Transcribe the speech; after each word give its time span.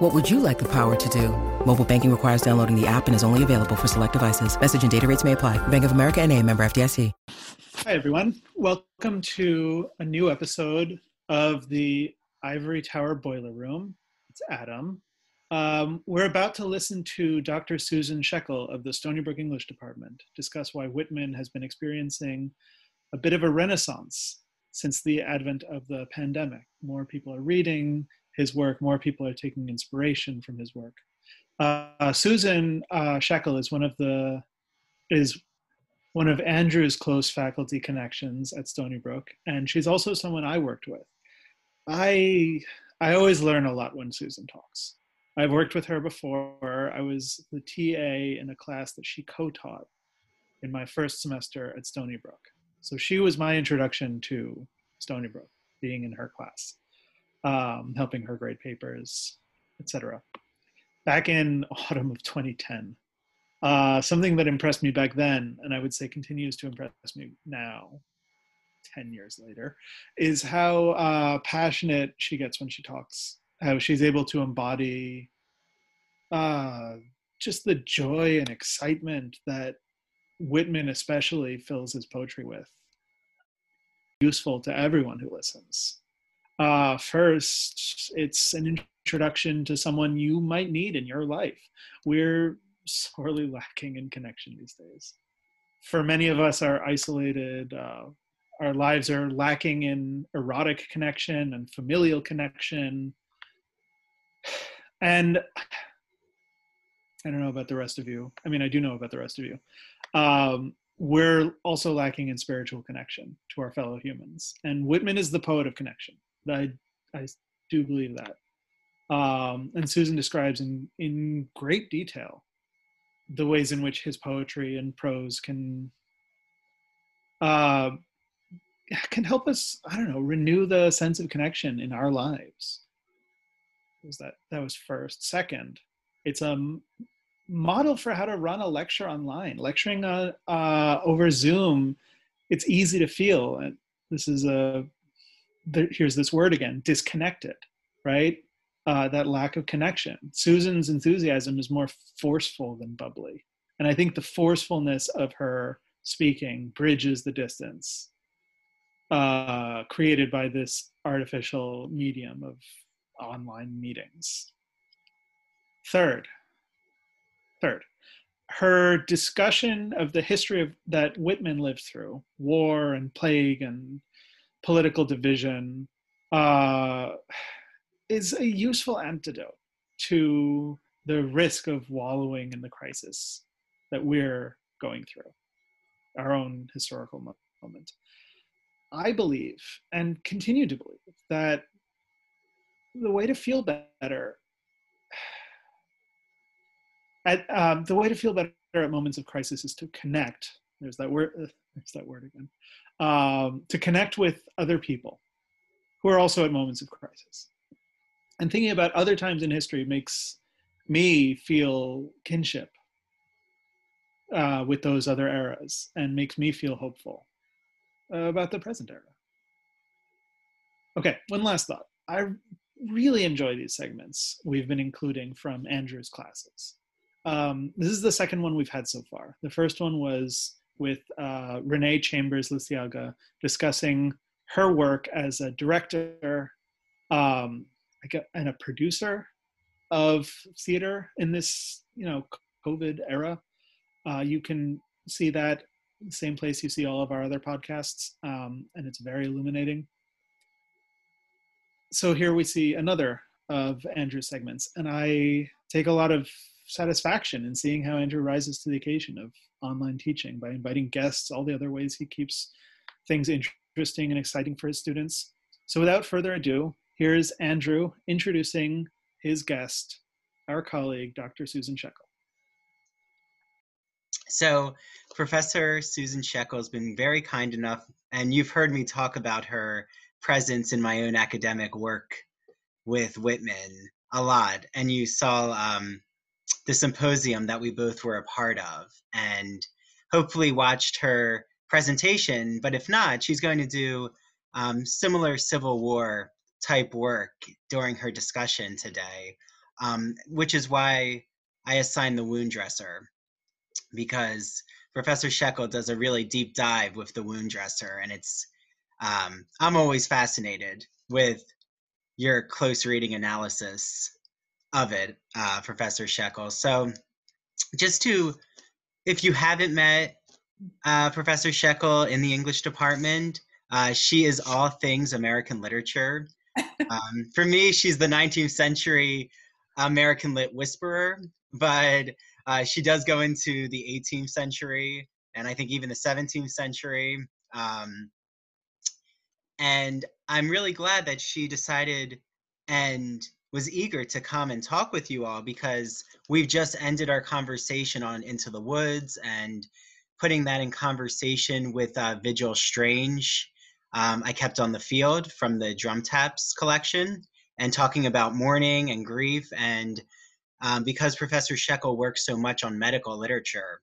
What 0.00 0.14
would 0.14 0.30
you 0.30 0.40
like 0.40 0.58
the 0.58 0.68
power 0.68 0.96
to 0.96 1.08
do? 1.10 1.28
Mobile 1.66 1.84
banking 1.84 2.10
requires 2.10 2.40
downloading 2.40 2.74
the 2.74 2.86
app 2.86 3.06
and 3.06 3.14
is 3.14 3.22
only 3.22 3.42
available 3.42 3.76
for 3.76 3.86
select 3.86 4.14
devices. 4.14 4.58
Message 4.58 4.80
and 4.80 4.90
data 4.90 5.06
rates 5.06 5.24
may 5.24 5.32
apply. 5.32 5.58
Bank 5.68 5.84
of 5.84 5.92
America 5.92 6.22
and 6.22 6.32
a 6.32 6.42
member 6.42 6.64
FDIC. 6.64 7.12
Hi, 7.84 7.92
everyone. 7.92 8.40
Welcome 8.56 9.20
to 9.20 9.90
a 9.98 10.04
new 10.06 10.30
episode 10.30 10.98
of 11.28 11.68
the 11.68 12.14
Ivory 12.42 12.80
Tower 12.80 13.14
Boiler 13.14 13.52
Room. 13.52 13.94
It's 14.30 14.40
Adam. 14.50 15.02
Um, 15.50 16.02
we're 16.06 16.24
about 16.24 16.54
to 16.54 16.64
listen 16.64 17.04
to 17.16 17.42
Dr. 17.42 17.78
Susan 17.78 18.22
Scheckel 18.22 18.74
of 18.74 18.84
the 18.84 18.94
Stony 18.94 19.20
Brook 19.20 19.38
English 19.38 19.66
Department 19.66 20.22
discuss 20.34 20.72
why 20.72 20.86
Whitman 20.86 21.34
has 21.34 21.50
been 21.50 21.62
experiencing 21.62 22.52
a 23.12 23.18
bit 23.18 23.34
of 23.34 23.42
a 23.42 23.50
renaissance 23.50 24.40
since 24.72 25.02
the 25.02 25.20
advent 25.20 25.62
of 25.64 25.86
the 25.88 26.06
pandemic. 26.10 26.62
More 26.82 27.04
people 27.04 27.34
are 27.34 27.42
reading 27.42 28.06
his 28.40 28.54
work, 28.54 28.80
more 28.80 28.98
people 28.98 29.26
are 29.26 29.34
taking 29.34 29.68
inspiration 29.68 30.40
from 30.42 30.58
his 30.58 30.74
work. 30.74 30.94
Uh, 31.58 32.12
Susan 32.12 32.82
uh, 32.90 33.18
Scheckel 33.18 33.58
is 33.58 33.70
one 33.70 33.82
of 33.82 33.94
the 33.98 34.42
is 35.10 35.38
one 36.12 36.28
of 36.28 36.40
Andrew's 36.40 36.96
close 36.96 37.30
faculty 37.30 37.78
connections 37.78 38.52
at 38.52 38.66
Stony 38.66 38.98
Brook, 38.98 39.28
and 39.46 39.68
she's 39.68 39.86
also 39.86 40.14
someone 40.14 40.44
I 40.44 40.58
worked 40.58 40.86
with. 40.88 41.06
I 41.88 42.60
I 43.00 43.14
always 43.14 43.42
learn 43.42 43.66
a 43.66 43.72
lot 43.72 43.96
when 43.96 44.10
Susan 44.10 44.46
talks. 44.46 44.96
I've 45.38 45.52
worked 45.52 45.74
with 45.74 45.86
her 45.86 46.00
before. 46.00 46.92
I 46.94 47.00
was 47.00 47.46
the 47.52 47.60
TA 47.60 48.40
in 48.40 48.50
a 48.50 48.56
class 48.56 48.92
that 48.94 49.06
she 49.06 49.22
co-taught 49.22 49.86
in 50.62 50.72
my 50.72 50.84
first 50.84 51.22
semester 51.22 51.74
at 51.76 51.86
Stony 51.86 52.16
Brook. 52.16 52.40
So 52.80 52.96
she 52.96 53.18
was 53.20 53.38
my 53.38 53.56
introduction 53.56 54.20
to 54.22 54.66
Stony 54.98 55.28
Brook, 55.28 55.48
being 55.80 56.04
in 56.04 56.12
her 56.12 56.30
class, 56.36 56.76
um, 57.44 57.94
helping 57.96 58.22
her 58.22 58.36
grade 58.36 58.60
papers, 58.60 59.38
etc. 59.80 60.20
Back 61.06 61.28
in 61.28 61.64
autumn 61.70 62.10
of 62.10 62.22
2010, 62.22 62.96
uh, 63.62 64.00
something 64.00 64.36
that 64.36 64.46
impressed 64.46 64.82
me 64.82 64.90
back 64.90 65.14
then, 65.14 65.56
and 65.62 65.74
I 65.74 65.78
would 65.78 65.92
say 65.92 66.08
continues 66.08 66.56
to 66.58 66.66
impress 66.66 66.90
me 67.16 67.32
now, 67.46 68.00
10 68.94 69.12
years 69.12 69.38
later, 69.44 69.76
is 70.16 70.42
how 70.42 70.90
uh, 70.90 71.38
passionate 71.44 72.14
she 72.16 72.36
gets 72.36 72.60
when 72.60 72.68
she 72.68 72.82
talks 72.82 73.38
how 73.62 73.78
she's 73.78 74.02
able 74.02 74.24
to 74.24 74.40
embody 74.40 75.30
uh, 76.32 76.94
just 77.40 77.64
the 77.64 77.74
joy 77.74 78.38
and 78.38 78.48
excitement 78.48 79.36
that 79.46 79.76
Whitman 80.38 80.88
especially 80.88 81.58
fills 81.58 81.92
his 81.92 82.06
poetry 82.06 82.44
with. 82.44 82.68
Useful 84.20 84.60
to 84.60 84.76
everyone 84.76 85.18
who 85.18 85.34
listens. 85.34 86.00
Uh, 86.60 86.98
first, 86.98 88.12
it's 88.16 88.52
an 88.52 88.78
introduction 89.06 89.64
to 89.64 89.78
someone 89.78 90.18
you 90.18 90.42
might 90.42 90.70
need 90.70 90.94
in 90.94 91.06
your 91.06 91.24
life. 91.24 91.56
We're 92.04 92.58
sorely 92.86 93.46
lacking 93.46 93.96
in 93.96 94.10
connection 94.10 94.58
these 94.58 94.74
days. 94.74 95.14
For 95.82 96.02
many 96.02 96.28
of 96.28 96.38
us, 96.38 96.60
are 96.60 96.84
isolated. 96.84 97.72
Uh, 97.72 98.10
our 98.60 98.74
lives 98.74 99.08
are 99.08 99.30
lacking 99.30 99.84
in 99.84 100.26
erotic 100.34 100.86
connection 100.90 101.54
and 101.54 101.72
familial 101.72 102.20
connection 102.20 103.14
and 105.00 105.38
I 107.24 107.30
don't 107.30 107.40
know 107.40 107.48
about 107.48 107.68
the 107.68 107.76
rest 107.76 107.98
of 107.98 108.08
you. 108.08 108.32
I 108.46 108.48
mean, 108.48 108.62
I 108.62 108.68
do 108.68 108.80
know 108.80 108.94
about 108.94 109.10
the 109.10 109.18
rest 109.18 109.38
of 109.38 109.44
you. 109.44 109.58
Um, 110.14 110.74
we're 110.98 111.54
also 111.64 111.92
lacking 111.92 112.28
in 112.28 112.38
spiritual 112.38 112.82
connection 112.82 113.36
to 113.54 113.60
our 113.60 113.72
fellow 113.72 113.98
humans. 114.02 114.54
And 114.64 114.86
Whitman 114.86 115.18
is 115.18 115.30
the 115.30 115.38
poet 115.38 115.66
of 115.66 115.74
connection. 115.74 116.14
I, 116.48 116.70
I 117.14 117.26
do 117.70 117.84
believe 117.84 118.16
that. 118.16 118.36
Um, 119.14 119.70
and 119.74 119.88
Susan 119.88 120.14
describes 120.14 120.60
in, 120.60 120.88
in 120.98 121.48
great 121.56 121.90
detail 121.90 122.44
the 123.34 123.46
ways 123.46 123.72
in 123.72 123.82
which 123.82 124.02
his 124.02 124.16
poetry 124.16 124.76
and 124.76 124.96
prose 124.96 125.40
can 125.40 125.90
uh, 127.40 127.90
can 129.10 129.24
help 129.24 129.48
us, 129.48 129.80
I 129.86 129.96
don't 129.96 130.10
know, 130.10 130.18
renew 130.18 130.66
the 130.66 130.90
sense 130.90 131.20
of 131.20 131.28
connection 131.28 131.80
in 131.80 131.92
our 131.92 132.10
lives. 132.10 132.80
Was 134.04 134.16
that 134.18 134.34
that 134.50 134.62
was 134.62 134.74
first. 134.74 135.28
Second 135.28 135.80
it's 136.24 136.42
a 136.42 136.76
model 137.48 137.96
for 137.96 138.12
how 138.12 138.26
to 138.26 138.36
run 138.36 138.60
a 138.60 138.66
lecture 138.66 139.08
online. 139.08 139.56
Lecturing 139.56 140.04
uh, 140.04 140.32
uh, 140.48 141.00
over 141.04 141.30
zoom 141.30 141.96
it's 142.50 142.68
easy 142.68 142.98
to 142.98 143.06
feel. 143.06 143.58
And 143.58 143.76
this 144.10 144.28
is 144.28 144.44
a 144.44 144.84
here's 145.90 146.16
this 146.16 146.32
word 146.32 146.52
again 146.52 146.82
disconnected 146.84 147.56
right? 148.04 148.38
Uh, 148.86 149.08
that 149.08 149.26
lack 149.26 149.56
of 149.56 149.66
connection. 149.66 150.16
Susan's 150.32 150.88
enthusiasm 150.88 151.58
is 151.58 151.70
more 151.70 151.88
forceful 152.18 152.76
than 152.76 152.94
bubbly. 152.94 153.44
And 153.78 153.88
i 153.88 153.94
think 153.94 154.14
the 154.14 154.22
forcefulness 154.22 155.08
of 155.08 155.32
her 155.34 155.80
speaking 156.02 156.72
bridges 156.76 157.24
the 157.24 157.32
distance 157.32 158.10
uh, 159.10 159.84
created 159.84 160.30
by 160.30 160.48
this 160.48 160.92
artificial 161.04 161.88
medium 161.90 162.42
of 162.42 162.56
online 163.20 163.78
meetings. 163.80 164.52
Third, 165.90 166.28
third, 167.60 167.82
her 168.50 168.98
discussion 168.98 169.92
of 169.98 170.12
the 170.12 170.22
history 170.22 170.62
of, 170.62 170.72
that 170.86 171.18
Whitman 171.18 171.58
lived 171.58 171.80
through, 171.80 172.22
war 172.38 172.94
and 172.94 173.12
plague 173.14 173.62
and 173.62 174.00
political 174.64 175.04
division, 175.04 175.88
uh, 176.32 177.10
is 178.08 178.32
a 178.38 178.44
useful 178.44 178.98
antidote 178.98 179.56
to 180.08 180.78
the 181.06 181.24
risk 181.24 181.66
of 181.66 181.88
wallowing 181.88 182.52
in 182.52 182.60
the 182.60 182.68
crisis 182.68 183.44
that 183.90 184.04
we're 184.04 184.56
going 184.80 185.04
through, 185.12 185.30
our 186.18 186.32
own 186.32 186.68
historical 186.74 187.20
moment. 187.62 187.90
I 188.92 189.12
believe 189.12 189.58
and 189.92 190.22
continue 190.24 190.66
to 190.66 190.76
believe 190.76 190.98
that 191.28 191.64
the 192.94 193.10
way 193.10 193.26
to 193.26 193.34
feel 193.34 193.62
better 194.00 194.36
at 197.24 197.44
um, 197.50 197.84
the 197.84 197.94
way 197.94 198.08
to 198.08 198.14
feel 198.14 198.32
better 198.32 198.52
at 198.74 198.90
moments 198.90 199.16
of 199.18 199.24
crisis 199.26 199.64
is 199.64 199.74
to 199.76 199.86
connect 199.88 200.50
there's 200.80 200.96
that 200.96 201.10
word 201.10 201.52
there's 201.74 201.92
that 201.92 202.06
word 202.06 202.24
again 202.24 202.48
um, 203.00 203.62
to 203.68 203.78
connect 203.78 204.18
with 204.18 204.42
other 204.58 204.78
people 204.78 205.20
who 206.02 206.08
are 206.08 206.18
also 206.18 206.44
at 206.44 206.52
moments 206.52 206.82
of 206.82 206.90
crisis 206.90 207.48
and 208.40 208.50
thinking 208.50 208.70
about 208.70 208.92
other 208.92 209.16
times 209.16 209.42
in 209.42 209.50
history 209.50 209.84
makes 209.84 210.38
me 210.88 211.34
feel 211.34 212.10
kinship 212.24 212.70
uh, 214.34 214.64
with 214.66 214.82
those 214.82 215.08
other 215.08 215.28
eras 215.28 215.90
and 215.96 216.14
makes 216.14 216.38
me 216.38 216.52
feel 216.52 216.76
hopeful 216.76 217.26
uh, 218.12 218.24
about 218.24 218.50
the 218.50 218.58
present 218.58 218.90
era 218.90 219.00
okay 220.96 221.16
one 221.28 221.42
last 221.42 221.66
thought 221.66 221.86
i 222.08 222.26
really 222.88 223.24
enjoy 223.24 223.54
these 223.54 223.76
segments 223.76 224.40
we've 224.44 224.68
been 224.68 224.80
including 224.80 225.34
from 225.34 225.66
Andrew's 225.68 226.08
classes. 226.08 226.76
Um, 227.24 227.72
this 227.76 227.90
is 227.90 228.00
the 228.00 228.12
second 228.12 228.40
one 228.40 228.54
we've 228.54 228.68
had 228.68 228.88
so 228.88 229.02
far. 229.10 229.36
The 229.42 229.50
first 229.50 229.80
one 229.80 229.98
was 229.98 230.56
with 230.80 230.98
uh, 231.18 231.60
Renee 231.62 232.00
Chambers 232.00 232.48
Lisiaga 232.48 233.14
discussing 233.40 234.12
her 234.54 234.72
work 234.72 235.06
as 235.14 235.40
a 235.40 235.52
director 235.52 236.50
um, 237.10 237.66
and 238.34 238.48
a 238.48 238.56
producer 238.58 239.26
of 239.92 240.28
theater 240.64 241.10
in 241.18 241.30
this, 241.30 241.84
you 241.94 242.06
know, 242.06 242.26
COVID 242.66 242.98
era. 243.08 243.38
Uh, 244.08 244.20
you 244.20 244.40
can 244.40 244.80
see 245.08 245.30
that 245.30 245.62
same 246.08 246.36
place 246.36 246.62
you 246.62 246.68
see 246.68 246.86
all 246.86 247.02
of 247.02 247.12
our 247.12 247.22
other 247.22 247.38
podcasts, 247.38 248.12
um, 248.24 248.64
and 248.74 248.86
it's 248.86 249.00
very 249.00 249.26
illuminating 249.26 249.86
so 251.92 252.14
here 252.14 252.34
we 252.34 252.44
see 252.44 252.74
another 252.74 253.20
of 253.48 253.84
Andrew's 253.96 254.28
segments, 254.28 254.70
and 254.76 254.88
I 254.88 255.50
take 255.68 255.88
a 255.88 255.92
lot 255.92 256.12
of 256.12 256.28
satisfaction 256.70 257.44
in 257.44 257.54
seeing 257.54 257.82
how 257.82 257.96
Andrew 257.96 258.22
rises 258.22 258.58
to 258.60 258.70
the 258.70 258.76
occasion 258.76 259.18
of 259.18 259.32
online 259.62 259.98
teaching 259.98 260.38
by 260.38 260.50
inviting 260.50 260.88
guests, 260.88 261.30
all 261.30 261.44
the 261.44 261.54
other 261.54 261.70
ways 261.70 261.96
he 261.96 262.06
keeps 262.06 262.52
things 263.08 263.28
interesting 263.28 264.10
and 264.10 264.18
exciting 264.18 264.56
for 264.56 264.68
his 264.68 264.78
students. 264.78 265.32
So 265.66 265.80
without 265.80 266.06
further 266.06 266.34
ado, 266.34 266.74
here's 266.96 267.30
Andrew 267.32 267.90
introducing 268.08 268.86
his 269.22 269.42
guest, 269.42 270.00
our 270.48 270.62
colleague, 270.62 271.14
Dr. 271.14 271.46
Susan 271.46 271.76
Scheckel. 271.76 272.06
So, 274.28 274.74
Professor 275.16 275.82
Susan 275.82 276.22
Scheckel 276.22 276.56
has 276.56 276.68
been 276.68 276.96
very 276.96 277.20
kind 277.20 277.52
enough, 277.52 277.84
and 278.12 278.32
you've 278.32 278.50
heard 278.50 278.72
me 278.72 278.84
talk 278.84 279.16
about 279.16 279.44
her 279.46 279.88
presence 280.22 280.72
in 280.72 280.80
my 280.80 281.02
own 281.02 281.16
academic 281.16 281.74
work 281.74 282.14
with 282.84 283.18
Whitman 283.18 283.88
a 284.12 284.22
lot. 284.22 284.66
And 284.74 284.90
you 284.90 285.06
saw 285.06 285.50
um, 285.52 286.00
the 286.66 286.74
symposium 286.74 287.46
that 287.46 287.60
we 287.60 287.70
both 287.70 288.04
were 288.04 288.18
a 288.18 288.24
part 288.24 288.58
of, 288.58 288.86
and 289.14 289.66
hopefully 290.12 290.52
watched 290.52 291.00
her 291.00 291.46
presentation. 291.68 292.60
But 292.62 292.74
if 292.74 292.88
not, 292.88 293.22
she's 293.22 293.40
going 293.40 293.58
to 293.58 293.66
do 293.66 294.10
um, 294.54 294.84
similar 294.84 295.38
Civil 295.38 295.80
War 295.80 296.30
type 296.64 296.94
work 296.94 297.32
during 297.70 297.94
her 297.96 298.10
discussion 298.10 298.76
today, 298.76 299.36
um, 299.82 300.14
which 300.26 300.54
is 300.54 300.68
why 300.68 301.24
I 301.66 301.74
assigned 301.76 302.18
the 302.18 302.24
wound 302.24 302.50
dresser 302.50 303.08
because 303.94 304.62
Professor 304.94 305.28
Scheckel 305.28 305.70
does 305.70 305.88
a 305.88 305.96
really 305.96 306.24
deep 306.24 306.54
dive 306.54 306.96
with 306.96 307.12
the 307.14 307.22
wound 307.22 307.50
dresser, 307.50 308.00
and 308.02 308.10
it's 308.12 308.46
um, 309.00 309.46
I'm 309.60 309.76
always 309.76 310.06
fascinated 310.06 310.84
with 311.08 311.42
your 312.16 312.42
close 312.42 312.84
reading 312.84 313.14
analysis 313.14 314.10
of 314.72 314.92
it, 314.92 315.16
uh, 315.36 315.60
Professor 315.62 316.04
Scheckel. 316.04 316.50
So, 316.50 316.92
just 317.76 318.02
to, 318.02 318.34
if 319.06 319.22
you 319.24 319.32
haven't 319.32 319.74
met 319.74 320.16
uh, 320.84 321.10
Professor 321.10 321.50
Scheckel 321.50 322.08
in 322.08 322.22
the 322.22 322.32
English 322.32 322.62
department, 322.62 323.40
uh, 323.70 323.92
she 323.92 324.24
is 324.24 324.40
all 324.40 324.68
things 324.68 325.12
American 325.12 325.60
literature. 325.60 326.28
Um, 326.90 327.30
for 327.34 327.44
me, 327.44 327.70
she's 327.72 327.98
the 327.98 328.06
19th 328.06 328.50
century 328.50 329.30
American 329.76 330.34
lit 330.34 330.52
whisperer, 330.52 331.20
but 331.52 332.06
uh, 332.46 332.64
she 332.64 332.82
does 332.82 333.04
go 333.04 333.20
into 333.20 333.68
the 333.68 334.02
18th 334.12 334.30
century 334.30 335.08
and 335.34 335.46
I 335.46 335.54
think 335.54 335.70
even 335.70 335.88
the 335.88 335.94
17th 335.94 336.50
century. 336.50 337.26
Um, 337.54 338.10
and 339.58 340.04
I'm 340.28 340.48
really 340.48 340.72
glad 340.72 341.06
that 341.06 341.20
she 341.20 341.46
decided 341.46 342.18
and 342.68 343.22
was 343.52 343.70
eager 343.70 344.04
to 344.04 344.20
come 344.20 344.50
and 344.50 344.62
talk 344.62 344.92
with 344.92 345.10
you 345.10 345.24
all 345.24 345.42
because 345.42 346.04
we've 346.28 346.48
just 346.48 346.80
ended 346.80 347.10
our 347.10 347.20
conversation 347.20 348.02
on 348.02 348.22
Into 348.22 348.50
the 348.50 348.60
Woods 348.60 349.18
and 349.24 349.66
putting 350.20 350.44
that 350.44 350.60
in 350.60 350.70
conversation 350.70 351.72
with 351.72 351.96
uh, 351.98 352.16
Vigil 352.22 352.54
Strange. 352.54 353.50
Um, 353.92 354.22
I 354.24 354.32
kept 354.32 354.60
on 354.60 354.70
the 354.70 354.78
field 354.78 355.32
from 355.32 355.58
the 355.58 355.74
Drum 355.74 356.02
Taps 356.02 356.52
collection 356.52 357.22
and 357.58 357.72
talking 357.72 358.06
about 358.06 358.36
mourning 358.36 358.90
and 358.90 359.04
grief. 359.04 359.48
And 359.56 360.00
um, 360.62 360.84
because 360.84 361.16
Professor 361.16 361.54
Scheckel 361.54 361.96
works 361.96 362.24
so 362.24 362.36
much 362.36 362.62
on 362.62 362.78
medical 362.78 363.18
literature 363.18 363.80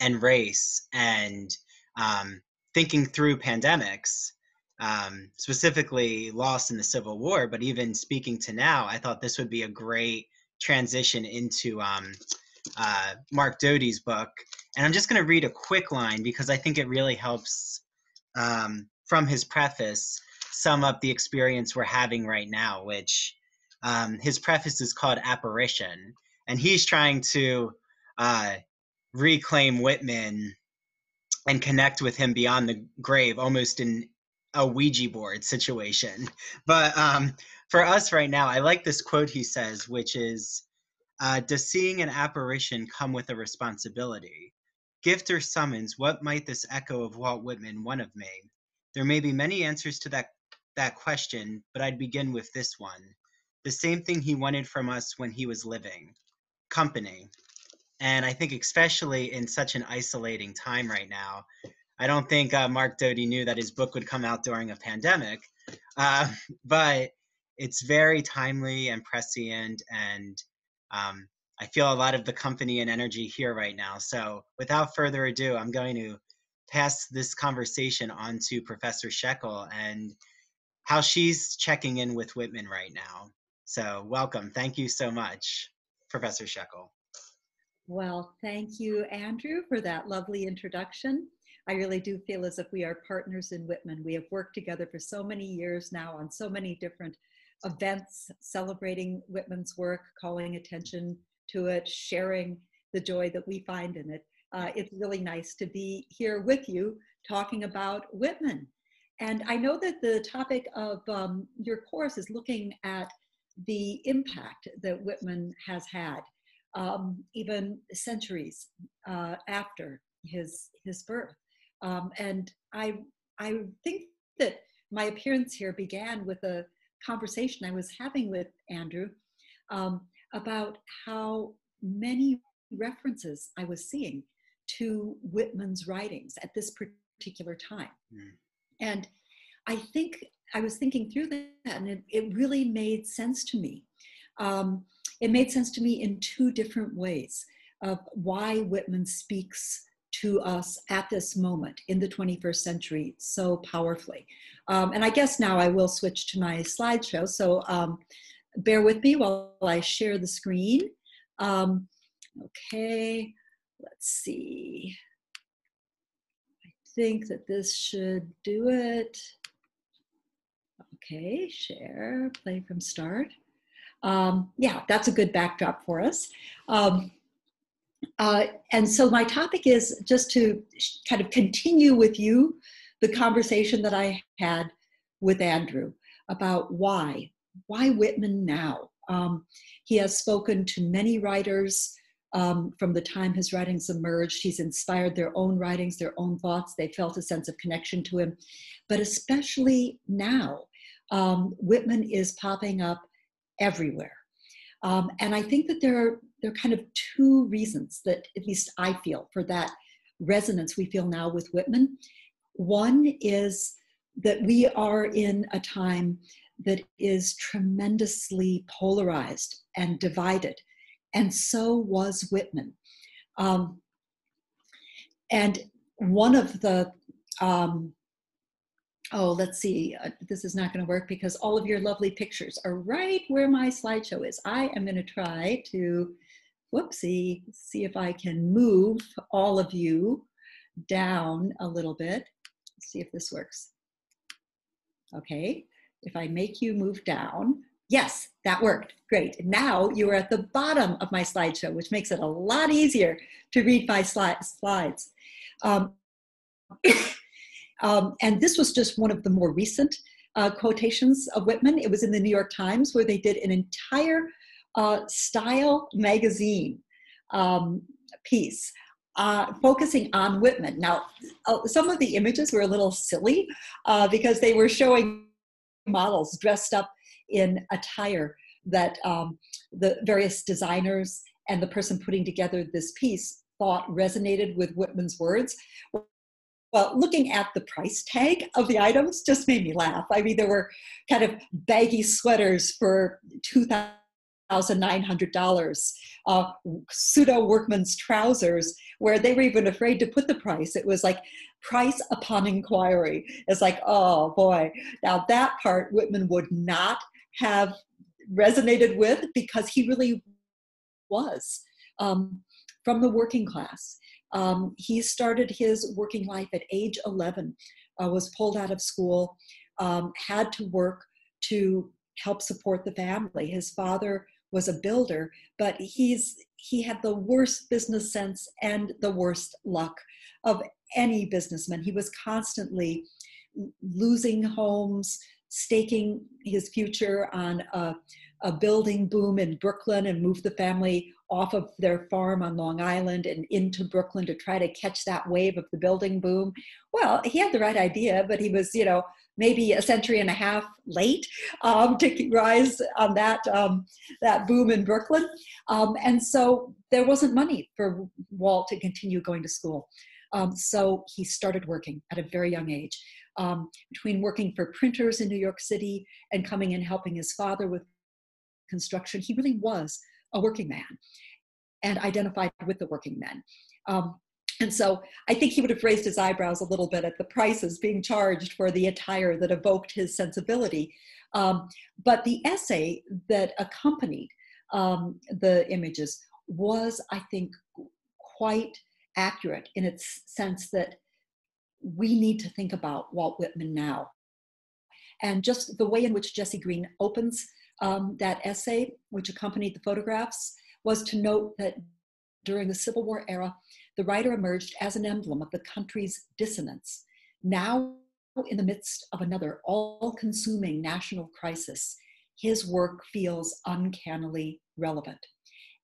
and 0.00 0.22
race 0.22 0.88
and 0.94 1.54
um, 2.00 2.40
thinking 2.72 3.04
through 3.04 3.36
pandemics, 3.36 4.32
um, 4.80 5.30
specifically 5.36 6.30
lost 6.30 6.70
in 6.70 6.76
the 6.76 6.82
Civil 6.82 7.18
War, 7.18 7.46
but 7.46 7.62
even 7.62 7.94
speaking 7.94 8.38
to 8.38 8.52
now, 8.52 8.86
I 8.86 8.98
thought 8.98 9.20
this 9.20 9.38
would 9.38 9.50
be 9.50 9.62
a 9.62 9.68
great 9.68 10.26
transition 10.60 11.24
into 11.24 11.80
um, 11.80 12.12
uh, 12.76 13.14
Mark 13.32 13.58
Doty's 13.58 14.00
book. 14.00 14.30
And 14.76 14.86
I'm 14.86 14.92
just 14.92 15.08
going 15.08 15.20
to 15.20 15.26
read 15.26 15.44
a 15.44 15.50
quick 15.50 15.92
line 15.92 16.22
because 16.22 16.48
I 16.48 16.56
think 16.56 16.78
it 16.78 16.88
really 16.88 17.14
helps 17.14 17.82
um, 18.36 18.88
from 19.06 19.26
his 19.26 19.44
preface 19.44 20.20
sum 20.50 20.84
up 20.84 21.00
the 21.00 21.10
experience 21.10 21.74
we're 21.74 21.84
having 21.84 22.26
right 22.26 22.48
now, 22.48 22.84
which 22.84 23.34
um, 23.82 24.18
his 24.20 24.38
preface 24.38 24.80
is 24.80 24.92
called 24.92 25.18
Apparition. 25.22 26.14
And 26.48 26.58
he's 26.58 26.86
trying 26.86 27.20
to 27.32 27.72
uh, 28.18 28.54
reclaim 29.12 29.80
Whitman 29.80 30.54
and 31.46 31.60
connect 31.60 32.00
with 32.00 32.16
him 32.16 32.32
beyond 32.32 32.68
the 32.68 32.84
grave, 33.00 33.38
almost 33.38 33.80
in 33.80 34.08
a 34.54 34.66
Ouija 34.66 35.08
board 35.08 35.44
situation. 35.44 36.28
But 36.66 36.96
um, 36.96 37.34
for 37.68 37.84
us 37.84 38.12
right 38.12 38.30
now, 38.30 38.48
I 38.48 38.58
like 38.58 38.84
this 38.84 39.00
quote 39.00 39.30
he 39.30 39.42
says, 39.42 39.88
which 39.88 40.16
is 40.16 40.64
uh, 41.20 41.40
Does 41.40 41.70
seeing 41.70 42.02
an 42.02 42.08
apparition 42.08 42.86
come 42.86 43.12
with 43.12 43.30
a 43.30 43.36
responsibility? 43.36 44.52
Gift 45.02 45.30
or 45.30 45.40
summons, 45.40 45.98
what 45.98 46.22
might 46.22 46.46
this 46.46 46.66
echo 46.70 47.02
of 47.02 47.16
Walt 47.16 47.42
Whitman 47.42 47.82
want 47.82 48.00
of 48.00 48.14
me? 48.14 48.28
There 48.94 49.04
may 49.04 49.20
be 49.20 49.32
many 49.32 49.64
answers 49.64 49.98
to 50.00 50.08
that, 50.10 50.26
that 50.76 50.94
question, 50.94 51.64
but 51.72 51.82
I'd 51.82 51.98
begin 51.98 52.32
with 52.32 52.52
this 52.52 52.78
one. 52.78 53.02
The 53.64 53.70
same 53.70 54.02
thing 54.02 54.20
he 54.20 54.34
wanted 54.34 54.68
from 54.68 54.88
us 54.88 55.18
when 55.18 55.30
he 55.30 55.46
was 55.46 55.64
living 55.64 56.14
company. 56.70 57.30
And 58.00 58.24
I 58.24 58.32
think, 58.32 58.52
especially 58.52 59.32
in 59.32 59.46
such 59.46 59.76
an 59.76 59.84
isolating 59.88 60.54
time 60.54 60.90
right 60.90 61.08
now, 61.08 61.44
I 62.02 62.08
don't 62.08 62.28
think 62.28 62.52
uh, 62.52 62.68
Mark 62.68 62.98
Doty 62.98 63.26
knew 63.26 63.44
that 63.44 63.56
his 63.56 63.70
book 63.70 63.94
would 63.94 64.08
come 64.08 64.24
out 64.24 64.42
during 64.42 64.72
a 64.72 64.76
pandemic, 64.76 65.40
uh, 65.96 66.28
but 66.64 67.10
it's 67.58 67.82
very 67.82 68.22
timely 68.22 68.88
and 68.88 69.04
prescient, 69.04 69.80
and 69.88 70.36
um, 70.90 71.28
I 71.60 71.66
feel 71.66 71.92
a 71.92 71.94
lot 71.94 72.16
of 72.16 72.24
the 72.24 72.32
company 72.32 72.80
and 72.80 72.90
energy 72.90 73.28
here 73.28 73.54
right 73.54 73.76
now. 73.76 73.98
So, 73.98 74.42
without 74.58 74.96
further 74.96 75.26
ado, 75.26 75.56
I'm 75.56 75.70
going 75.70 75.94
to 75.94 76.16
pass 76.68 77.06
this 77.06 77.34
conversation 77.34 78.10
on 78.10 78.40
to 78.48 78.60
Professor 78.62 79.06
Scheckel 79.06 79.68
and 79.72 80.10
how 80.82 81.00
she's 81.00 81.54
checking 81.54 81.98
in 81.98 82.16
with 82.16 82.34
Whitman 82.34 82.66
right 82.66 82.90
now. 82.92 83.30
So, 83.64 84.04
welcome. 84.08 84.50
Thank 84.52 84.76
you 84.76 84.88
so 84.88 85.12
much, 85.12 85.70
Professor 86.10 86.46
Scheckel. 86.46 86.88
Well, 87.86 88.34
thank 88.42 88.80
you, 88.80 89.04
Andrew, 89.04 89.62
for 89.68 89.80
that 89.82 90.08
lovely 90.08 90.46
introduction. 90.46 91.28
I 91.68 91.74
really 91.74 92.00
do 92.00 92.18
feel 92.18 92.44
as 92.44 92.58
if 92.58 92.66
we 92.72 92.84
are 92.84 93.02
partners 93.06 93.52
in 93.52 93.66
Whitman. 93.66 94.02
We 94.04 94.14
have 94.14 94.24
worked 94.30 94.54
together 94.54 94.88
for 94.90 94.98
so 94.98 95.22
many 95.22 95.44
years 95.44 95.92
now 95.92 96.16
on 96.16 96.30
so 96.30 96.48
many 96.48 96.76
different 96.80 97.16
events 97.64 98.30
celebrating 98.40 99.22
Whitman's 99.28 99.78
work, 99.78 100.00
calling 100.20 100.56
attention 100.56 101.16
to 101.50 101.66
it, 101.66 101.86
sharing 101.86 102.58
the 102.92 103.00
joy 103.00 103.30
that 103.30 103.46
we 103.46 103.64
find 103.66 103.96
in 103.96 104.10
it. 104.10 104.24
Uh, 104.52 104.70
it's 104.74 104.92
really 104.92 105.20
nice 105.20 105.54
to 105.54 105.66
be 105.66 106.06
here 106.10 106.40
with 106.40 106.68
you 106.68 106.96
talking 107.28 107.64
about 107.64 108.06
Whitman. 108.12 108.66
And 109.20 109.44
I 109.46 109.56
know 109.56 109.78
that 109.78 110.00
the 110.02 110.24
topic 110.28 110.66
of 110.74 111.00
um, 111.08 111.46
your 111.56 111.82
course 111.82 112.18
is 112.18 112.28
looking 112.28 112.74
at 112.84 113.08
the 113.68 114.00
impact 114.04 114.66
that 114.82 115.02
Whitman 115.04 115.54
has 115.64 115.84
had, 115.86 116.20
um, 116.74 117.22
even 117.34 117.78
centuries 117.92 118.66
uh, 119.08 119.36
after 119.46 120.00
his, 120.24 120.70
his 120.84 121.04
birth. 121.04 121.34
Um, 121.82 122.10
and 122.18 122.50
I, 122.72 122.98
I 123.38 123.60
think 123.84 124.02
that 124.38 124.60
my 124.90 125.04
appearance 125.04 125.54
here 125.54 125.72
began 125.72 126.24
with 126.24 126.42
a 126.44 126.64
conversation 127.04 127.66
I 127.66 127.72
was 127.72 127.90
having 127.98 128.30
with 128.30 128.48
Andrew 128.70 129.08
um, 129.70 130.02
about 130.32 130.78
how 131.04 131.54
many 131.82 132.40
references 132.70 133.50
I 133.58 133.64
was 133.64 133.88
seeing 133.88 134.22
to 134.78 135.16
Whitman's 135.22 135.88
writings 135.88 136.34
at 136.42 136.54
this 136.54 136.70
particular 136.70 137.56
time. 137.56 137.90
Mm. 138.14 138.30
And 138.80 139.08
I 139.66 139.76
think 139.76 140.24
I 140.54 140.60
was 140.60 140.76
thinking 140.76 141.10
through 141.10 141.28
that 141.28 141.48
and 141.64 141.88
it, 141.88 142.02
it 142.08 142.34
really 142.34 142.64
made 142.64 143.06
sense 143.06 143.44
to 143.46 143.58
me. 143.58 143.84
Um, 144.38 144.84
it 145.20 145.30
made 145.30 145.50
sense 145.50 145.70
to 145.72 145.82
me 145.82 146.02
in 146.02 146.20
two 146.20 146.52
different 146.52 146.94
ways 146.94 147.44
of 147.82 147.98
why 148.12 148.58
Whitman 148.60 149.06
speaks 149.06 149.84
to 150.20 150.40
us 150.40 150.80
at 150.90 151.08
this 151.10 151.36
moment 151.36 151.80
in 151.88 151.98
the 151.98 152.08
21st 152.08 152.56
century 152.56 153.14
so 153.18 153.58
powerfully. 153.58 154.26
Um, 154.68 154.92
and 154.92 155.04
I 155.04 155.10
guess 155.10 155.40
now 155.40 155.58
I 155.58 155.68
will 155.68 155.88
switch 155.88 156.28
to 156.32 156.40
my 156.40 156.58
slideshow. 156.58 157.28
So 157.28 157.62
um, 157.66 157.98
bear 158.58 158.82
with 158.82 159.02
me 159.02 159.16
while 159.16 159.56
I 159.62 159.80
share 159.80 160.18
the 160.18 160.26
screen. 160.26 160.90
Um, 161.38 161.88
okay, 162.44 163.32
let's 163.80 164.08
see. 164.08 164.96
I 166.64 166.70
think 166.94 167.28
that 167.28 167.46
this 167.46 167.76
should 167.76 168.30
do 168.44 168.68
it. 168.68 169.18
Okay, 170.94 171.48
share, 171.48 172.30
play 172.42 172.62
from 172.66 172.80
start. 172.80 173.28
Um, 174.02 174.50
yeah, 174.58 174.82
that's 174.88 175.08
a 175.08 175.12
good 175.12 175.32
backdrop 175.32 175.84
for 175.84 176.00
us. 176.00 176.28
Uh, 178.18 178.44
and 178.72 178.88
so 178.88 179.10
my 179.10 179.24
topic 179.24 179.66
is 179.66 180.02
just 180.04 180.30
to 180.32 180.62
kind 181.08 181.20
of 181.20 181.30
continue 181.30 181.94
with 181.94 182.18
you 182.18 182.58
the 183.00 183.08
conversation 183.08 183.82
that 183.82 183.94
I 183.94 184.22
had 184.38 184.70
with 185.20 185.40
Andrew 185.40 185.92
about 186.28 186.72
why, 186.72 187.30
why 187.66 187.90
Whitman 187.90 188.44
now? 188.44 188.90
Um, 189.08 189.44
he 189.84 189.96
has 189.96 190.18
spoken 190.18 190.64
to 190.66 190.88
many 190.88 191.18
writers 191.18 191.94
um, 192.34 192.72
from 192.78 192.92
the 192.92 193.00
time 193.00 193.34
his 193.34 193.52
writings 193.52 193.90
emerged. 193.90 194.42
He's 194.42 194.60
inspired 194.60 195.14
their 195.14 195.32
own 195.36 195.58
writings, 195.58 195.98
their 195.98 196.14
own 196.16 196.38
thoughts. 196.38 196.74
They 196.76 196.88
felt 196.88 197.18
a 197.18 197.22
sense 197.22 197.48
of 197.48 197.58
connection 197.58 198.02
to 198.04 198.18
him. 198.18 198.36
But 198.88 199.00
especially 199.00 199.98
now, 200.08 200.64
um, 201.10 201.54
Whitman 201.58 202.04
is 202.04 202.32
popping 202.32 202.80
up 202.80 203.02
everywhere. 203.60 204.16
Um, 204.82 205.10
and 205.20 205.34
I 205.34 205.42
think 205.42 205.68
that 205.68 205.80
there 205.80 206.06
are 206.06 206.20
there 206.42 206.50
are 206.50 206.54
kind 206.54 206.74
of 206.74 206.84
two 207.16 207.46
reasons 207.46 208.00
that 208.04 208.26
at 208.36 208.46
least 208.46 208.72
I 208.78 208.94
feel 209.04 209.28
for 209.32 209.44
that 209.44 209.70
resonance 210.20 210.76
we 210.76 210.86
feel 210.86 211.06
now 211.06 211.28
with 211.28 211.48
Whitman. 211.52 211.96
One 212.54 213.14
is 213.20 213.74
that 214.16 214.42
we 214.42 214.66
are 214.66 215.06
in 215.06 215.46
a 215.52 215.60
time 215.60 216.18
that 216.64 216.82
is 216.98 217.34
tremendously 217.36 218.64
polarized 218.68 219.62
and 219.76 219.98
divided, 219.98 220.56
and 221.14 221.32
so 221.32 221.76
was 221.76 222.28
Whitman. 222.30 222.74
Um, 223.38 223.80
and 225.30 225.58
one 225.96 226.34
of 226.34 226.60
the 226.60 226.92
um, 227.40 227.94
oh, 229.12 229.32
let's 229.32 229.58
see, 229.58 229.96
uh, 230.02 230.10
this 230.28 230.44
is 230.44 230.54
not 230.54 230.72
going 230.72 230.84
to 230.84 230.88
work 230.88 231.06
because 231.08 231.36
all 231.36 231.58
of 231.58 231.66
your 231.66 231.80
lovely 231.80 232.10
pictures 232.10 232.58
are 232.64 232.76
right 232.76 233.22
where 233.28 233.48
my 233.48 233.68
slideshow 233.68 234.26
is. 234.26 234.40
I 234.44 234.70
am 234.74 234.84
going 234.84 234.96
to 234.96 235.02
try 235.02 235.62
to, 235.70 236.14
whoopsie, 236.74 237.42
see 237.52 237.84
if 237.84 237.96
I 237.96 238.12
can 238.12 238.52
move 238.52 239.00
all 239.30 239.58
of 239.58 239.72
you 239.72 240.24
down 240.88 241.52
a 241.60 241.66
little 241.66 241.94
bit. 241.94 242.24
Let's 242.76 242.90
see 242.90 243.00
if 243.00 243.10
this 243.12 243.30
works. 243.32 243.70
Okay, 245.14 245.66
if 246.02 246.16
I 246.16 246.26
make 246.28 246.62
you 246.62 246.74
move 246.74 247.04
down, 247.04 247.62
yes, 247.90 248.28
that 248.44 248.62
worked. 248.62 248.94
Great. 249.08 249.36
Now 249.44 249.90
you 249.90 250.08
are 250.10 250.14
at 250.14 250.30
the 250.30 250.44
bottom 250.54 250.96
of 251.00 251.12
my 251.12 251.22
slideshow, 251.22 251.72
which 251.72 251.90
makes 251.90 252.10
it 252.10 252.20
a 252.20 252.26
lot 252.26 252.70
easier 252.70 253.18
to 253.52 253.62
read 253.62 253.86
my 253.86 254.02
slides. 254.02 255.10
Um, 255.62 255.92
Um, 257.82 258.14
and 258.22 258.40
this 258.40 258.56
was 258.56 258.72
just 258.72 258.98
one 258.98 259.10
of 259.10 259.22
the 259.22 259.30
more 259.30 259.52
recent 259.52 259.94
uh, 260.36 260.50
quotations 260.50 261.28
of 261.34 261.46
Whitman. 261.46 261.78
It 261.78 261.90
was 261.90 262.04
in 262.04 262.12
the 262.12 262.20
New 262.20 262.30
York 262.30 262.50
Times 262.56 262.94
where 262.94 263.04
they 263.04 263.18
did 263.18 263.36
an 263.38 263.50
entire 263.50 264.28
uh, 264.76 265.00
style 265.08 265.88
magazine 265.94 266.78
um, 267.32 267.82
piece 268.24 268.72
uh, 269.16 269.52
focusing 269.60 270.08
on 270.12 270.40
Whitman. 270.40 270.78
Now, 270.78 271.02
uh, 271.46 271.66
some 271.66 271.90
of 271.90 271.98
the 271.98 272.16
images 272.16 272.52
were 272.52 272.62
a 272.62 272.66
little 272.66 272.90
silly 272.90 273.46
uh, 273.86 274.08
because 274.08 274.40
they 274.40 274.54
were 274.54 274.68
showing 274.68 275.26
models 275.86 276.38
dressed 276.38 276.72
up 276.72 276.90
in 277.28 277.64
attire 277.72 278.36
that 278.64 278.98
um, 279.04 279.38
the 279.72 279.98
various 280.04 280.44
designers 280.44 281.22
and 281.48 281.62
the 281.62 281.66
person 281.66 281.98
putting 281.98 282.24
together 282.24 282.64
this 282.72 282.92
piece 282.92 283.42
thought 283.58 283.88
resonated 283.88 284.56
with 284.56 284.74
Whitman's 284.74 285.18
words. 285.18 285.56
Well, 286.72 286.98
looking 286.98 287.32
at 287.32 287.48
the 287.54 287.60
price 287.62 288.02
tag 288.06 288.48
of 288.56 288.66
the 288.66 288.78
items 288.78 289.22
just 289.22 289.46
made 289.46 289.64
me 289.64 289.74
laugh. 289.74 290.06
I 290.10 290.22
mean, 290.22 290.36
there 290.36 290.48
were 290.48 290.70
kind 291.10 291.22
of 291.22 291.34
baggy 291.52 292.02
sweaters 292.02 292.74
for 292.76 293.20
$2,900, 294.60 295.92
uh, 296.26 296.52
pseudo 296.90 297.44
workman's 297.44 297.96
trousers, 297.96 298.74
where 298.98 299.18
they 299.18 299.34
were 299.34 299.42
even 299.42 299.66
afraid 299.66 299.98
to 300.00 300.06
put 300.06 300.28
the 300.28 300.34
price. 300.36 300.76
It 300.76 300.86
was 300.86 301.02
like 301.02 301.18
price 301.62 302.00
upon 302.10 302.46
inquiry. 302.46 303.24
It's 303.48 303.60
like, 303.60 303.80
oh 303.86 304.32
boy. 304.36 304.72
Now, 305.02 305.24
that 305.28 305.56
part 305.62 305.92
Whitman 305.92 306.28
would 306.28 306.50
not 306.50 306.98
have 307.36 307.74
resonated 308.32 308.96
with 308.96 309.26
because 309.34 309.68
he 309.68 309.88
really 309.88 310.22
was 311.10 311.62
um, 311.98 312.40
from 312.84 313.00
the 313.00 313.10
working 313.10 313.46
class. 313.46 313.98
Um, 314.32 314.74
he 314.78 315.02
started 315.02 315.50
his 315.50 315.94
working 315.96 316.26
life 316.26 316.48
at 316.54 316.62
age 316.72 316.98
11, 317.04 317.54
uh, 318.02 318.08
was 318.08 318.34
pulled 318.36 318.56
out 318.56 318.70
of 318.70 318.80
school, 318.80 319.36
um, 319.78 320.12
had 320.26 320.52
to 320.52 320.68
work 320.68 321.04
to 321.42 321.90
help 322.18 322.40
support 322.40 322.84
the 322.84 322.92
family. 322.92 323.48
His 323.48 323.70
father 323.70 324.26
was 324.52 324.68
a 324.68 324.74
builder, 324.74 325.32
but 325.58 325.74
he's 325.80 326.36
he 326.56 326.82
had 326.82 327.02
the 327.02 327.14
worst 327.14 327.68
business 327.70 328.12
sense 328.12 328.48
and 328.62 328.92
the 329.00 329.10
worst 329.10 329.56
luck 329.64 329.94
of 330.44 330.62
any 330.94 331.26
businessman. 331.26 331.82
He 331.82 331.90
was 331.90 332.10
constantly 332.10 333.04
losing 333.82 334.42
homes, 334.42 335.18
staking 335.48 336.20
his 336.44 336.68
future 336.68 337.28
on 337.34 337.62
a, 337.72 337.94
a 338.42 338.52
building 338.52 339.08
boom 339.08 339.38
in 339.38 339.56
Brooklyn 339.56 340.06
and 340.06 340.22
moved 340.22 340.44
the 340.44 340.52
family 340.52 341.12
off 341.30 341.54
of 341.54 341.70
their 341.78 342.06
farm 342.10 342.42
on 342.42 342.56
Long 342.56 342.80
Island 342.80 343.26
and 343.26 343.46
into 343.50 343.84
Brooklyn 343.84 344.26
to 344.26 344.34
try 344.34 344.58
to 344.58 344.72
catch 344.74 345.04
that 345.04 345.28
wave 345.28 345.56
of 345.56 345.64
the 345.72 345.78
building 345.78 346.20
boom. 346.20 346.52
Well, 346.92 347.22
he 347.24 347.38
had 347.38 347.52
the 347.52 347.58
right 347.58 347.76
idea, 347.76 348.24
but 348.28 348.38
he 348.38 348.50
was, 348.50 348.74
you 348.74 348.84
know, 348.84 349.02
maybe 349.38 349.72
a 349.72 349.82
century 349.82 350.20
and 350.20 350.30
a 350.30 350.34
half 350.34 350.64
late 350.86 351.26
um, 351.62 351.96
to 351.98 352.30
rise 352.30 352.80
on 352.96 353.14
that 353.14 353.40
um, 353.52 353.84
that 354.20 354.46
boom 354.46 354.70
in 354.70 354.84
Brooklyn, 354.84 355.26
um, 355.68 355.96
and 356.02 356.22
so 356.22 356.74
there 356.90 357.06
wasn't 357.06 357.34
money 357.34 357.70
for 357.76 358.06
Walt 358.30 358.68
to 358.68 358.80
continue 358.80 359.20
going 359.20 359.42
to 359.42 359.48
school. 359.48 359.88
Um, 360.32 360.56
so 360.56 361.04
he 361.14 361.24
started 361.24 361.66
working 361.66 362.00
at 362.10 362.18
a 362.18 362.28
very 362.30 362.50
young 362.50 362.70
age. 362.70 362.98
Um, 363.38 363.70
between 363.90 364.20
working 364.20 364.52
for 364.54 364.72
printers 364.78 365.22
in 365.22 365.28
New 365.28 365.38
York 365.38 365.58
City 365.58 366.06
and 366.32 366.44
coming 366.44 366.74
and 366.74 366.84
helping 366.84 367.14
his 367.14 367.32
father 367.32 367.66
with 367.66 367.82
construction, 368.68 369.22
he 369.22 369.34
really 369.34 369.58
was 369.58 369.98
a 370.34 370.40
working 370.40 370.68
man 370.68 370.84
and 371.82 371.98
identified 371.98 372.50
with 372.66 372.78
the 372.78 372.86
working 372.86 373.18
men. 373.18 373.42
And 374.62 374.72
so 374.72 375.02
I 375.28 375.34
think 375.34 375.52
he 375.52 375.60
would 375.60 375.70
have 375.70 375.82
raised 375.82 376.04
his 376.04 376.18
eyebrows 376.18 376.60
a 376.60 376.66
little 376.66 376.88
bit 376.88 377.04
at 377.04 377.18
the 377.18 377.24
prices 377.24 377.78
being 377.78 378.00
charged 378.00 378.52
for 378.52 378.70
the 378.70 378.86
attire 378.86 379.36
that 379.40 379.50
evoked 379.50 379.92
his 379.92 380.16
sensibility. 380.16 380.94
Um, 381.34 381.68
but 382.04 382.22
the 382.22 382.40
essay 382.46 383.02
that 383.28 383.54
accompanied 383.58 384.28
um, 384.72 385.18
the 385.40 385.68
images 385.68 386.20
was, 386.46 387.04
I 387.10 387.20
think, 387.30 387.50
quite 388.38 388.78
accurate 389.16 389.68
in 389.74 389.84
its 389.84 390.22
sense 390.26 390.70
that 390.70 390.94
we 391.82 392.18
need 392.18 392.38
to 392.38 392.50
think 392.50 392.72
about 392.72 393.12
Walt 393.12 393.40
Whitman 393.40 393.74
now. 393.74 394.10
And 395.22 395.42
just 395.42 395.76
the 395.76 395.88
way 395.88 396.04
in 396.04 396.12
which 396.12 396.34
Jesse 396.34 396.58
Green 396.58 396.88
opens 397.00 397.44
um, 397.80 398.16
that 398.20 398.40
essay, 398.44 398.92
which 399.10 399.28
accompanied 399.28 399.74
the 399.74 399.80
photographs, 399.84 400.54
was 400.84 401.02
to 401.04 401.16
note 401.16 401.54
that 401.58 401.74
during 402.44 402.68
the 402.68 402.74
Civil 402.74 403.04
War 403.04 403.24
era, 403.28 403.54
the 403.96 404.04
writer 404.04 404.32
emerged 404.32 404.74
as 404.80 404.96
an 404.96 405.06
emblem 405.06 405.42
of 405.42 405.50
the 405.50 405.60
country's 405.60 406.26
dissonance. 406.38 407.04
Now, 407.42 407.94
in 408.48 408.56
the 408.56 408.62
midst 408.62 409.06
of 409.12 409.20
another 409.20 409.60
all 409.64 410.14
consuming 410.18 410.80
national 410.80 411.30
crisis, 411.38 411.96
his 412.38 412.66
work 412.66 413.04
feels 413.12 413.60
uncannily 413.66 414.60
relevant. 414.78 415.18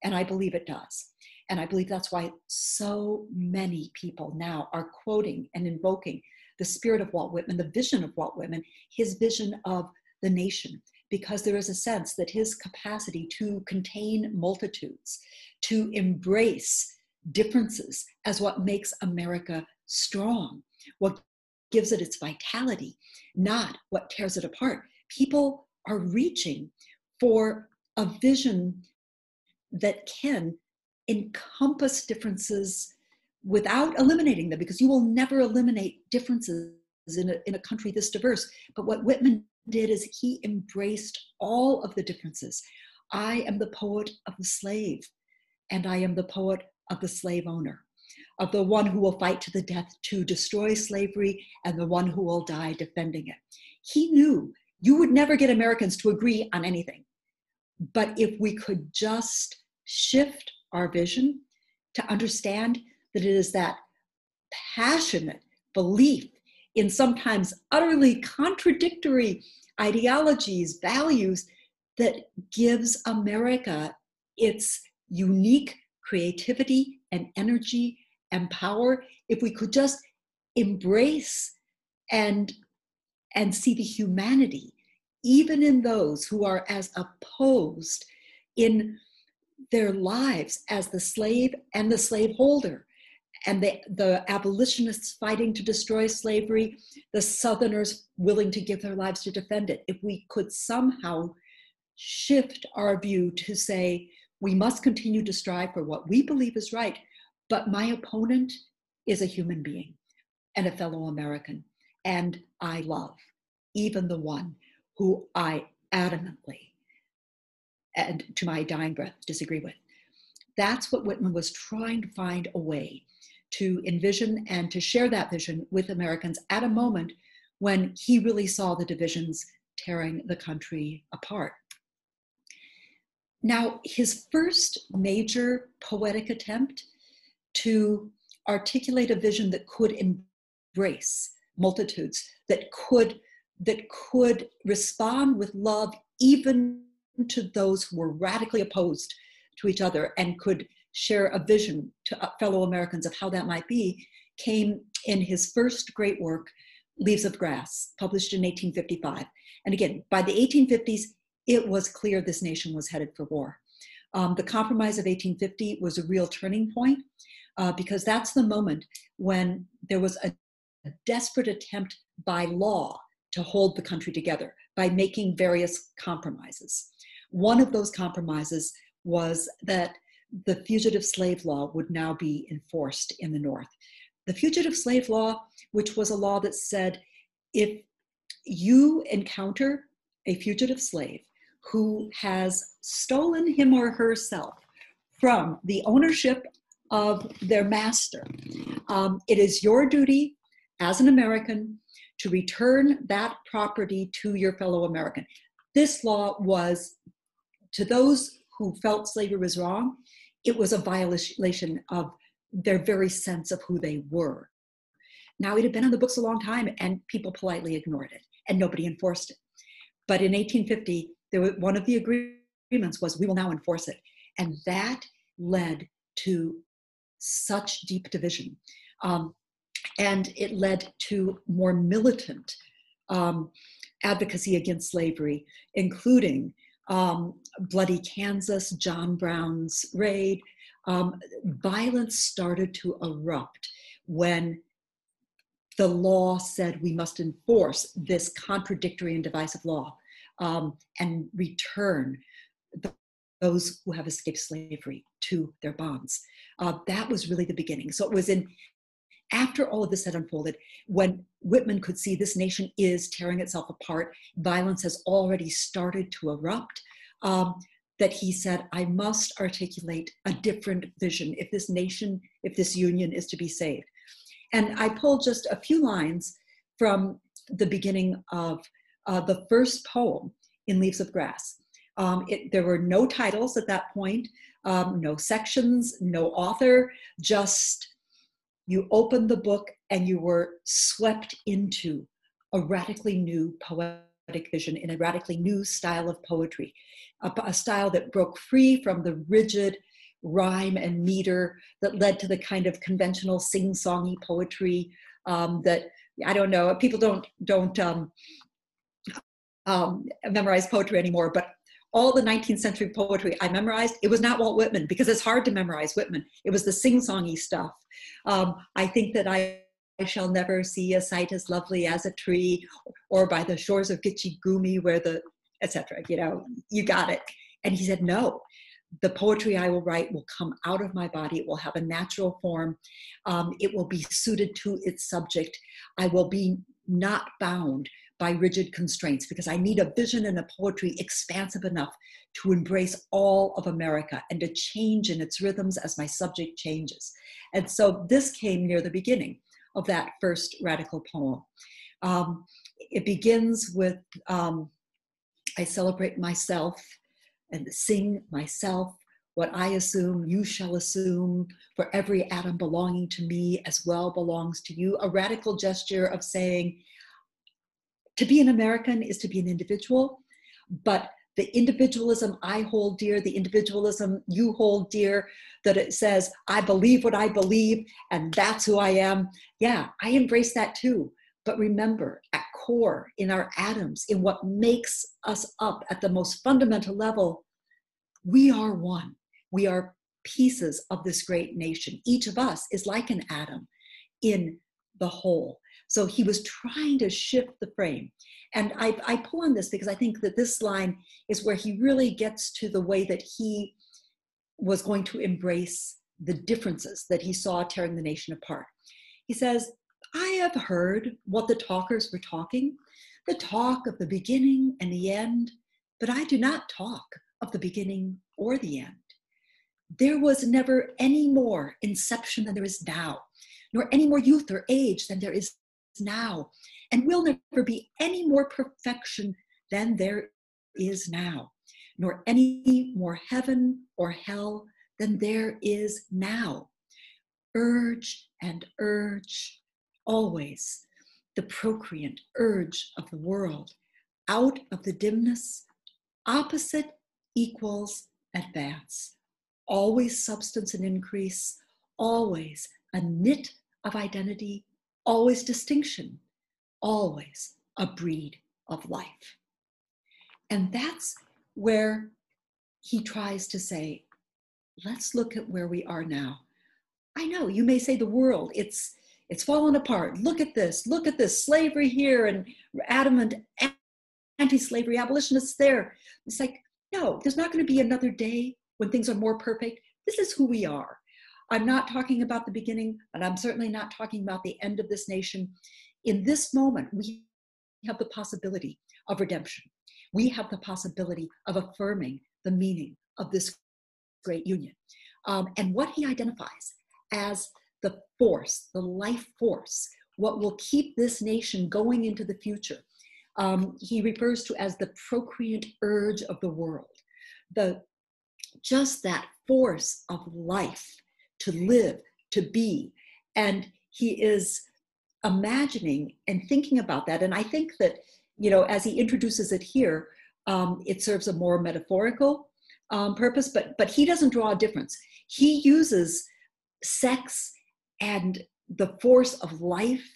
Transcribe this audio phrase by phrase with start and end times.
[0.02, 1.10] And I believe it does.
[1.50, 6.20] And I believe that's why so many people now are quoting and invoking
[6.58, 8.62] the spirit of Walt Whitman, the vision of Walt Whitman,
[8.94, 9.88] his vision of
[10.22, 15.20] the nation, because there is a sense that his capacity to contain multitudes,
[15.62, 16.97] to embrace
[17.32, 20.62] differences as what makes America strong,
[20.98, 21.20] what
[21.70, 22.96] gives it its vitality,
[23.34, 24.84] not what tears it apart.
[25.08, 26.70] People are reaching
[27.20, 28.82] for a vision
[29.72, 30.56] that can
[31.08, 32.94] encompass differences
[33.44, 36.72] without eliminating them, because you will never eliminate differences
[37.16, 38.50] in a, in a country this diverse.
[38.76, 42.62] But what Whitman did is he embraced all of the differences.
[43.12, 45.00] I am the poet of the slave,
[45.70, 47.84] and I am the poet of the slave owner,
[48.38, 52.06] of the one who will fight to the death to destroy slavery, and the one
[52.06, 53.36] who will die defending it.
[53.82, 57.04] He knew you would never get Americans to agree on anything.
[57.92, 61.40] But if we could just shift our vision
[61.94, 62.78] to understand
[63.14, 63.76] that it is that
[64.74, 65.40] passionate
[65.74, 66.28] belief
[66.74, 69.42] in sometimes utterly contradictory
[69.80, 71.46] ideologies, values
[71.96, 73.94] that gives America
[74.36, 75.74] its unique
[76.08, 77.98] creativity and energy
[78.32, 79.04] and power.
[79.28, 79.98] If we could just
[80.56, 81.52] embrace
[82.10, 82.52] and
[83.34, 84.72] and see the humanity
[85.24, 88.04] even in those who are as opposed
[88.56, 88.98] in
[89.70, 92.86] their lives as the slave and the slaveholder
[93.46, 96.78] and the, the abolitionists fighting to destroy slavery,
[97.12, 99.84] the Southerners willing to give their lives to defend it.
[99.86, 101.34] If we could somehow
[101.96, 104.08] shift our view to say,
[104.40, 106.98] we must continue to strive for what we believe is right,
[107.48, 108.52] but my opponent
[109.06, 109.94] is a human being
[110.56, 111.64] and a fellow American,
[112.04, 113.16] and I love,
[113.74, 114.54] even the one
[114.96, 116.72] who I adamantly
[117.96, 119.74] and to my dying breath disagree with.
[120.56, 123.04] That's what Whitman was trying to find a way
[123.50, 127.12] to envision and to share that vision with Americans at a moment
[127.58, 129.44] when he really saw the divisions
[129.76, 131.52] tearing the country apart.
[133.42, 136.84] Now, his first major poetic attempt
[137.54, 138.10] to
[138.48, 143.20] articulate a vision that could embrace multitudes, that could
[143.60, 146.82] that could respond with love even
[147.28, 149.12] to those who were radically opposed
[149.56, 153.46] to each other and could share a vision to uh, fellow Americans of how that
[153.46, 156.48] might be, came in his first great work,
[156.98, 159.24] Leaves of Grass, published in 1855.
[159.64, 161.02] And again, by the 1850s,
[161.48, 163.58] it was clear this nation was headed for war.
[164.14, 167.00] Um, the Compromise of 1850 was a real turning point
[167.56, 168.84] uh, because that's the moment
[169.16, 170.32] when there was a,
[170.86, 173.00] a desperate attempt by law
[173.32, 176.90] to hold the country together by making various compromises.
[177.30, 178.72] One of those compromises
[179.04, 179.94] was that
[180.46, 183.68] the fugitive slave law would now be enforced in the North.
[184.26, 187.00] The fugitive slave law, which was a law that said
[187.54, 187.80] if
[188.44, 189.84] you encounter
[190.26, 191.20] a fugitive slave
[191.70, 194.54] who has stolen him or herself
[195.20, 196.44] from the ownership
[196.90, 198.24] of their master,
[198.88, 200.36] um, it is your duty
[200.80, 201.78] as an American
[202.18, 205.26] to return that property to your fellow American.
[205.74, 206.96] This law was
[207.72, 209.96] to those who felt slavery was wrong,
[210.44, 212.10] it was a violation of
[212.52, 214.48] their very sense of who they were.
[215.38, 218.22] Now, it had been on the books a long time, and people politely ignored it,
[218.48, 219.36] and nobody enforced it.
[220.08, 224.00] But in 1850, there was, one of the agreements was we will now enforce it.
[224.38, 225.00] And that
[225.38, 225.88] led
[226.24, 226.56] to
[227.18, 228.56] such deep division.
[229.02, 229.34] Um,
[229.98, 232.54] and it led to more militant
[233.08, 233.50] um,
[234.04, 236.52] advocacy against slavery, including
[236.88, 237.34] um,
[237.70, 240.40] Bloody Kansas, John Brown's raid.
[240.86, 243.68] Um, violence started to erupt
[244.06, 244.62] when
[245.76, 249.96] the law said we must enforce this contradictory and divisive law
[250.40, 252.18] um, and return
[252.82, 252.92] the,
[253.40, 256.20] those who have escaped slavery to their bonds.
[256.58, 257.92] Uh, that was really the beginning.
[257.92, 258.48] So it was in
[259.32, 263.68] after all of this had unfolded, when Whitman could see this nation is tearing itself
[263.68, 266.80] apart, violence has already started to erupt,
[267.22, 267.56] um,
[267.98, 273.12] that he said, I must articulate a different vision if this nation, if this union
[273.12, 273.86] is to be saved.
[274.52, 276.38] And I pulled just a few lines
[276.78, 278.60] from the beginning of
[279.08, 280.30] uh, the first poem
[280.68, 281.56] in Leaves of Grass.
[281.96, 284.28] Um, it, there were no titles at that point,
[284.64, 287.88] um, no sections, no author, just
[288.66, 292.06] you opened the book and you were swept into
[292.52, 296.72] a radically new poetic vision in a radically new style of poetry,
[297.22, 299.76] a, a style that broke free from the rigid
[300.22, 304.90] rhyme and meter that led to the kind of conventional sing-songy poetry
[305.26, 305.86] um, that
[306.26, 306.74] I don't know.
[306.74, 308.10] People don't don't um,
[309.68, 311.48] um, memorize poetry anymore, but
[311.92, 315.44] all the 19th century poetry I memorized, it was not Walt Whitman because it's hard
[315.44, 316.24] to memorize Whitman.
[316.44, 317.70] It was the sing-songy stuff.
[318.26, 319.60] Um, I think that I,
[320.00, 322.66] I shall never see a sight as lovely as a tree,
[323.10, 325.22] or by the shores of Gitche Gumee, where the
[325.62, 326.02] etc.
[326.08, 327.22] You know, you got it.
[327.64, 328.40] And he said, no.
[329.02, 331.40] The poetry I will write will come out of my body.
[331.40, 332.78] It will have a natural form.
[333.26, 335.58] Um, it will be suited to its subject.
[335.98, 340.46] I will be not bound by rigid constraints because I need a vision and a
[340.58, 341.94] poetry expansive enough
[342.42, 347.12] to embrace all of America and to change in its rhythms as my subject changes.
[347.54, 349.40] And so this came near the beginning
[349.76, 351.42] of that first radical poem.
[352.02, 352.44] Um,
[352.90, 354.70] it begins with um,
[355.58, 356.80] I celebrate myself
[357.50, 358.94] and sing myself.
[359.34, 364.60] What I assume, you shall assume, for every atom belonging to me as well belongs
[364.62, 364.96] to you.
[365.00, 366.80] A radical gesture of saying,
[368.18, 370.20] to be an American is to be an individual,
[370.84, 375.28] but the individualism I hold dear, the individualism you hold dear,
[375.64, 379.28] that it says, I believe what I believe, and that's who I am.
[379.60, 381.12] Yeah, I embrace that too.
[381.44, 386.42] But remember, at core, in our atoms, in what makes us up at the most
[386.42, 387.44] fundamental level,
[388.24, 389.14] we are one.
[389.52, 392.00] We are pieces of this great nation.
[392.04, 393.68] Each of us is like an atom
[394.22, 394.58] in
[394.98, 395.60] the whole.
[395.88, 398.10] So he was trying to shift the frame.
[398.54, 400.98] And I, I pull on this because I think that this line
[401.28, 403.74] is where he really gets to the way that he
[404.58, 408.66] was going to embrace the differences that he saw tearing the nation apart.
[409.26, 409.72] He says,
[410.14, 412.76] I have heard what the talkers were talking,
[413.26, 415.52] the talk of the beginning and the end,
[416.00, 417.04] but I do not talk
[417.42, 418.94] of the beginning or the end.
[419.98, 423.20] There was never any more inception than there is now,
[423.72, 425.52] nor any more youth or age than there is
[426.00, 426.50] now,
[426.92, 429.34] and will never be any more perfection
[429.70, 430.30] than there
[430.76, 431.50] is now,
[431.98, 434.64] nor any more heaven or hell
[434.98, 436.68] than there is now.
[437.54, 439.60] Urge and urge
[440.06, 440.86] always
[441.36, 443.70] the procreant urge of the world
[444.28, 445.64] out of the dimness,
[446.26, 446.86] opposite
[447.34, 449.14] equals advance,
[449.66, 451.56] always substance and increase,
[451.98, 453.52] always a knit
[453.84, 454.64] of identity,
[455.08, 456.18] always distinction,
[456.82, 458.36] always a breed
[458.68, 459.38] of life.
[460.50, 461.16] And that's
[461.54, 462.10] where
[462.82, 464.04] he tries to say,
[464.84, 466.40] let's look at where we are now.
[467.16, 468.94] I know you may say the world, it's
[469.30, 470.18] it's fallen apart.
[470.18, 472.46] Look at this, look at this, slavery here and
[472.86, 473.34] adamant
[474.38, 475.96] anti-slavery abolitionists there.
[476.26, 476.62] It's like,
[476.94, 479.80] no, there's not going to be another day when things are more perfect.
[480.06, 480.96] This is who we are.
[481.50, 484.88] I'm not talking about the beginning, and I'm certainly not talking about the end of
[484.88, 485.48] this nation.
[486.04, 487.22] In this moment, we
[487.86, 489.64] have the possibility of redemption.
[490.12, 493.56] We have the possibility of affirming the meaning of this
[494.24, 494.74] great union.
[495.26, 496.74] Um, and what he identifies
[497.12, 497.48] as
[497.82, 502.78] the force, the life force, what will keep this nation going into the future,
[503.36, 506.86] um, he refers to as the procreant urge of the world.
[507.54, 507.82] The
[508.62, 510.84] just that force of life
[511.40, 512.00] to live,
[512.32, 512.92] to be.
[513.36, 514.62] And he is
[515.24, 517.22] imagining and thinking about that.
[517.22, 517.98] And I think that,
[518.36, 520.08] you know, as he introduces it here,
[520.46, 522.48] um, it serves a more metaphorical
[522.90, 524.96] um, purpose, but but he doesn't draw a difference.
[525.26, 526.26] He uses
[526.82, 527.52] sex
[528.00, 528.42] and
[528.76, 530.08] the force of life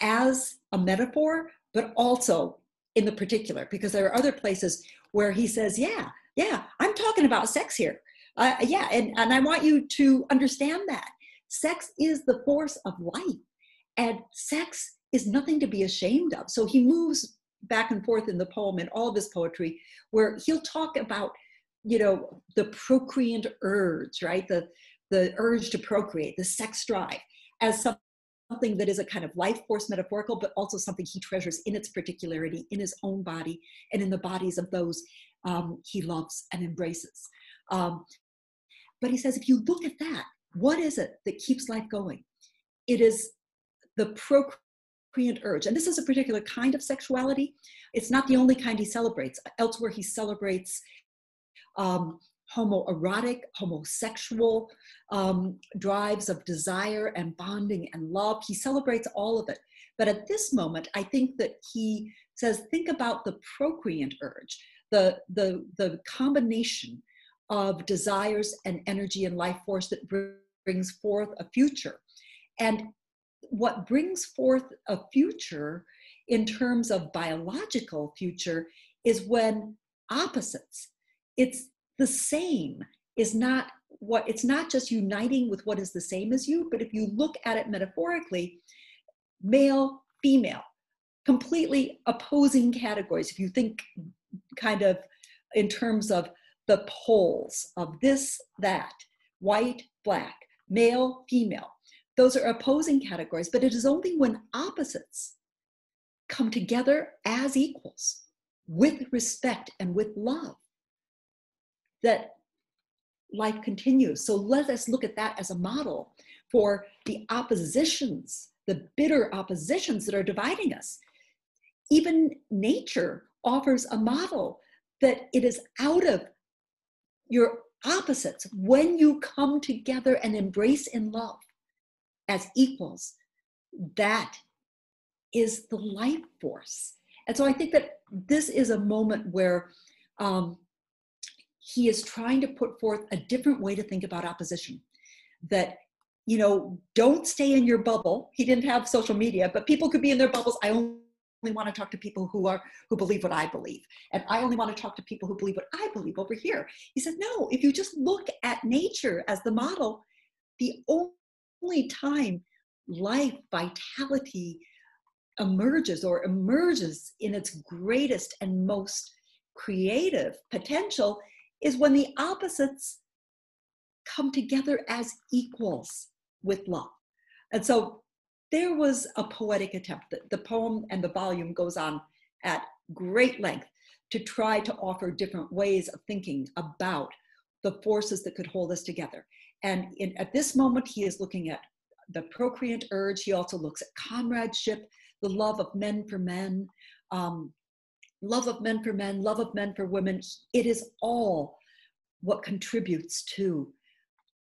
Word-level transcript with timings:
as 0.00 0.56
a 0.72 0.78
metaphor, 0.78 1.50
but 1.74 1.92
also 1.96 2.58
in 2.94 3.04
the 3.04 3.12
particular, 3.12 3.68
because 3.70 3.92
there 3.92 4.06
are 4.06 4.16
other 4.16 4.32
places 4.32 4.84
where 5.12 5.32
he 5.32 5.46
says, 5.46 5.78
Yeah, 5.78 6.08
yeah, 6.36 6.64
I'm 6.80 6.94
talking 6.94 7.24
about 7.24 7.48
sex 7.48 7.76
here. 7.76 8.00
Uh, 8.36 8.56
yeah, 8.62 8.88
and, 8.90 9.12
and 9.16 9.32
I 9.32 9.40
want 9.40 9.62
you 9.62 9.86
to 9.88 10.26
understand 10.30 10.82
that. 10.88 11.08
Sex 11.48 11.92
is 11.98 12.24
the 12.24 12.40
force 12.44 12.78
of 12.86 12.94
life, 12.98 13.36
and 13.98 14.20
sex 14.32 14.96
is 15.12 15.26
nothing 15.26 15.60
to 15.60 15.66
be 15.66 15.82
ashamed 15.82 16.32
of. 16.34 16.48
So 16.48 16.66
he 16.66 16.82
moves 16.82 17.36
back 17.64 17.90
and 17.90 18.04
forth 18.04 18.28
in 18.28 18.38
the 18.38 18.46
poem 18.46 18.78
and 18.78 18.88
all 18.90 19.08
of 19.08 19.14
his 19.14 19.28
poetry, 19.28 19.80
where 20.10 20.38
he'll 20.44 20.62
talk 20.62 20.96
about, 20.96 21.32
you 21.84 21.98
know, 21.98 22.42
the 22.56 22.64
procreant 22.66 23.46
urge, 23.62 24.22
right? 24.22 24.48
The 24.48 24.68
the 25.10 25.34
urge 25.36 25.68
to 25.68 25.78
procreate, 25.78 26.36
the 26.38 26.44
sex 26.44 26.86
drive, 26.86 27.20
as 27.60 27.82
something 27.82 28.78
that 28.78 28.88
is 28.88 28.98
a 28.98 29.04
kind 29.04 29.26
of 29.26 29.30
life 29.36 29.60
force 29.68 29.90
metaphorical, 29.90 30.36
but 30.36 30.52
also 30.56 30.78
something 30.78 31.06
he 31.06 31.20
treasures 31.20 31.60
in 31.66 31.76
its 31.76 31.90
particularity, 31.90 32.66
in 32.70 32.80
his 32.80 32.94
own 33.02 33.22
body, 33.22 33.60
and 33.92 34.00
in 34.00 34.08
the 34.08 34.16
bodies 34.16 34.56
of 34.56 34.70
those 34.70 35.02
um, 35.44 35.82
he 35.84 36.00
loves 36.00 36.46
and 36.52 36.62
embraces. 36.62 37.28
Um, 37.70 38.04
but 39.02 39.10
he 39.10 39.18
says, 39.18 39.36
if 39.36 39.48
you 39.48 39.62
look 39.66 39.84
at 39.84 39.98
that, 39.98 40.24
what 40.54 40.78
is 40.78 40.96
it 40.96 41.16
that 41.26 41.38
keeps 41.38 41.68
life 41.68 41.84
going? 41.90 42.24
It 42.86 43.00
is 43.00 43.32
the 43.96 44.06
procreant 44.06 45.40
urge. 45.42 45.66
And 45.66 45.76
this 45.76 45.88
is 45.88 45.98
a 45.98 46.04
particular 46.04 46.40
kind 46.40 46.74
of 46.74 46.82
sexuality. 46.82 47.54
It's 47.92 48.10
not 48.10 48.26
the 48.28 48.36
only 48.36 48.54
kind 48.54 48.78
he 48.78 48.84
celebrates. 48.84 49.40
Elsewhere, 49.58 49.90
he 49.90 50.02
celebrates 50.02 50.80
um, 51.76 52.20
homoerotic, 52.54 53.40
homosexual 53.56 54.70
um, 55.10 55.58
drives 55.78 56.28
of 56.28 56.44
desire 56.44 57.12
and 57.16 57.36
bonding 57.36 57.88
and 57.92 58.10
love. 58.10 58.42
He 58.46 58.54
celebrates 58.54 59.08
all 59.14 59.40
of 59.40 59.48
it. 59.48 59.58
But 59.98 60.08
at 60.08 60.28
this 60.28 60.52
moment, 60.52 60.88
I 60.94 61.02
think 61.02 61.38
that 61.38 61.54
he 61.72 62.12
says, 62.34 62.62
think 62.70 62.88
about 62.88 63.24
the 63.24 63.38
procreant 63.56 64.14
urge, 64.22 64.64
the, 64.90 65.18
the, 65.32 65.66
the 65.76 66.00
combination 66.06 67.02
of 67.52 67.84
desires 67.84 68.56
and 68.64 68.80
energy 68.86 69.26
and 69.26 69.36
life 69.36 69.58
force 69.66 69.88
that 69.88 70.08
brings 70.64 70.90
forth 71.02 71.28
a 71.38 71.44
future. 71.52 72.00
And 72.58 72.84
what 73.42 73.86
brings 73.86 74.24
forth 74.24 74.64
a 74.88 74.98
future 75.12 75.84
in 76.28 76.46
terms 76.46 76.90
of 76.90 77.12
biological 77.12 78.14
future 78.16 78.68
is 79.04 79.26
when 79.26 79.76
opposites, 80.10 80.88
it's 81.36 81.68
the 81.98 82.06
same 82.06 82.82
is 83.18 83.34
not 83.34 83.66
what 83.98 84.26
it's 84.26 84.44
not 84.44 84.70
just 84.70 84.90
uniting 84.90 85.50
with 85.50 85.60
what 85.66 85.78
is 85.78 85.92
the 85.92 86.00
same 86.00 86.32
as 86.32 86.48
you, 86.48 86.68
but 86.70 86.80
if 86.80 86.94
you 86.94 87.08
look 87.14 87.36
at 87.44 87.58
it 87.58 87.68
metaphorically, 87.68 88.60
male, 89.42 90.02
female, 90.22 90.62
completely 91.26 92.00
opposing 92.06 92.72
categories. 92.72 93.30
If 93.30 93.38
you 93.38 93.50
think 93.50 93.82
kind 94.56 94.80
of 94.80 94.98
in 95.54 95.68
terms 95.68 96.10
of 96.10 96.30
the 96.66 96.86
poles 96.88 97.72
of 97.76 97.98
this, 98.00 98.40
that, 98.58 98.92
white, 99.40 99.82
black, 100.04 100.36
male, 100.68 101.24
female. 101.28 101.72
Those 102.16 102.36
are 102.36 102.46
opposing 102.46 103.00
categories, 103.00 103.48
but 103.48 103.64
it 103.64 103.74
is 103.74 103.86
only 103.86 104.16
when 104.16 104.42
opposites 104.54 105.34
come 106.28 106.50
together 106.50 107.10
as 107.24 107.56
equals 107.56 108.22
with 108.66 109.06
respect 109.10 109.70
and 109.80 109.94
with 109.94 110.08
love 110.16 110.56
that 112.02 112.36
life 113.32 113.60
continues. 113.62 114.24
So 114.26 114.36
let 114.36 114.68
us 114.68 114.88
look 114.88 115.04
at 115.04 115.16
that 115.16 115.38
as 115.38 115.50
a 115.50 115.58
model 115.58 116.12
for 116.50 116.84
the 117.06 117.26
oppositions, 117.30 118.50
the 118.66 118.88
bitter 118.96 119.34
oppositions 119.34 120.04
that 120.06 120.14
are 120.14 120.22
dividing 120.22 120.74
us. 120.74 120.98
Even 121.90 122.30
nature 122.50 123.24
offers 123.44 123.84
a 123.86 123.96
model 123.96 124.60
that 125.00 125.28
it 125.32 125.44
is 125.44 125.60
out 125.80 126.06
of 126.06 126.24
your 127.32 127.60
opposites, 127.84 128.46
when 128.52 128.98
you 128.98 129.18
come 129.20 129.58
together 129.60 130.14
and 130.22 130.36
embrace 130.36 130.86
in 130.88 131.10
love 131.10 131.38
as 132.28 132.46
equals, 132.54 133.14
that 133.96 134.34
is 135.34 135.66
the 135.68 135.76
life 135.76 136.20
force. 136.40 136.94
And 137.26 137.34
so 137.36 137.46
I 137.46 137.52
think 137.54 137.72
that 137.72 138.00
this 138.10 138.50
is 138.50 138.68
a 138.68 138.78
moment 138.78 139.32
where 139.32 139.70
um, 140.18 140.58
he 141.58 141.88
is 141.88 142.02
trying 142.02 142.42
to 142.42 142.48
put 142.48 142.78
forth 142.78 143.06
a 143.12 143.16
different 143.16 143.60
way 143.60 143.74
to 143.76 143.82
think 143.82 144.04
about 144.04 144.26
opposition. 144.26 144.82
That, 145.48 145.78
you 146.26 146.36
know, 146.36 146.78
don't 146.94 147.26
stay 147.26 147.54
in 147.54 147.64
your 147.64 147.78
bubble. 147.78 148.30
He 148.34 148.44
didn't 148.44 148.64
have 148.64 148.86
social 148.86 149.16
media, 149.16 149.50
but 149.52 149.66
people 149.66 149.88
could 149.88 150.02
be 150.02 150.10
in 150.10 150.18
their 150.18 150.28
bubbles. 150.28 150.58
I 150.62 150.68
only 150.68 150.98
want 151.50 151.66
to 151.66 151.78
talk 151.78 151.90
to 151.90 151.98
people 151.98 152.28
who 152.32 152.46
are 152.46 152.62
who 152.88 152.96
believe 152.96 153.24
what 153.24 153.32
I 153.32 153.46
believe, 153.46 153.82
and 154.12 154.24
I 154.28 154.42
only 154.42 154.56
want 154.56 154.74
to 154.74 154.80
talk 154.80 154.94
to 154.96 155.02
people 155.02 155.28
who 155.28 155.36
believe 155.36 155.56
what 155.56 155.66
I 155.74 155.88
believe 155.92 156.18
over 156.18 156.34
here. 156.34 156.68
He 156.94 157.00
said, 157.00 157.14
no. 157.18 157.48
If 157.50 157.62
you 157.62 157.72
just 157.72 157.96
look 157.96 158.28
at 158.44 158.62
nature 158.62 159.24
as 159.26 159.42
the 159.42 159.50
model, 159.50 160.06
the 160.60 160.84
only 160.88 161.88
time 161.88 162.42
life 162.86 163.34
vitality 163.50 164.60
emerges 165.40 166.04
or 166.04 166.24
emerges 166.24 167.12
in 167.20 167.34
its 167.34 167.62
greatest 167.62 168.36
and 168.40 168.66
most 168.66 169.12
creative 169.54 170.36
potential 170.50 171.18
is 171.62 171.76
when 171.76 171.92
the 171.92 172.08
opposites 172.18 173.00
come 174.04 174.30
together 174.32 174.80
as 174.88 175.12
equals 175.32 176.08
with 176.42 176.66
love. 176.66 176.88
And 177.52 177.64
so 177.64 178.01
there 178.52 178.74
was 178.74 179.06
a 179.16 179.24
poetic 179.24 179.74
attempt. 179.74 180.04
The, 180.10 180.20
the 180.30 180.38
poem 180.38 180.84
and 180.90 181.02
the 181.02 181.08
volume 181.08 181.54
goes 181.54 181.76
on 181.76 182.00
at 182.44 182.62
great 182.92 183.40
length 183.40 183.66
to 184.10 184.18
try 184.20 184.60
to 184.60 184.74
offer 184.74 185.10
different 185.10 185.50
ways 185.50 185.88
of 185.88 186.00
thinking 186.06 186.46
about 186.56 187.08
the 187.62 187.80
forces 187.82 188.22
that 188.22 188.34
could 188.34 188.46
hold 188.46 188.70
us 188.70 188.82
together. 188.82 189.26
And 189.64 189.86
in, 189.96 190.14
at 190.18 190.32
this 190.32 190.54
moment, 190.54 190.86
he 190.86 191.04
is 191.04 191.18
looking 191.18 191.48
at 191.48 191.60
the 192.12 192.22
procreant 192.22 192.84
urge. 192.90 193.22
He 193.22 193.32
also 193.32 193.56
looks 193.56 193.80
at 193.80 193.88
comradeship, 193.96 194.86
the 195.22 195.28
love 195.30 195.58
of 195.58 195.74
men 195.74 196.06
for 196.06 196.18
men, 196.18 196.68
um, 197.10 197.52
love 198.20 198.48
of 198.48 198.60
men 198.60 198.82
for 198.82 198.92
men, 198.92 199.22
love 199.22 199.38
of 199.38 199.54
men 199.54 199.72
for 199.74 199.86
women. 199.86 200.20
It 200.52 200.66
is 200.66 200.90
all 201.00 201.56
what 202.20 202.42
contributes 202.42 203.22
to 203.36 203.72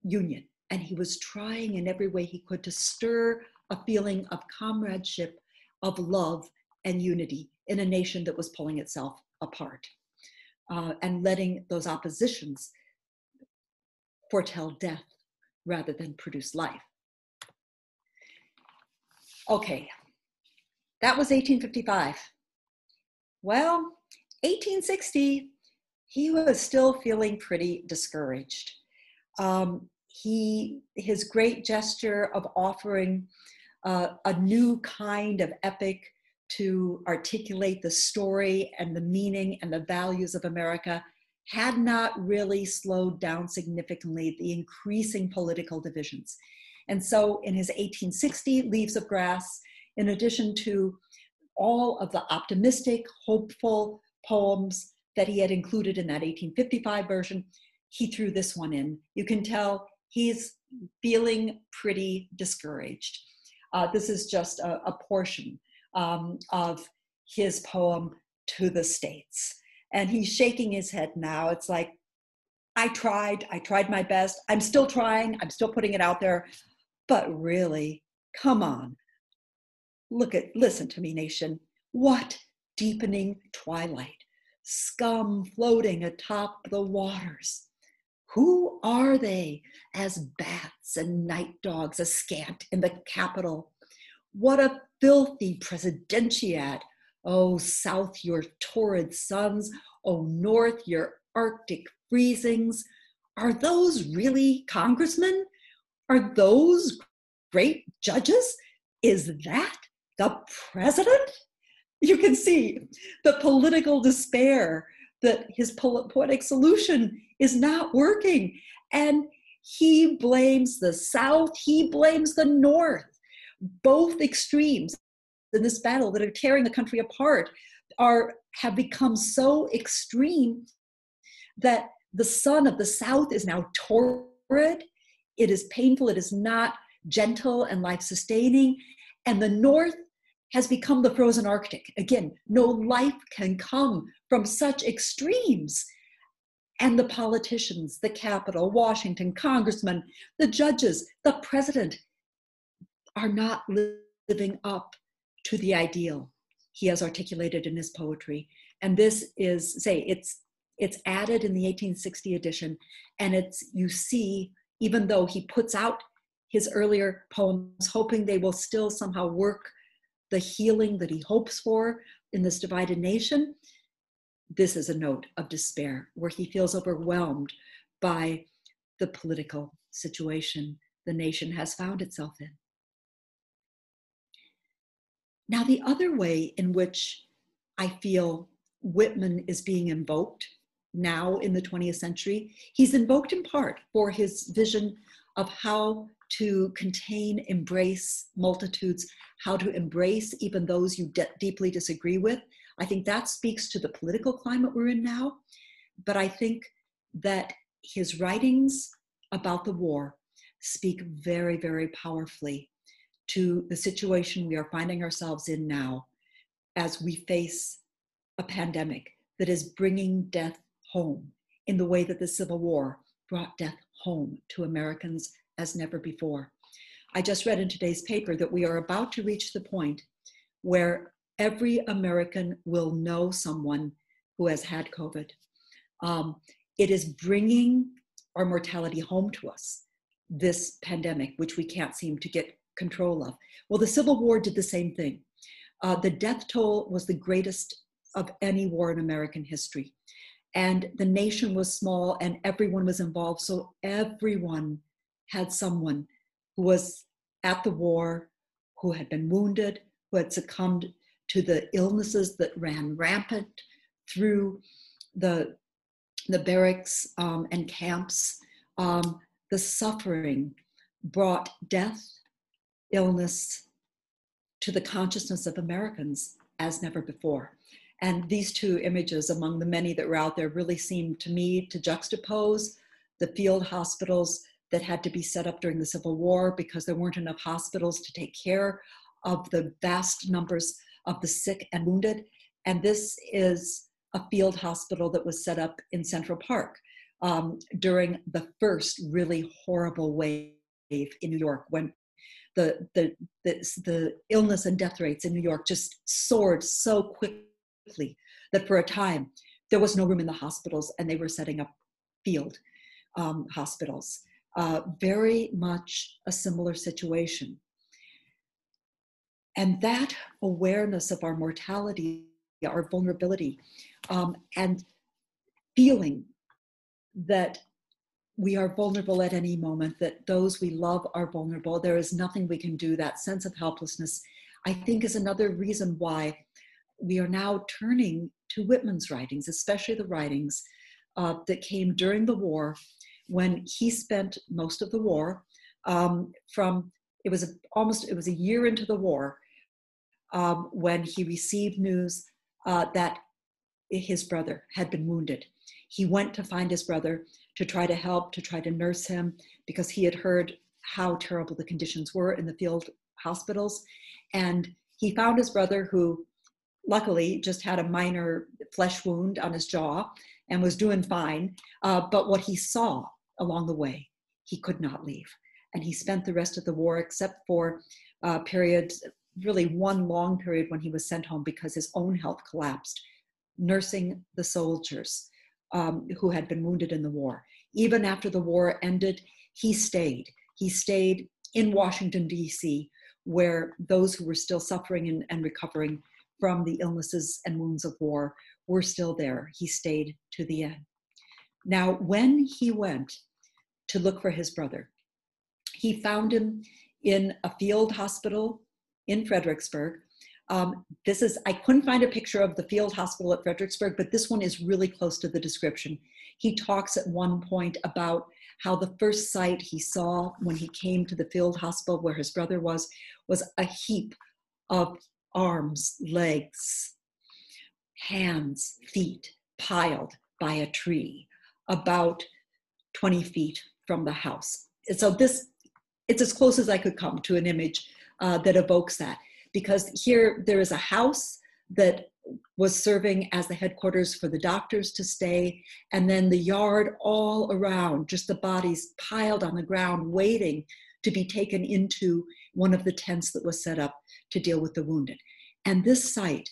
union. 0.03 0.45
And 0.71 0.81
he 0.81 0.95
was 0.95 1.19
trying 1.19 1.75
in 1.77 1.87
every 1.87 2.09
way 2.09 2.25
he 2.25 2.41
could 2.41 2.65
to 2.65 2.71
stir 2.71 3.43
a 3.71 3.79
feeling 3.85 4.27
of 4.31 4.41
comradeship, 4.57 5.39
of 5.83 5.99
love, 5.99 6.49
and 6.85 7.03
unity 7.03 7.51
in 7.69 7.81
a 7.81 7.85
nation 7.85 8.25
that 8.25 8.37
was 8.37 8.51
pulling 8.51 8.79
itself 8.79 9.21
apart 9.41 9.87
uh, 10.71 10.93
and 11.03 11.23
letting 11.23 11.65
those 11.69 11.87
oppositions 11.87 12.71
foretell 14.31 14.77
death 14.81 15.05
rather 15.67 15.93
than 15.93 16.15
produce 16.15 16.55
life. 16.55 16.81
Okay, 19.49 19.89
that 21.03 21.17
was 21.17 21.31
1855. 21.31 22.17
Well, 23.43 23.79
1860, 24.43 25.51
he 26.07 26.31
was 26.31 26.61
still 26.61 27.01
feeling 27.01 27.39
pretty 27.39 27.85
discouraged. 27.87 28.71
Um, 29.39 29.89
he, 30.09 30.81
his 30.97 31.25
great 31.25 31.65
gesture 31.65 32.31
of 32.35 32.47
offering 32.57 33.27
uh, 33.85 34.09
a 34.25 34.33
new 34.41 34.79
kind 34.81 35.41
of 35.41 35.53
epic 35.63 36.03
to 36.51 37.03
articulate 37.07 37.81
the 37.81 37.91
story 37.91 38.73
and 38.79 38.95
the 38.95 39.01
meaning 39.01 39.59
and 39.63 39.73
the 39.73 39.81
values 39.81 40.35
of 40.35 40.45
America 40.45 41.03
had 41.47 41.79
not 41.79 42.13
really 42.17 42.65
slowed 42.65 43.21
down 43.21 43.49
significantly 43.49 44.37
the 44.39 44.53
increasing 44.53 45.29
political 45.31 45.81
divisions. 45.81 46.37
And 46.89 47.03
so 47.03 47.41
in 47.45 47.55
his 47.55 47.69
1860 47.69 48.63
Leaves 48.63 48.97
of 48.97 49.07
Grass, 49.09 49.61
in 49.97 50.11
addition 50.11 50.55
to 50.57 50.97
all 51.57 51.99
of 51.99 52.11
the 52.13 52.23
optimistic, 52.33 53.05
hopeful 53.27 54.01
poems 54.27 54.95
that 55.17 55.29
he 55.29 55.39
had 55.39 55.51
included 55.51 55.99
in 55.99 56.07
that 56.07 56.23
1855 56.23 57.07
version, 57.07 57.45
he 57.89 58.07
threw 58.09 58.31
this 58.31 58.57
one 58.57 58.73
in. 58.73 58.99
You 59.15 59.25
can 59.25 59.43
tell 59.43 59.89
he's 60.09 60.55
feeling 61.03 61.61
pretty 61.73 62.29
discouraged. 62.37 63.19
Uh, 63.73 63.87
this 63.93 64.09
is 64.09 64.27
just 64.27 64.59
a, 64.61 64.81
a 64.85 64.99
portion 65.09 65.59
um, 65.95 66.39
of 66.51 66.87
his 67.27 67.61
poem 67.61 68.11
to 68.47 68.71
the 68.71 68.85
states. 68.85 69.55
And 69.93 70.09
he's 70.09 70.33
shaking 70.33 70.73
his 70.73 70.91
head 70.91 71.11
now. 71.17 71.49
It's 71.49 71.69
like, 71.69 71.91
I 72.77 72.89
tried, 72.89 73.47
I 73.51 73.59
tried 73.59 73.91
my 73.91 74.03
best. 74.03 74.41
I'm 74.49 74.61
still 74.61 74.87
trying, 74.87 75.37
I'm 75.43 75.51
still 75.51 75.73
putting 75.73 75.95
it 75.95 76.01
out 76.01 76.21
there. 76.21 76.47
But 77.09 77.29
really, 77.41 78.03
come 78.41 78.63
on. 78.63 78.97
Look 80.11 80.35
at, 80.35 80.55
listen 80.55 80.89
to 80.89 81.01
me, 81.01 81.13
nation. 81.13 81.59
What 81.93 82.39
deepening 82.77 83.37
twilight, 83.53 84.09
scum 84.63 85.45
floating 85.57 86.05
atop 86.05 86.61
the 86.71 86.81
waters. 86.81 87.67
Who 88.35 88.79
are 88.85 89.19
they 89.19 89.63
as 89.95 90.19
bats 90.39 90.97
and 90.97 91.27
night 91.27 91.55
dogs 91.63 91.99
askant 91.99 92.65
in 92.71 92.81
the 92.81 92.93
capital? 93.07 93.73
What 94.33 94.61
a 94.61 94.81
filthy 95.01 95.59
presidentiad! 95.59 96.81
Oh, 97.25 97.59
south, 97.59 98.19
your 98.23 98.45
torrid 98.61 99.13
suns. 99.15 99.71
Oh, 100.05 100.23
north, 100.23 100.87
your 100.87 101.15
arctic 101.35 101.85
freezings. 102.11 102.83
Are 103.37 103.53
those 103.53 104.07
really 104.15 104.65
congressmen? 104.69 105.47
Are 106.09 106.33
those 106.35 106.99
great 107.53 107.85
judges? 108.01 108.57
Is 109.03 109.33
that 109.45 109.77
the 110.19 110.37
president? 110.73 111.31
You 112.01 112.17
can 112.17 112.37
see 112.37 112.79
the 113.25 113.35
political 113.41 114.01
despair 114.01 114.87
that 115.23 115.47
his 115.55 115.73
poetic 115.73 116.43
solution 116.43 117.21
is 117.41 117.57
not 117.57 117.95
working. 117.95 118.59
And 118.93 119.25
he 119.63 120.17
blames 120.17 120.79
the 120.79 120.93
South, 120.93 121.51
he 121.59 121.91
blames 121.91 122.35
the 122.35 122.45
North. 122.45 123.05
Both 123.83 124.21
extremes 124.21 124.97
in 125.53 125.63
this 125.63 125.81
battle 125.81 126.11
that 126.13 126.23
are 126.23 126.31
tearing 126.31 126.65
the 126.65 126.71
country 126.71 126.99
apart 126.99 127.51
are 127.99 128.35
have 128.55 128.75
become 128.75 129.17
so 129.17 129.69
extreme 129.73 130.65
that 131.59 131.91
the 132.15 132.25
sun 132.25 132.67
of 132.67 132.79
the 132.79 132.87
South 132.87 133.33
is 133.33 133.47
now 133.47 133.67
torrid. 133.75 134.85
It 135.37 135.51
is 135.51 135.65
painful, 135.65 136.09
it 136.09 136.19
is 136.19 136.33
not 136.33 136.75
gentle 137.09 137.65
and 137.65 137.83
life 137.83 138.03
sustaining. 138.03 138.77
And 139.27 139.41
the 139.41 139.49
North 139.49 139.95
has 140.53 140.67
become 140.67 141.03
the 141.03 141.15
frozen 141.15 141.47
Arctic. 141.47 141.85
Again, 141.97 142.33
no 142.49 142.65
life 142.65 143.15
can 143.31 143.57
come 143.57 144.07
from 144.29 144.45
such 144.45 144.83
extremes. 144.83 145.85
And 146.81 146.99
the 146.99 147.05
politicians, 147.05 147.99
the 147.99 148.09
Capitol, 148.09 148.71
Washington, 148.71 149.33
congressmen, 149.33 150.03
the 150.39 150.47
judges, 150.47 151.07
the 151.25 151.35
president 151.43 151.99
are 153.17 153.29
not 153.29 153.63
living 154.29 154.59
up 154.65 154.97
to 155.45 155.59
the 155.59 155.75
ideal 155.75 156.31
he 156.73 156.87
has 156.87 157.03
articulated 157.03 157.67
in 157.67 157.77
his 157.77 157.91
poetry. 157.91 158.49
And 158.81 158.97
this 158.97 159.33
is, 159.37 159.83
say, 159.83 160.05
it's 160.07 160.41
it's 160.79 160.99
added 161.05 161.45
in 161.45 161.53
the 161.53 161.65
1860 161.65 162.35
edition, 162.35 162.79
and 163.19 163.35
it's 163.35 163.69
you 163.75 163.91
see, 163.91 164.51
even 164.81 165.07
though 165.07 165.27
he 165.27 165.47
puts 165.47 165.75
out 165.75 166.03
his 166.49 166.71
earlier 166.73 167.27
poems, 167.31 167.87
hoping 167.87 168.25
they 168.25 168.39
will 168.39 168.53
still 168.53 168.89
somehow 168.89 169.27
work 169.27 169.69
the 170.31 170.39
healing 170.39 170.97
that 170.99 171.11
he 171.11 171.23
hopes 171.27 171.61
for 171.61 172.01
in 172.33 172.43
this 172.43 172.59
divided 172.59 172.97
nation, 172.97 173.55
this 174.57 174.77
is 174.77 174.89
a 174.89 174.99
note 174.99 175.27
of 175.37 175.49
despair 175.49 176.09
where 176.15 176.31
he 176.31 176.45
feels 176.45 176.75
overwhelmed 176.75 177.53
by 178.01 178.45
the 178.99 179.07
political 179.07 179.73
situation 179.91 180.79
the 181.07 181.13
nation 181.13 181.53
has 181.53 181.75
found 181.75 182.03
itself 182.03 182.35
in. 182.41 182.51
Now, 185.49 185.65
the 185.65 185.83
other 185.85 186.17
way 186.17 186.55
in 186.57 186.73
which 186.73 187.25
I 187.79 187.89
feel 187.89 188.49
Whitman 188.83 189.45
is 189.49 189.63
being 189.63 189.89
invoked 189.89 190.47
now 190.95 191.39
in 191.39 191.53
the 191.53 191.63
20th 191.63 191.97
century, 191.97 192.55
he's 192.75 192.95
invoked 192.95 193.33
in 193.33 193.43
part 193.43 193.81
for 193.93 194.11
his 194.11 194.53
vision 194.55 194.97
of 195.37 195.49
how 195.49 196.09
to 196.39 196.71
contain, 196.77 197.45
embrace 197.49 198.29
multitudes, 198.37 199.07
how 199.45 199.57
to 199.57 199.71
embrace 199.71 200.35
even 200.41 200.67
those 200.67 200.99
you 200.99 201.07
de- 201.09 201.27
deeply 201.41 201.71
disagree 201.71 202.19
with. 202.19 202.41
I 202.81 202.87
think 202.87 203.05
that 203.05 203.29
speaks 203.29 203.69
to 203.71 203.79
the 203.79 203.91
political 203.91 204.33
climate 204.33 204.75
we're 204.75 204.89
in 204.89 205.03
now. 205.03 205.37
But 206.07 206.17
I 206.17 206.29
think 206.29 206.65
that 207.15 207.53
his 207.83 208.21
writings 208.21 208.91
about 209.33 209.65
the 209.65 209.73
war 209.73 210.17
speak 210.61 211.03
very, 211.03 211.57
very 211.57 211.89
powerfully 211.89 212.71
to 213.29 213.67
the 213.69 213.77
situation 213.77 214.49
we 214.49 214.57
are 214.57 214.69
finding 214.73 215.03
ourselves 215.03 215.49
in 215.49 215.67
now 215.67 216.07
as 216.77 217.01
we 217.01 217.17
face 217.29 217.81
a 218.39 218.43
pandemic 218.43 219.11
that 219.39 219.49
is 219.49 219.63
bringing 219.63 220.25
death 220.31 220.59
home 220.93 221.31
in 221.67 221.77
the 221.77 221.87
way 221.87 222.03
that 222.05 222.19
the 222.19 222.27
Civil 222.27 222.59
War 222.59 222.99
brought 223.29 223.57
death 223.59 223.77
home 224.03 224.39
to 224.49 224.65
Americans 224.65 225.33
as 225.59 225.77
never 225.77 225.99
before. 225.99 226.53
I 227.15 227.23
just 227.23 227.47
read 227.47 227.61
in 227.61 227.69
today's 227.69 228.03
paper 228.03 228.35
that 228.37 228.51
we 228.51 228.65
are 228.65 228.79
about 228.79 229.13
to 229.13 229.23
reach 229.23 229.53
the 229.53 229.61
point 229.61 230.03
where 230.63 231.13
every 231.41 231.79
American 231.89 232.57
will 232.67 232.93
know 232.93 233.31
someone 233.31 233.91
who 234.39 234.47
has 234.47 234.63
had 234.63 234.91
COVID. 234.91 235.31
Um, 236.03 236.37
it 236.79 236.91
is 236.91 237.07
bringing 237.07 237.89
our 238.37 238.45
mortality 238.45 239.01
home 239.01 239.31
to 239.33 239.49
us, 239.49 239.85
this 240.29 240.77
pandemic, 240.85 241.33
which 241.39 241.57
we 241.57 241.65
can't 241.65 241.97
seem 241.97 242.19
to 242.19 242.29
get 242.29 242.57
control 242.77 243.25
of. 243.25 243.35
Well, 243.69 243.79
the 243.79 243.87
Civil 243.87 244.21
War 244.21 244.39
did 244.39 244.55
the 244.55 244.63
same 244.63 244.95
thing. 244.95 245.21
Uh, 245.83 245.97
the 245.97 246.11
death 246.11 246.47
toll 246.47 246.89
was 246.91 247.07
the 247.07 247.15
greatest 247.15 247.85
of 248.15 248.31
any 248.43 248.67
war 248.67 248.93
in 248.93 249.01
American 249.01 249.45
history. 249.45 249.95
And 250.55 250.91
the 250.97 251.07
nation 251.07 251.55
was 251.55 251.79
small 251.79 252.19
and 252.21 252.39
everyone 252.45 252.85
was 252.85 253.01
involved. 253.01 253.41
So 253.41 253.73
everyone 253.83 254.79
had 255.29 255.53
someone 255.53 256.07
who 256.57 256.65
was 256.65 257.05
at 257.45 257.65
the 257.65 257.71
war, 257.71 258.29
who 258.83 258.93
had 258.93 259.09
been 259.09 259.29
wounded, 259.29 259.81
who 260.11 260.19
had 260.19 260.33
succumbed 260.33 260.93
to 261.31 261.43
the 261.43 261.69
illnesses 261.75 262.37
that 262.37 262.53
ran 262.57 262.97
rampant 262.97 263.49
through 264.13 264.61
the, 265.15 265.57
the 266.29 266.39
barracks 266.39 267.09
um, 267.19 267.47
and 267.53 267.69
camps. 267.69 268.39
Um, 268.79 269.21
the 269.51 269.59
suffering 269.59 270.55
brought 271.05 271.51
death, 271.69 272.05
illness 272.93 273.69
to 274.61 274.73
the 274.73 274.81
consciousness 274.81 275.47
of 275.47 275.57
Americans 275.59 276.37
as 276.59 276.83
never 276.83 277.01
before. 277.01 277.57
And 278.03 278.29
these 278.29 278.53
two 278.53 278.79
images, 278.79 279.31
among 279.31 279.59
the 279.59 279.67
many 279.67 279.93
that 279.95 280.09
were 280.09 280.17
out 280.17 280.37
there, 280.37 280.49
really 280.49 280.79
seemed 280.79 281.21
to 281.21 281.31
me 281.31 281.67
to 281.67 281.79
juxtapose 281.79 282.77
the 283.21 283.29
field 283.29 283.67
hospitals 283.67 284.43
that 284.73 284.83
had 284.83 285.03
to 285.05 285.11
be 285.11 285.23
set 285.23 285.47
up 285.47 285.61
during 285.61 285.79
the 285.79 285.87
Civil 285.87 286.17
War 286.17 286.53
because 286.57 286.87
there 286.87 286.95
weren't 286.95 287.17
enough 287.17 287.41
hospitals 287.41 288.01
to 288.01 288.13
take 288.13 288.35
care 288.43 288.81
of 289.25 289.49
the 289.51 289.73
vast 289.83 290.31
numbers 290.31 290.81
of 291.11 291.21
the 291.21 291.29
sick 291.29 291.67
and 291.73 291.85
wounded. 291.85 292.25
And 292.67 292.83
this 292.83 293.17
is 293.33 293.89
a 294.15 294.23
field 294.31 294.57
hospital 294.57 295.11
that 295.11 295.27
was 295.27 295.45
set 295.45 295.59
up 295.59 295.75
in 295.93 296.05
Central 296.05 296.39
Park 296.47 296.77
um, 297.23 297.59
during 297.79 298.19
the 298.33 298.49
first 298.61 299.01
really 299.11 299.51
horrible 299.65 300.15
wave 300.15 300.53
in 300.91 301.31
New 301.31 301.39
York 301.39 301.65
when 301.71 301.93
the, 302.57 302.89
the, 302.95 303.15
the, 303.45 303.55
the 303.85 304.13
illness 304.31 304.67
and 304.67 304.79
death 304.79 305.01
rates 305.01 305.25
in 305.25 305.33
New 305.33 305.43
York 305.43 305.67
just 305.67 306.01
soared 306.05 306.63
so 306.63 307.03
quickly 307.03 308.17
that 308.53 308.67
for 308.67 308.79
a 308.79 308.85
time 308.85 309.31
there 309.71 309.81
was 309.81 309.97
no 309.97 310.05
room 310.05 310.21
in 310.21 310.27
the 310.27 310.33
hospitals 310.33 310.93
and 310.99 311.09
they 311.09 311.17
were 311.17 311.29
setting 311.29 311.61
up 311.61 311.71
field 312.25 312.57
um, 313.17 313.47
hospitals. 313.53 314.21
Uh, 314.57 314.81
very 315.01 315.51
much 315.55 316.19
a 316.27 316.33
similar 316.33 316.75
situation. 316.75 317.57
And 319.57 319.81
that 319.81 320.15
awareness 320.43 321.11
of 321.11 321.25
our 321.25 321.37
mortality, 321.37 322.25
our 322.67 322.89
vulnerability, 322.89 323.59
um, 324.09 324.37
and 324.57 324.85
feeling 325.77 326.25
that 327.15 327.59
we 328.37 328.57
are 328.57 328.75
vulnerable 328.75 329.23
at 329.23 329.33
any 329.33 329.57
moment, 329.57 329.99
that 329.99 330.27
those 330.27 330.61
we 330.61 330.71
love 330.71 331.07
are 331.15 331.31
vulnerable, 331.31 331.79
there 331.79 331.99
is 331.99 332.13
nothing 332.13 332.49
we 332.49 332.57
can 332.57 332.77
do, 332.77 332.97
that 332.97 333.19
sense 333.19 333.45
of 333.45 333.55
helplessness, 333.57 334.23
I 334.67 334.73
think 334.73 335.05
is 335.05 335.17
another 335.17 335.51
reason 335.51 335.97
why 335.99 336.39
we 337.01 337.19
are 337.19 337.29
now 337.29 337.65
turning 337.79 338.31
to 338.51 338.65
Whitman's 338.65 339.11
writings, 339.11 339.49
especially 339.49 339.95
the 339.95 340.07
writings 340.07 340.63
uh, 341.17 341.35
that 341.47 341.61
came 341.63 341.95
during 341.95 342.25
the 342.25 342.37
war 342.37 342.77
when 343.29 343.65
he 343.65 343.91
spent 343.91 344.39
most 344.49 344.83
of 344.83 344.91
the 344.91 345.01
war 345.01 345.45
um, 345.87 346.33
from 346.53 346.91
it 347.25 347.31
was 347.31 347.59
almost 347.73 348.09
it 348.09 348.15
was 348.15 348.29
a 348.29 348.33
year 348.33 348.67
into 348.67 348.85
the 348.85 348.95
war 348.95 349.39
um, 350.33 350.69
when 350.73 351.03
he 351.03 351.25
received 351.25 351.79
news 351.79 352.25
uh, 352.67 352.87
that 352.95 353.19
his 353.91 354.25
brother 354.25 354.65
had 354.75 354.91
been 354.91 355.07
wounded 355.07 355.45
he 355.89 356.07
went 356.07 356.33
to 356.33 356.45
find 356.45 356.71
his 356.71 356.85
brother 356.85 357.27
to 357.57 357.65
try 357.65 357.87
to 357.87 357.95
help 357.95 358.33
to 358.33 358.41
try 358.41 358.61
to 358.61 358.71
nurse 358.71 359.07
him 359.07 359.37
because 359.67 359.91
he 359.91 360.05
had 360.05 360.15
heard 360.15 360.53
how 360.83 361.17
terrible 361.17 361.57
the 361.57 361.65
conditions 361.65 362.15
were 362.15 362.33
in 362.33 362.47
the 362.47 362.55
field 362.55 362.89
hospitals 363.17 363.85
and 364.33 364.69
he 364.99 365.15
found 365.15 365.37
his 365.37 365.51
brother 365.51 365.89
who 365.91 366.25
luckily 366.87 367.41
just 367.41 367.63
had 367.63 367.79
a 367.79 367.89
minor 367.89 368.47
flesh 368.73 369.05
wound 369.05 369.39
on 369.39 369.53
his 369.53 369.67
jaw 369.67 370.09
and 370.49 370.63
was 370.63 370.77
doing 370.77 371.03
fine 371.03 371.55
uh, 371.83 372.01
but 372.11 372.29
what 372.29 372.41
he 372.41 372.57
saw 372.57 373.05
along 373.41 373.67
the 373.67 373.75
way. 373.75 374.09
He 374.45 374.59
could 374.59 374.81
not 374.81 375.05
leave. 375.05 375.35
And 375.75 375.85
he 375.85 375.93
spent 375.93 376.25
the 376.25 376.33
rest 376.33 376.59
of 376.59 376.65
the 376.65 376.75
war, 376.75 376.99
except 376.99 377.47
for 377.47 377.81
uh, 378.23 378.41
periods, 378.41 379.05
really 379.45 379.67
one 379.67 380.09
long 380.09 380.39
period 380.39 380.67
when 380.69 380.81
he 380.81 380.91
was 380.91 381.09
sent 381.09 381.27
home 381.27 381.45
because 381.45 381.75
his 381.75 381.91
own 381.95 382.17
health 382.17 382.41
collapsed, 382.49 383.01
nursing 383.59 384.25
the 384.37 384.45
soldiers 384.45 385.31
um, 385.73 386.09
who 386.19 386.31
had 386.31 386.49
been 386.49 386.65
wounded 386.65 386.93
in 386.93 387.03
the 387.03 387.11
war. 387.11 387.45
Even 387.75 388.05
after 388.05 388.29
the 388.29 388.41
war 388.41 388.79
ended, 388.83 389.21
he 389.55 389.73
stayed. 389.73 390.27
He 390.57 390.69
stayed 390.69 391.29
in 391.55 391.73
Washington, 391.73 392.27
D.C., 392.27 392.91
where 393.25 393.77
those 393.79 394.15
who 394.15 394.25
were 394.25 394.35
still 394.35 394.61
suffering 394.61 395.09
and, 395.09 395.25
and 395.31 395.45
recovering 395.45 396.03
from 396.41 396.65
the 396.65 396.79
illnesses 396.81 397.41
and 397.47 397.59
wounds 397.59 397.85
of 397.85 397.95
war 398.01 398.35
were 398.67 398.83
still 398.83 399.15
there. 399.15 399.51
He 399.55 399.67
stayed 399.67 400.17
to 400.33 400.45
the 400.47 400.65
end. 400.65 400.87
Now, 401.65 401.93
when 401.95 402.47
he 402.59 402.71
went 402.71 403.13
to 403.91 403.99
look 403.99 404.23
for 404.23 404.31
his 404.31 404.51
brother. 404.51 404.89
He 405.81 406.03
found 406.03 406.31
him 406.31 406.63
in 407.03 407.35
a 407.43 407.51
field 407.59 407.93
hospital 407.93 408.61
in 409.07 409.25
Fredericksburg. 409.25 410.01
Um, 410.51 410.85
this 411.07 411.23
is, 411.23 411.39
I 411.47 411.55
couldn't 411.55 411.87
find 411.87 412.03
a 412.03 412.09
picture 412.09 412.43
of 412.43 412.55
the 412.55 412.65
field 412.65 412.93
hospital 412.93 413.33
at 413.33 413.43
Fredericksburg, 413.43 413.95
but 413.97 414.11
this 414.11 414.29
one 414.29 414.43
is 414.43 414.61
really 414.61 414.89
close 414.89 415.17
to 415.21 415.29
the 415.29 415.41
description. 415.41 415.99
He 416.37 416.55
talks 416.55 416.99
at 416.99 417.07
one 417.07 417.41
point 417.41 417.79
about 417.83 418.27
how 418.59 418.77
the 418.77 418.95
first 418.99 419.33
sight 419.33 419.63
he 419.63 419.79
saw 419.79 420.33
when 420.41 420.55
he 420.55 420.69
came 420.69 421.07
to 421.07 421.15
the 421.15 421.31
field 421.33 421.57
hospital 421.57 422.03
where 422.03 422.13
his 422.13 422.31
brother 422.31 422.61
was, 422.61 422.87
was 423.27 423.43
a 423.57 423.65
heap 423.65 424.15
of 424.69 424.99
arms, 425.35 425.97
legs, 426.13 426.95
hands, 427.97 428.77
feet 428.87 429.31
piled 429.59 430.13
by 430.41 430.53
a 430.53 430.71
tree 430.73 431.27
about 431.69 432.23
20 432.93 433.23
feet 433.23 433.63
from 433.87 434.05
the 434.05 434.13
house. 434.13 434.67
So 434.95 435.11
this, 435.11 435.47
it's 436.11 436.21
as 436.21 436.33
close 436.33 436.59
as 436.59 436.69
I 436.69 436.77
could 436.77 436.97
come 436.97 437.21
to 437.21 437.37
an 437.37 437.47
image 437.47 437.89
uh, 438.19 438.39
that 438.39 438.57
evokes 438.57 438.97
that. 438.97 439.19
Because 439.53 439.89
here 440.05 440.43
there 440.45 440.61
is 440.61 440.73
a 440.73 440.77
house 440.77 441.39
that 441.71 442.07
was 442.57 442.75
serving 442.83 443.29
as 443.33 443.47
the 443.47 443.55
headquarters 443.55 444.17
for 444.17 444.29
the 444.29 444.39
doctors 444.39 444.93
to 444.93 445.05
stay, 445.05 445.63
and 445.93 446.11
then 446.11 446.29
the 446.29 446.37
yard 446.37 446.97
all 447.01 447.53
around, 447.53 448.09
just 448.09 448.27
the 448.27 448.35
bodies 448.35 448.93
piled 449.01 449.45
on 449.45 449.55
the 449.55 449.63
ground, 449.63 450.11
waiting 450.11 450.65
to 451.05 451.13
be 451.13 451.25
taken 451.25 451.65
into 451.65 452.25
one 452.55 452.75
of 452.75 452.85
the 452.85 452.93
tents 452.93 453.31
that 453.33 453.45
was 453.45 453.63
set 453.63 453.79
up 453.79 453.95
to 454.33 454.41
deal 454.41 454.61
with 454.61 454.75
the 454.75 454.83
wounded. 454.83 455.19
And 455.65 455.85
this 455.85 456.13
sight 456.13 456.49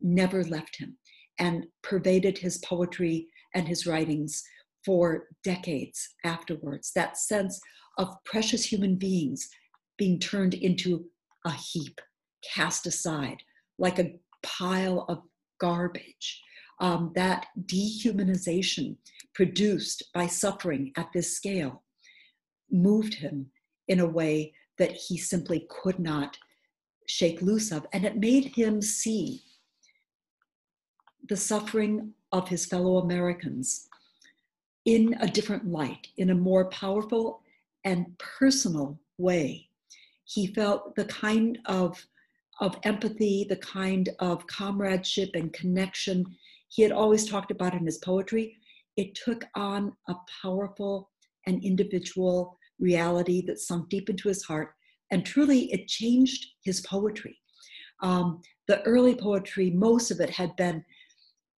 never 0.00 0.42
left 0.42 0.76
him 0.78 0.96
and 1.38 1.66
pervaded 1.82 2.38
his 2.38 2.58
poetry 2.58 3.28
and 3.54 3.68
his 3.68 3.86
writings 3.86 4.42
for 4.86 5.28
decades 5.44 6.08
afterwards. 6.24 6.92
That 6.94 7.18
sense 7.18 7.60
of 8.00 8.16
precious 8.24 8.64
human 8.64 8.96
beings 8.96 9.50
being 9.98 10.18
turned 10.18 10.54
into 10.54 11.04
a 11.44 11.52
heap, 11.52 12.00
cast 12.42 12.86
aside, 12.86 13.42
like 13.78 13.98
a 13.98 14.14
pile 14.42 15.04
of 15.08 15.22
garbage. 15.60 16.42
Um, 16.80 17.12
that 17.14 17.48
dehumanization 17.66 18.96
produced 19.34 20.02
by 20.14 20.26
suffering 20.26 20.92
at 20.96 21.12
this 21.12 21.36
scale 21.36 21.82
moved 22.70 23.12
him 23.12 23.50
in 23.86 24.00
a 24.00 24.08
way 24.08 24.54
that 24.78 24.92
he 24.92 25.18
simply 25.18 25.66
could 25.68 25.98
not 25.98 26.38
shake 27.06 27.42
loose 27.42 27.70
of. 27.70 27.86
And 27.92 28.06
it 28.06 28.16
made 28.16 28.46
him 28.56 28.80
see 28.80 29.42
the 31.28 31.36
suffering 31.36 32.14
of 32.32 32.48
his 32.48 32.64
fellow 32.64 32.96
Americans 32.96 33.88
in 34.86 35.18
a 35.20 35.26
different 35.28 35.68
light, 35.68 36.06
in 36.16 36.30
a 36.30 36.34
more 36.34 36.70
powerful 36.70 37.42
and 37.84 38.06
personal 38.18 38.98
way. 39.18 39.68
He 40.24 40.48
felt 40.48 40.94
the 40.96 41.06
kind 41.06 41.58
of, 41.66 42.06
of 42.60 42.78
empathy, 42.84 43.46
the 43.48 43.56
kind 43.56 44.08
of 44.18 44.46
comradeship 44.46 45.30
and 45.34 45.52
connection 45.52 46.24
he 46.68 46.82
had 46.82 46.92
always 46.92 47.28
talked 47.28 47.50
about 47.50 47.74
in 47.74 47.84
his 47.84 47.98
poetry. 47.98 48.56
It 48.96 49.14
took 49.14 49.44
on 49.54 49.92
a 50.08 50.14
powerful 50.42 51.10
and 51.46 51.62
individual 51.64 52.56
reality 52.78 53.44
that 53.46 53.58
sunk 53.58 53.88
deep 53.88 54.08
into 54.08 54.28
his 54.28 54.44
heart, 54.44 54.74
and 55.10 55.26
truly 55.26 55.72
it 55.72 55.88
changed 55.88 56.46
his 56.62 56.80
poetry. 56.82 57.36
Um, 58.02 58.40
the 58.68 58.82
early 58.82 59.16
poetry, 59.16 59.70
most 59.70 60.10
of 60.10 60.20
it 60.20 60.30
had 60.30 60.54
been 60.56 60.84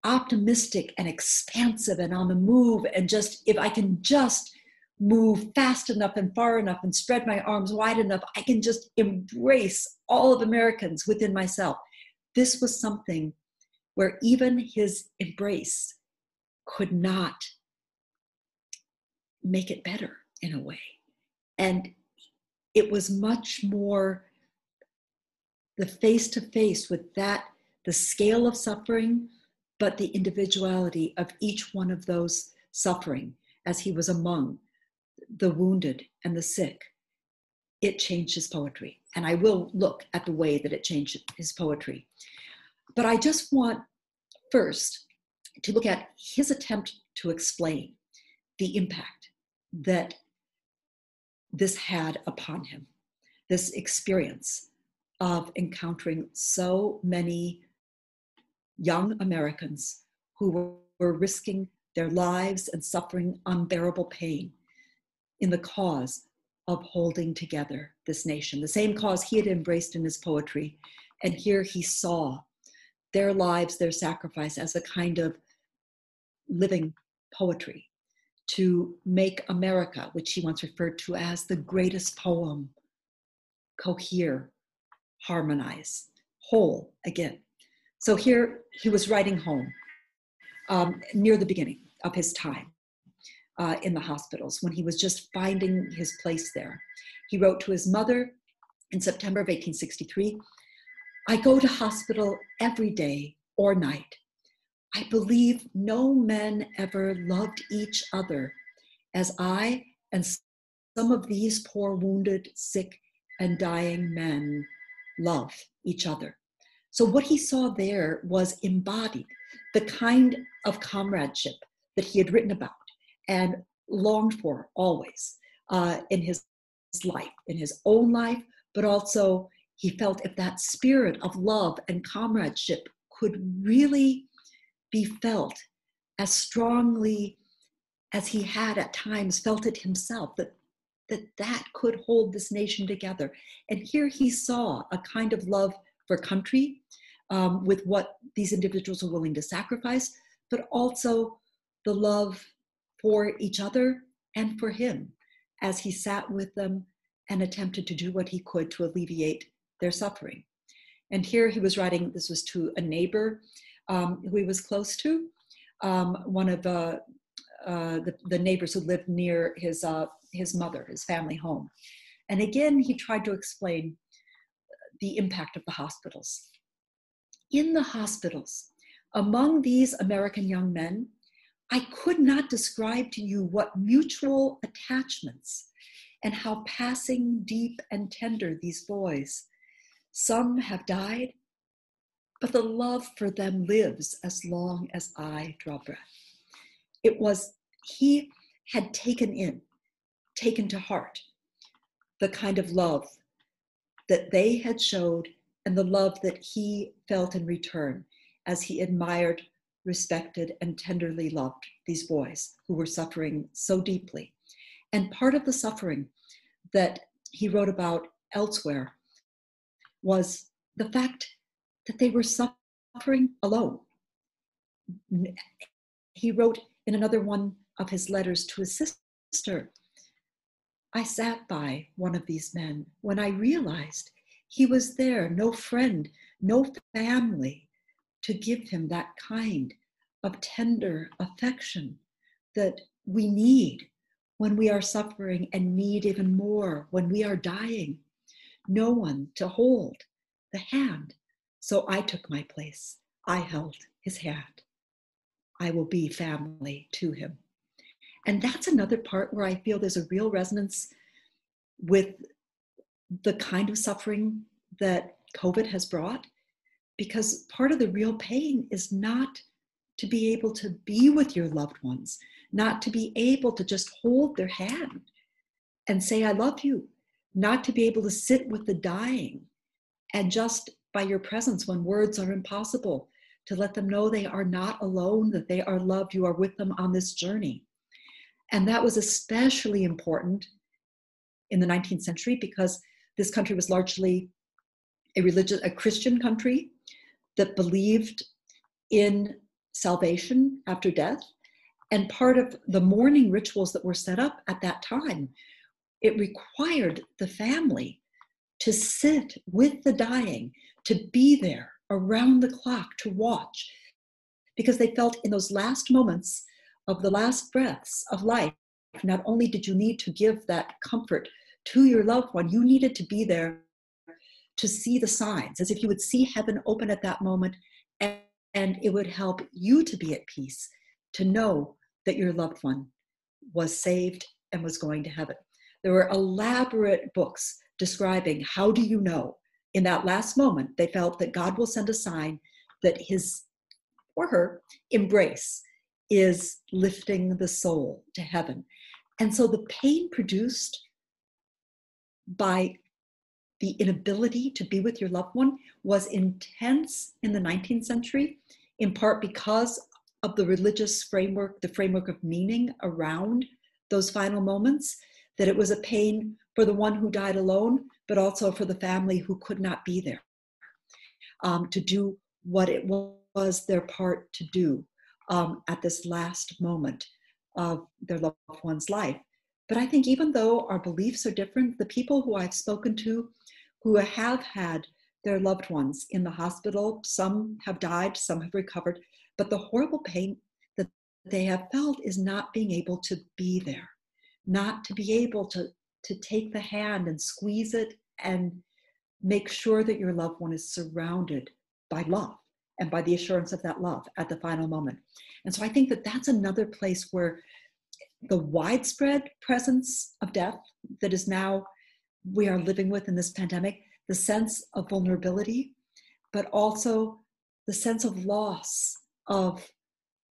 optimistic 0.04 0.94
and 0.96 1.06
expansive 1.06 1.98
and 1.98 2.14
on 2.14 2.28
the 2.28 2.34
move 2.34 2.86
and 2.94 3.06
just 3.06 3.42
if 3.46 3.58
i 3.58 3.68
can 3.68 3.98
just 4.00 4.50
move 5.00 5.46
fast 5.54 5.88
enough 5.88 6.16
and 6.16 6.34
far 6.34 6.58
enough 6.58 6.80
and 6.82 6.94
spread 6.94 7.26
my 7.26 7.40
arms 7.40 7.72
wide 7.72 7.98
enough 7.98 8.22
i 8.36 8.42
can 8.42 8.60
just 8.60 8.90
embrace 8.98 9.96
all 10.08 10.34
of 10.34 10.42
americans 10.42 11.06
within 11.06 11.32
myself. 11.32 11.76
This 12.34 12.60
was 12.60 12.80
something 12.80 13.32
where 13.94 14.18
even 14.22 14.58
his 14.58 15.08
embrace 15.18 15.94
could 16.66 16.92
not 16.92 17.34
make 19.42 19.70
it 19.70 19.84
better 19.84 20.18
in 20.42 20.54
a 20.54 20.60
way. 20.60 20.80
And 21.58 21.90
it 22.74 22.90
was 22.90 23.10
much 23.10 23.62
more 23.64 24.24
the 25.76 25.86
face 25.86 26.28
to 26.28 26.40
face 26.40 26.88
with 26.90 27.14
that, 27.14 27.44
the 27.84 27.92
scale 27.92 28.46
of 28.46 28.56
suffering, 28.56 29.28
but 29.78 29.96
the 29.96 30.08
individuality 30.08 31.14
of 31.16 31.30
each 31.40 31.70
one 31.72 31.90
of 31.90 32.06
those 32.06 32.52
suffering 32.70 33.34
as 33.66 33.80
he 33.80 33.92
was 33.92 34.08
among 34.08 34.58
the 35.36 35.50
wounded 35.50 36.04
and 36.24 36.36
the 36.36 36.42
sick, 36.42 36.80
it 37.80 37.98
changed 37.98 38.34
his 38.34 38.48
poetry. 38.48 39.00
And 39.16 39.26
I 39.26 39.34
will 39.34 39.70
look 39.72 40.04
at 40.14 40.26
the 40.26 40.32
way 40.32 40.58
that 40.58 40.72
it 40.72 40.84
changed 40.84 41.16
his 41.36 41.52
poetry. 41.52 42.06
But 42.94 43.06
I 43.06 43.16
just 43.16 43.52
want 43.52 43.80
first 44.50 45.06
to 45.62 45.72
look 45.72 45.86
at 45.86 46.08
his 46.16 46.50
attempt 46.50 46.94
to 47.16 47.30
explain 47.30 47.94
the 48.58 48.76
impact 48.76 49.30
that 49.72 50.14
this 51.52 51.76
had 51.76 52.18
upon 52.26 52.64
him, 52.64 52.86
this 53.48 53.70
experience 53.72 54.70
of 55.20 55.50
encountering 55.56 56.28
so 56.32 57.00
many 57.02 57.62
young 58.78 59.16
Americans 59.20 60.02
who 60.38 60.50
were, 60.50 60.76
risking 61.00 61.66
their 61.96 62.10
lives 62.10 62.68
and 62.68 62.84
suffering 62.84 63.40
unbearable 63.46 64.04
pain 64.04 64.52
in 65.40 65.50
the 65.50 65.58
cause 65.58 66.22
of 66.68 66.82
holding 66.82 67.34
together 67.34 67.92
this 68.06 68.24
nation, 68.26 68.60
the 68.60 68.68
same 68.68 68.94
cause 68.94 69.22
he 69.22 69.36
had 69.36 69.46
embraced 69.46 69.96
in 69.96 70.04
his 70.04 70.18
poetry. 70.18 70.78
And 71.24 71.34
here 71.34 71.62
he 71.62 71.82
saw 71.82 72.40
their 73.12 73.34
lives, 73.34 73.76
their 73.76 73.90
sacrifice 73.90 74.56
as 74.56 74.76
a 74.76 74.80
kind 74.80 75.18
of 75.18 75.36
living 76.48 76.94
poetry 77.34 77.86
to 78.52 78.94
make 79.04 79.44
America, 79.48 80.10
which 80.12 80.32
he 80.32 80.40
once 80.40 80.62
referred 80.62 80.98
to 80.98 81.16
as 81.16 81.44
the 81.44 81.56
greatest 81.56 82.16
poem, 82.16 82.68
cohere, 83.80 84.50
harmonize, 85.22 86.08
whole 86.38 86.92
again. 87.06 87.38
So 87.98 88.16
here 88.16 88.60
he 88.82 88.88
was 88.88 89.08
writing 89.08 89.38
home 89.38 89.72
um, 90.68 91.00
near 91.14 91.36
the 91.36 91.46
beginning 91.46 91.80
of 92.04 92.14
his 92.14 92.32
time 92.32 92.72
uh, 93.60 93.76
in 93.82 93.92
the 93.92 94.00
hospitals 94.00 94.58
when 94.62 94.72
he 94.72 94.82
was 94.82 94.96
just 94.96 95.28
finding 95.34 95.86
his 95.92 96.18
place 96.22 96.50
there. 96.54 96.80
He 97.28 97.36
wrote 97.36 97.60
to 97.60 97.72
his 97.72 97.86
mother 97.86 98.32
in 98.90 99.00
September 99.00 99.40
of 99.40 99.48
1863 99.48 100.38
I 101.28 101.36
go 101.36 101.60
to 101.60 101.68
hospital 101.68 102.36
every 102.60 102.90
day 102.90 103.36
or 103.56 103.74
night. 103.74 104.16
I 104.96 105.06
believe 105.10 105.68
no 105.74 106.12
men 106.14 106.66
ever 106.78 107.14
loved 107.28 107.62
each 107.70 108.02
other 108.12 108.52
as 109.14 109.36
I 109.38 109.84
and 110.12 110.26
some 110.96 111.12
of 111.12 111.28
these 111.28 111.60
poor 111.68 111.94
wounded, 111.94 112.48
sick, 112.54 112.98
and 113.38 113.58
dying 113.58 114.12
men 114.12 114.66
love 115.20 115.54
each 115.84 116.06
other. 116.06 116.36
So, 116.90 117.04
what 117.04 117.24
he 117.24 117.36
saw 117.36 117.68
there 117.68 118.22
was 118.24 118.58
embodied 118.62 119.26
the 119.74 119.82
kind 119.82 120.36
of 120.66 120.80
comradeship 120.80 121.54
that 121.96 122.06
he 122.06 122.18
had 122.18 122.32
written 122.32 122.50
about 122.50 122.79
and 123.30 123.56
longed 123.88 124.34
for 124.40 124.68
always 124.74 125.38
uh, 125.70 126.00
in 126.10 126.20
his 126.20 126.44
life, 127.04 127.28
in 127.46 127.56
his 127.56 127.80
own 127.86 128.12
life, 128.12 128.42
but 128.74 128.84
also 128.84 129.48
he 129.76 129.90
felt 129.90 130.20
if 130.26 130.36
that 130.36 130.60
spirit 130.60 131.16
of 131.22 131.34
love 131.36 131.78
and 131.88 132.04
comradeship 132.04 132.88
could 133.18 133.40
really 133.62 134.26
be 134.90 135.04
felt 135.04 135.54
as 136.18 136.32
strongly 136.32 137.38
as 138.12 138.26
he 138.26 138.42
had 138.42 138.76
at 138.76 138.92
times 138.92 139.38
felt 139.38 139.64
it 139.64 139.78
himself, 139.78 140.34
that 140.36 140.54
that 141.08 141.22
that 141.38 141.64
could 141.74 142.00
hold 142.06 142.32
this 142.32 142.52
nation 142.52 142.86
together. 142.86 143.32
And 143.68 143.80
here 143.80 144.08
he 144.08 144.30
saw 144.30 144.82
a 144.92 144.98
kind 144.98 145.32
of 145.32 145.48
love 145.48 145.72
for 146.06 146.16
country 146.16 146.82
um, 147.30 147.64
with 147.64 147.84
what 147.84 148.16
these 148.36 148.52
individuals 148.52 149.02
were 149.02 149.10
willing 149.10 149.34
to 149.34 149.42
sacrifice, 149.42 150.12
but 150.50 150.68
also 150.70 151.38
the 151.84 151.94
love 151.94 152.44
for 153.00 153.32
each 153.38 153.60
other 153.60 154.02
and 154.36 154.58
for 154.58 154.70
him 154.70 155.12
as 155.62 155.78
he 155.78 155.90
sat 155.90 156.30
with 156.30 156.54
them 156.54 156.86
and 157.28 157.42
attempted 157.42 157.86
to 157.86 157.94
do 157.94 158.12
what 158.12 158.28
he 158.28 158.40
could 158.40 158.70
to 158.70 158.84
alleviate 158.84 159.44
their 159.80 159.90
suffering. 159.90 160.44
And 161.10 161.24
here 161.24 161.48
he 161.48 161.60
was 161.60 161.78
writing, 161.78 162.12
this 162.12 162.28
was 162.28 162.42
to 162.44 162.72
a 162.76 162.80
neighbor 162.80 163.40
um, 163.88 164.22
who 164.28 164.36
he 164.36 164.44
was 164.44 164.60
close 164.60 164.96
to, 164.98 165.26
um, 165.82 166.16
one 166.24 166.48
of 166.48 166.64
uh, 166.66 166.98
uh, 167.66 167.98
the, 168.00 168.14
the, 168.26 168.38
neighbors 168.38 168.72
who 168.72 168.80
lived 168.80 169.08
near 169.08 169.54
his, 169.56 169.82
uh, 169.82 170.06
his 170.32 170.54
mother, 170.54 170.86
his 170.88 171.04
family 171.04 171.36
home. 171.36 171.68
And 172.28 172.40
again, 172.40 172.78
he 172.78 172.94
tried 172.94 173.24
to 173.24 173.32
explain 173.32 173.96
the 175.00 175.16
impact 175.16 175.56
of 175.56 175.64
the 175.66 175.72
hospitals. 175.72 176.48
In 177.50 177.72
the 177.72 177.82
hospitals, 177.82 178.70
among 179.14 179.62
these 179.62 179.94
American 179.94 180.48
young 180.48 180.72
men, 180.72 181.08
I 181.72 181.80
could 181.92 182.18
not 182.18 182.50
describe 182.50 183.12
to 183.12 183.22
you 183.22 183.44
what 183.44 183.78
mutual 183.78 184.58
attachments 184.64 185.68
and 186.24 186.34
how 186.34 186.64
passing 186.66 187.42
deep 187.44 187.80
and 187.90 188.10
tender 188.10 188.58
these 188.60 188.84
boys. 188.84 189.46
Some 190.10 190.58
have 190.58 190.84
died, 190.86 191.34
but 192.40 192.52
the 192.52 192.62
love 192.62 193.06
for 193.16 193.30
them 193.30 193.64
lives 193.64 194.18
as 194.24 194.44
long 194.44 194.88
as 194.92 195.12
I 195.16 195.56
draw 195.60 195.78
breath. 195.78 195.98
It 197.04 197.20
was, 197.20 197.52
he 197.84 198.30
had 198.72 198.92
taken 198.92 199.32
in, 199.32 199.62
taken 200.34 200.66
to 200.68 200.78
heart 200.78 201.20
the 202.20 202.28
kind 202.28 202.58
of 202.58 202.72
love 202.72 203.08
that 204.08 204.30
they 204.30 204.56
had 204.56 204.80
showed 204.80 205.28
and 205.64 205.78
the 205.78 205.84
love 205.84 206.20
that 206.22 206.38
he 206.38 206.92
felt 207.08 207.34
in 207.34 207.46
return 207.46 208.04
as 208.46 208.62
he 208.62 208.80
admired 208.80 209.42
respected, 209.84 210.52
and 210.60 210.78
tenderly 210.78 211.30
loved 211.30 211.66
these 211.86 212.06
boys 212.06 212.54
who 212.66 212.74
were 212.74 212.86
suffering 212.86 213.48
so 213.52 213.80
deeply. 213.80 214.34
And 214.92 215.10
part 215.10 215.34
of 215.34 215.44
the 215.44 215.52
suffering 215.52 216.08
that 216.72 217.00
he 217.32 217.48
wrote 217.48 217.68
about 217.68 218.08
elsewhere 218.34 218.94
was 220.02 220.46
the 220.76 220.90
fact 220.90 221.26
that 221.86 221.98
they 221.98 222.10
were 222.10 222.22
suffering 222.22 223.30
alone. 223.42 223.80
He 226.14 226.32
wrote 226.32 226.58
in 226.86 226.94
another 226.94 227.20
one 227.20 227.56
of 227.78 227.90
his 227.90 228.10
letters 228.10 228.44
to 228.46 228.60
his 228.60 228.76
sister 228.76 229.70
I 230.92 231.04
sat 231.04 231.46
by 231.46 231.86
one 231.96 232.16
of 232.16 232.26
these 232.26 232.52
men 232.52 232.86
when 233.00 233.20
I 233.20 233.28
realized 233.28 234.10
he 234.48 234.66
was 234.66 234.96
there, 234.96 235.30
no 235.30 235.52
friend, 235.52 236.08
no 236.40 236.66
family, 236.92 237.68
to 238.22 238.34
give 238.34 238.68
him 238.68 238.88
that 238.88 239.08
kind 239.16 239.74
of 240.22 240.40
tender 240.40 241.10
affection 241.18 241.98
that 242.54 242.80
we 243.06 243.26
need 243.26 243.86
when 244.38 244.56
we 244.56 244.70
are 244.70 244.82
suffering 244.82 245.48
and 245.52 245.76
need 245.76 246.06
even 246.06 246.36
more 246.36 246.86
when 246.90 247.08
we 247.08 247.24
are 247.24 247.36
dying. 247.36 247.98
No 248.68 248.90
one 248.90 249.28
to 249.36 249.48
hold 249.48 249.96
the 250.52 250.58
hand. 250.58 251.14
So 251.60 251.84
I 251.88 252.00
took 252.00 252.28
my 252.30 252.44
place. 252.54 252.96
I 253.26 253.36
held 253.36 253.76
his 254.00 254.18
hand. 254.18 254.62
I 255.60 255.70
will 255.70 255.84
be 255.84 256.08
family 256.08 256.88
to 256.92 257.12
him. 257.12 257.38
And 258.26 258.40
that's 258.40 258.66
another 258.66 258.96
part 258.96 259.32
where 259.32 259.46
I 259.46 259.56
feel 259.56 259.78
there's 259.78 259.96
a 259.96 260.06
real 260.10 260.30
resonance 260.30 260.88
with 261.78 262.14
the 263.24 263.34
kind 263.34 263.68
of 263.68 263.78
suffering 263.78 264.42
that 264.78 265.16
COVID 265.36 265.66
has 265.66 265.84
brought 265.84 266.26
because 267.00 267.46
part 267.48 267.72
of 267.72 267.78
the 267.78 267.88
real 267.88 268.12
pain 268.16 268.66
is 268.70 268.92
not 268.92 269.40
to 269.96 270.06
be 270.06 270.34
able 270.34 270.52
to 270.52 270.68
be 270.84 271.08
with 271.08 271.34
your 271.34 271.48
loved 271.48 271.78
ones, 271.82 272.18
not 272.52 272.82
to 272.82 272.90
be 272.90 273.10
able 273.16 273.52
to 273.52 273.64
just 273.64 273.90
hold 274.02 274.36
their 274.36 274.48
hand 274.48 275.00
and 275.88 276.04
say, 276.04 276.24
I 276.24 276.32
love 276.32 276.60
you, 276.62 276.86
not 277.34 277.64
to 277.64 277.72
be 277.72 277.84
able 277.84 278.02
to 278.02 278.10
sit 278.10 278.46
with 278.48 278.66
the 278.66 278.74
dying 278.74 279.40
and 280.12 280.30
just 280.30 280.68
by 280.92 281.00
your 281.00 281.18
presence 281.18 281.66
when 281.66 281.84
words 281.84 282.18
are 282.18 282.32
impossible, 282.32 283.08
to 283.46 283.56
let 283.56 283.72
them 283.72 283.88
know 283.88 284.10
they 284.10 284.26
are 284.26 284.44
not 284.44 284.82
alone, 284.82 285.30
that 285.30 285.48
they 285.48 285.62
are 285.62 285.80
loved, 285.80 286.12
you 286.12 286.26
are 286.26 286.34
with 286.34 286.54
them 286.58 286.74
on 286.76 286.92
this 286.92 287.14
journey. 287.14 287.64
And 288.52 288.68
that 288.68 288.84
was 288.84 288.98
especially 288.98 289.84
important 289.84 290.46
in 291.50 291.60
the 291.60 291.66
19th 291.66 292.02
century 292.02 292.36
because 292.38 292.78
this 293.16 293.30
country 293.30 293.56
was 293.56 293.70
largely 293.70 294.28
a 295.16 295.22
religious, 295.22 295.62
a 295.62 295.70
Christian 295.70 296.20
country 296.20 296.70
that 297.36 297.56
believed 297.56 298.22
in 298.90 299.36
salvation 299.72 300.62
after 300.66 300.90
death. 300.90 301.22
And 301.90 302.08
part 302.08 302.38
of 302.38 302.56
the 302.68 302.80
mourning 302.80 303.30
rituals 303.30 303.72
that 303.72 303.84
were 303.84 303.94
set 303.94 304.18
up 304.18 304.40
at 304.48 304.60
that 304.60 304.82
time, 304.82 305.28
it 306.02 306.18
required 306.18 307.02
the 307.18 307.26
family 307.26 308.00
to 308.60 308.72
sit 308.72 309.36
with 309.50 309.82
the 309.82 309.92
dying, 309.92 310.52
to 310.84 311.08
be 311.12 311.36
there 311.36 311.72
around 311.90 312.40
the 312.40 312.50
clock 312.50 312.96
to 312.98 313.10
watch, 313.10 313.72
because 314.56 314.78
they 314.78 314.94
felt 314.94 315.16
in 315.24 315.30
those 315.30 315.50
last 315.50 315.90
moments 315.90 316.44
of 316.86 317.02
the 317.02 317.10
last 317.10 317.52
breaths 317.52 318.04
of 318.12 318.22
life, 318.22 318.52
not 319.02 319.22
only 319.24 319.46
did 319.46 319.66
you 319.66 319.74
need 319.74 319.98
to 319.98 320.12
give 320.12 320.46
that 320.46 320.74
comfort 320.84 321.28
to 321.64 321.84
your 321.84 322.04
loved 322.04 322.34
one, 322.34 322.48
you 322.48 322.64
needed 322.64 322.94
to 322.94 323.04
be 323.04 323.24
there 323.24 323.62
to 324.60 324.68
see 324.68 324.98
the 324.98 325.06
signs, 325.06 325.58
as 325.58 325.70
if 325.70 325.82
you 325.82 325.88
would 325.88 326.02
see 326.02 326.24
heaven 326.24 326.62
open 326.66 326.90
at 326.90 327.02
that 327.02 327.22
moment, 327.22 327.56
and, 328.00 328.18
and 328.52 328.78
it 328.82 328.90
would 328.90 329.06
help 329.06 329.40
you 329.52 329.82
to 329.82 329.96
be 329.96 330.12
at 330.12 330.26
peace, 330.26 330.68
to 331.14 331.24
know 331.24 331.76
that 332.04 332.16
your 332.16 332.34
loved 332.34 332.58
one 332.62 332.86
was 333.54 333.80
saved 333.82 334.26
and 334.52 334.62
was 334.62 334.76
going 334.76 335.02
to 335.02 335.10
heaven. 335.10 335.36
There 335.82 335.94
were 335.94 336.08
elaborate 336.08 337.12
books 337.14 337.58
describing 337.78 338.44
how 338.46 338.70
do 338.70 338.82
you 338.82 339.00
know 339.00 339.38
in 339.72 339.82
that 339.84 340.04
last 340.04 340.36
moment 340.36 340.76
they 340.76 340.88
felt 340.88 341.18
that 341.20 341.32
God 341.32 341.56
will 341.56 341.66
send 341.66 341.88
a 341.88 341.94
sign 341.94 342.38
that 342.82 343.00
his 343.00 343.42
or 344.14 344.26
her 344.26 344.60
embrace 344.90 345.62
is 346.10 346.58
lifting 346.72 347.36
the 347.38 347.48
soul 347.48 348.04
to 348.14 348.20
heaven. 348.20 348.64
And 349.20 349.34
so 349.34 349.46
the 349.46 349.64
pain 349.68 350.10
produced 350.10 350.78
by 352.36 352.74
the 353.60 353.72
inability 353.72 354.50
to 354.50 354.64
be 354.64 354.80
with 354.80 355.00
your 355.00 355.10
loved 355.10 355.34
one 355.34 355.58
was 355.82 356.06
intense 356.06 357.14
in 357.22 357.32
the 357.32 357.40
19th 357.40 357.84
century, 357.84 358.38
in 358.78 358.92
part 358.92 359.20
because 359.20 359.78
of 360.22 360.36
the 360.36 360.46
religious 360.46 361.02
framework, 361.04 361.60
the 361.60 361.68
framework 361.68 362.08
of 362.08 362.22
meaning 362.22 362.72
around 362.82 363.44
those 363.90 364.10
final 364.10 364.40
moments, 364.40 364.96
that 365.38 365.48
it 365.48 365.56
was 365.56 365.70
a 365.70 365.76
pain 365.76 366.36
for 366.54 366.64
the 366.64 366.72
one 366.72 366.94
who 366.94 367.10
died 367.10 367.36
alone, 367.36 367.84
but 368.08 368.18
also 368.18 368.50
for 368.50 368.64
the 368.64 368.74
family 368.74 369.18
who 369.18 369.38
could 369.38 369.60
not 369.60 369.84
be 369.84 370.00
there 370.00 370.22
um, 371.42 371.68
to 371.68 371.80
do 371.80 372.16
what 372.42 372.68
it 372.68 372.84
was 372.86 373.66
their 373.66 373.82
part 373.82 374.32
to 374.32 374.44
do 374.52 374.84
um, 375.28 375.62
at 375.68 375.80
this 375.82 376.04
last 376.06 376.60
moment 376.60 377.06
of 377.56 377.86
their 378.02 378.18
loved 378.18 378.36
one's 378.62 378.90
life. 378.90 379.16
But 379.70 379.78
I 379.78 379.86
think 379.86 380.08
even 380.08 380.32
though 380.32 380.66
our 380.66 380.80
beliefs 380.80 381.24
are 381.26 381.30
different, 381.30 381.78
the 381.78 381.86
people 381.86 382.22
who 382.22 382.34
I've 382.34 382.52
spoken 382.52 382.96
to 382.96 383.28
who 383.84 383.94
have 383.94 384.42
had 384.42 384.84
their 385.22 385.38
loved 385.38 385.70
ones 385.70 386.06
in 386.10 386.24
the 386.24 386.30
hospital, 386.30 387.00
some 387.04 387.56
have 387.64 387.78
died, 387.78 388.16
some 388.16 388.40
have 388.40 388.52
recovered, 388.52 388.98
but 389.38 389.48
the 389.48 389.58
horrible 389.58 390.00
pain 390.00 390.36
that 390.76 390.88
they 391.24 391.44
have 391.44 391.68
felt 391.70 392.00
is 392.02 392.18
not 392.18 392.52
being 392.52 392.72
able 392.72 392.98
to 392.98 393.16
be 393.36 393.60
there, 393.60 393.88
not 394.44 394.82
to 394.86 394.92
be 394.92 395.12
able 395.12 395.46
to, 395.46 395.68
to 396.02 396.18
take 396.18 396.52
the 396.52 396.60
hand 396.60 397.06
and 397.06 397.20
squeeze 397.20 397.72
it 397.72 397.94
and 398.24 398.50
make 399.22 399.48
sure 399.48 399.84
that 399.84 400.00
your 400.00 400.12
loved 400.12 400.40
one 400.40 400.52
is 400.52 400.72
surrounded 400.72 401.48
by 401.90 402.02
love 402.08 402.34
and 402.80 402.90
by 402.90 403.02
the 403.02 403.14
assurance 403.14 403.52
of 403.52 403.62
that 403.62 403.80
love 403.80 404.04
at 404.16 404.28
the 404.28 404.36
final 404.38 404.66
moment. 404.66 404.98
And 405.44 405.54
so 405.54 405.62
I 405.62 405.68
think 405.68 405.90
that 405.90 406.02
that's 406.02 406.26
another 406.26 406.66
place 406.66 407.08
where 407.12 407.38
the 408.22 408.38
widespread 408.38 409.30
presence 409.40 410.14
of 410.22 410.32
death 410.32 410.60
that 411.00 411.12
is 411.12 411.26
now 411.26 411.64
we 412.30 412.48
are 412.48 412.58
living 412.58 412.90
with 412.90 413.08
in 413.08 413.14
this 413.14 413.30
pandemic, 413.30 413.80
the 414.08 414.14
sense 414.14 414.64
of 414.74 414.88
vulnerability, 414.90 415.72
but 416.32 416.46
also 416.46 417.20
the 417.66 417.72
sense 417.72 418.04
of 418.04 418.24
loss 418.24 418.96
of 419.26 419.66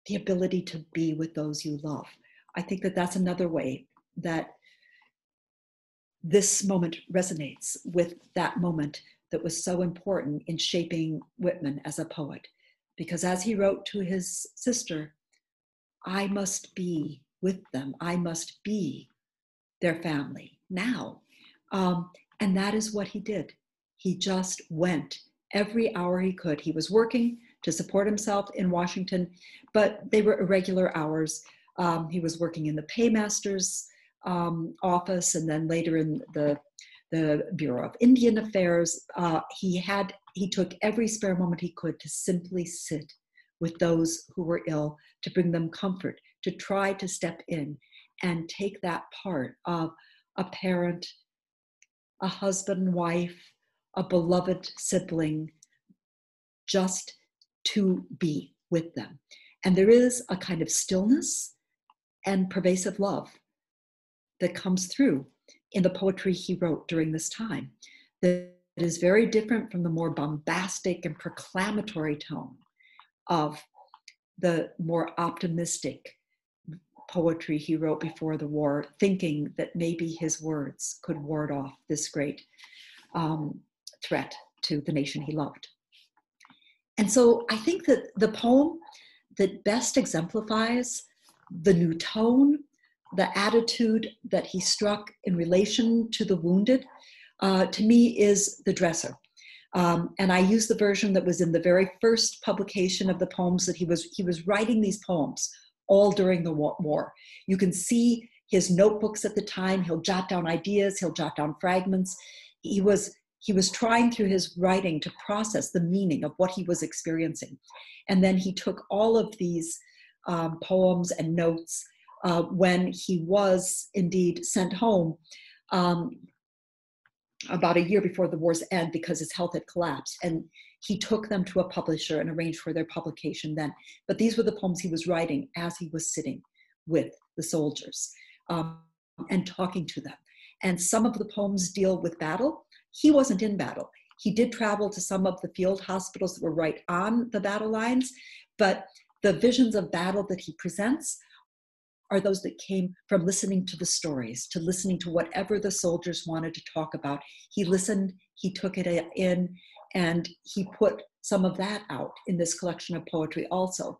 the 0.05 0.15
ability 0.15 0.61
to 0.61 0.85
be 0.93 1.13
with 1.13 1.33
those 1.33 1.65
you 1.65 1.79
love. 1.83 2.07
I 2.55 2.61
think 2.61 2.81
that 2.83 2.95
that's 2.95 3.15
another 3.15 3.47
way 3.47 3.87
that 4.17 4.51
this 6.23 6.63
moment 6.63 6.97
resonates 7.11 7.77
with 7.85 8.15
that 8.35 8.59
moment 8.59 9.01
that 9.31 9.43
was 9.43 9.63
so 9.63 9.81
important 9.81 10.43
in 10.47 10.57
shaping 10.57 11.19
Whitman 11.37 11.81
as 11.85 11.99
a 11.99 12.05
poet. 12.05 12.47
Because 12.97 13.23
as 13.23 13.41
he 13.41 13.55
wrote 13.55 13.85
to 13.87 14.01
his 14.01 14.45
sister, 14.55 15.15
I 16.05 16.27
must 16.27 16.75
be 16.75 17.21
with 17.41 17.59
them. 17.73 17.95
I 17.99 18.15
must 18.15 18.63
be 18.63 19.09
their 19.81 20.01
family 20.01 20.59
now. 20.69 21.21
Um, 21.71 22.09
and 22.39 22.55
that 22.57 22.73
is 22.73 22.93
what 22.93 23.07
he 23.07 23.19
did. 23.19 23.53
He 23.97 24.17
just 24.17 24.61
went 24.69 25.19
every 25.53 25.95
hour 25.95 26.19
he 26.19 26.33
could. 26.33 26.61
He 26.61 26.71
was 26.71 26.91
working 26.91 27.37
to 27.63 27.71
support 27.71 28.07
himself 28.07 28.49
in 28.55 28.69
Washington, 28.69 29.29
but 29.73 30.01
they 30.11 30.21
were 30.21 30.39
irregular 30.39 30.95
hours. 30.97 31.43
Um, 31.77 32.09
he 32.09 32.19
was 32.19 32.39
working 32.39 32.65
in 32.65 32.75
the 32.75 32.83
paymaster's 32.83 33.87
um, 34.25 34.75
office 34.83 35.35
and 35.35 35.49
then 35.49 35.67
later 35.67 35.97
in 35.97 36.21
the 36.33 36.59
the 37.11 37.43
Bureau 37.57 37.85
of 37.85 37.95
Indian 37.99 38.37
Affairs. 38.37 39.05
Uh, 39.17 39.41
he 39.59 39.77
had 39.77 40.13
he 40.33 40.49
took 40.49 40.73
every 40.81 41.07
spare 41.07 41.35
moment 41.35 41.59
he 41.59 41.73
could 41.75 41.99
to 41.99 42.07
simply 42.09 42.65
sit 42.65 43.11
with 43.59 43.77
those 43.79 44.25
who 44.33 44.43
were 44.43 44.63
ill, 44.67 44.97
to 45.21 45.31
bring 45.31 45.51
them 45.51 45.69
comfort, 45.69 46.19
to 46.43 46.51
try 46.51 46.93
to 46.93 47.07
step 47.07 47.41
in 47.47 47.77
and 48.23 48.49
take 48.49 48.79
that 48.81 49.03
part 49.23 49.55
of 49.65 49.91
a 50.37 50.43
parent, 50.45 51.05
a 52.21 52.27
husband, 52.27 52.93
wife, 52.93 53.37
a 53.97 54.03
beloved 54.03 54.69
sibling, 54.77 55.51
just 56.67 57.13
to 57.65 58.05
be 58.19 58.53
with 58.69 58.93
them. 58.95 59.19
And 59.65 59.75
there 59.75 59.89
is 59.89 60.23
a 60.29 60.37
kind 60.37 60.61
of 60.61 60.69
stillness 60.69 61.55
and 62.25 62.49
pervasive 62.49 62.99
love 62.99 63.29
that 64.39 64.55
comes 64.55 64.87
through 64.87 65.25
in 65.73 65.83
the 65.83 65.89
poetry 65.89 66.33
he 66.33 66.55
wrote 66.55 66.87
during 66.87 67.11
this 67.11 67.29
time 67.29 67.71
that 68.21 68.53
is 68.77 68.97
very 68.97 69.25
different 69.25 69.71
from 69.71 69.83
the 69.83 69.89
more 69.89 70.09
bombastic 70.09 71.05
and 71.05 71.17
proclamatory 71.17 72.15
tone 72.15 72.55
of 73.27 73.61
the 74.39 74.69
more 74.79 75.09
optimistic 75.19 76.17
poetry 77.11 77.57
he 77.57 77.75
wrote 77.75 77.99
before 77.99 78.37
the 78.37 78.47
war, 78.47 78.85
thinking 78.99 79.53
that 79.57 79.75
maybe 79.75 80.17
his 80.19 80.41
words 80.41 80.99
could 81.03 81.17
ward 81.17 81.51
off 81.51 81.73
this 81.89 82.07
great 82.07 82.41
um, 83.13 83.59
threat 84.03 84.33
to 84.63 84.81
the 84.81 84.91
nation 84.91 85.21
he 85.21 85.33
loved. 85.33 85.67
And 86.97 87.11
so 87.11 87.45
I 87.49 87.57
think 87.57 87.85
that 87.85 88.11
the 88.15 88.29
poem 88.29 88.79
that 89.37 89.63
best 89.63 89.97
exemplifies 89.97 91.03
the 91.63 91.73
new 91.73 91.93
tone, 91.95 92.59
the 93.15 93.37
attitude 93.37 94.09
that 94.29 94.45
he 94.45 94.59
struck 94.59 95.11
in 95.25 95.35
relation 95.35 96.09
to 96.11 96.23
the 96.23 96.37
wounded, 96.37 96.85
uh, 97.41 97.65
to 97.65 97.83
me 97.83 98.19
is 98.19 98.61
The 98.65 98.73
Dresser. 98.73 99.17
Um, 99.73 100.13
and 100.19 100.31
I 100.31 100.39
use 100.39 100.67
the 100.67 100.75
version 100.75 101.13
that 101.13 101.25
was 101.25 101.41
in 101.41 101.51
the 101.51 101.59
very 101.59 101.89
first 102.01 102.41
publication 102.43 103.09
of 103.09 103.19
the 103.19 103.27
poems 103.27 103.65
that 103.65 103.77
he 103.77 103.85
was 103.85 104.03
he 104.11 104.21
was 104.21 104.45
writing 104.45 104.81
these 104.81 105.03
poems 105.05 105.49
all 105.91 106.09
during 106.09 106.41
the 106.41 106.53
war. 106.53 107.13
You 107.47 107.57
can 107.57 107.73
see 107.73 108.29
his 108.47 108.71
notebooks 108.71 109.25
at 109.25 109.35
the 109.35 109.41
time. 109.41 109.83
He'll 109.83 109.99
jot 109.99 110.29
down 110.29 110.47
ideas. 110.47 110.97
He'll 110.97 111.11
jot 111.11 111.35
down 111.35 111.55
fragments. 111.59 112.15
He 112.61 112.79
was 112.79 113.13
he 113.39 113.53
was 113.53 113.71
trying 113.71 114.11
through 114.11 114.27
his 114.27 114.55
writing 114.57 114.99
to 115.01 115.11
process 115.25 115.71
the 115.71 115.81
meaning 115.81 116.23
of 116.23 116.33
what 116.37 116.51
he 116.51 116.63
was 116.63 116.83
experiencing, 116.83 117.57
and 118.07 118.23
then 118.23 118.37
he 118.37 118.53
took 118.53 118.83
all 118.89 119.17
of 119.17 119.35
these 119.37 119.77
um, 120.27 120.59
poems 120.63 121.11
and 121.11 121.35
notes 121.35 121.83
uh, 122.23 122.43
when 122.43 122.91
he 122.93 123.23
was 123.27 123.89
indeed 123.93 124.45
sent 124.45 124.73
home. 124.73 125.17
Um, 125.71 126.11
about 127.49 127.77
a 127.77 127.81
year 127.81 128.01
before 128.01 128.27
the 128.27 128.37
war's 128.37 128.63
end 128.71 128.91
because 128.91 129.17
his 129.17 129.33
health 129.33 129.53
had 129.53 129.65
collapsed. 129.65 130.15
And 130.21 130.43
he 130.81 130.97
took 130.97 131.29
them 131.29 131.45
to 131.45 131.59
a 131.59 131.69
publisher 131.69 132.19
and 132.19 132.29
arranged 132.29 132.59
for 132.59 132.73
their 132.73 132.85
publication 132.85 133.55
then. 133.55 133.73
But 134.07 134.17
these 134.17 134.35
were 134.35 134.43
the 134.43 134.51
poems 134.51 134.79
he 134.79 134.89
was 134.89 135.07
writing 135.07 135.47
as 135.55 135.77
he 135.77 135.89
was 135.93 136.13
sitting 136.13 136.41
with 136.87 137.13
the 137.37 137.43
soldiers 137.43 138.11
um, 138.49 138.79
and 139.29 139.45
talking 139.45 139.85
to 139.87 140.01
them. 140.01 140.13
And 140.63 140.81
some 140.81 141.05
of 141.05 141.17
the 141.17 141.29
poems 141.33 141.71
deal 141.71 142.01
with 142.01 142.19
battle. 142.19 142.65
He 142.91 143.11
wasn't 143.11 143.41
in 143.41 143.57
battle. 143.57 143.89
He 144.19 144.31
did 144.31 144.51
travel 144.51 144.89
to 144.89 145.01
some 145.01 145.25
of 145.25 145.39
the 145.41 145.51
field 145.55 145.81
hospitals 145.81 146.35
that 146.35 146.43
were 146.43 146.53
right 146.53 146.81
on 146.87 147.29
the 147.31 147.39
battle 147.39 147.69
lines, 147.69 148.11
but 148.57 148.85
the 149.23 149.33
visions 149.33 149.75
of 149.75 149.91
battle 149.91 150.25
that 150.29 150.41
he 150.41 150.55
presents 150.59 151.17
are 152.11 152.19
those 152.19 152.41
that 152.43 152.57
came 152.57 152.93
from 153.07 153.25
listening 153.25 153.65
to 153.65 153.77
the 153.77 153.85
stories, 153.85 154.47
to 154.47 154.59
listening 154.59 154.99
to 154.99 155.09
whatever 155.09 155.59
the 155.59 155.71
soldiers 155.71 156.25
wanted 156.27 156.53
to 156.53 156.61
talk 156.73 156.93
about. 156.93 157.21
He 157.51 157.63
listened, 157.63 158.13
he 158.35 158.51
took 158.51 158.77
it 158.77 159.07
in, 159.15 159.55
and 159.95 160.27
he 160.43 160.67
put 160.77 161.01
some 161.21 161.45
of 161.45 161.57
that 161.57 161.83
out 161.89 162.13
in 162.27 162.37
this 162.37 162.59
collection 162.59 162.95
of 162.95 163.05
poetry 163.05 163.47
also. 163.47 163.97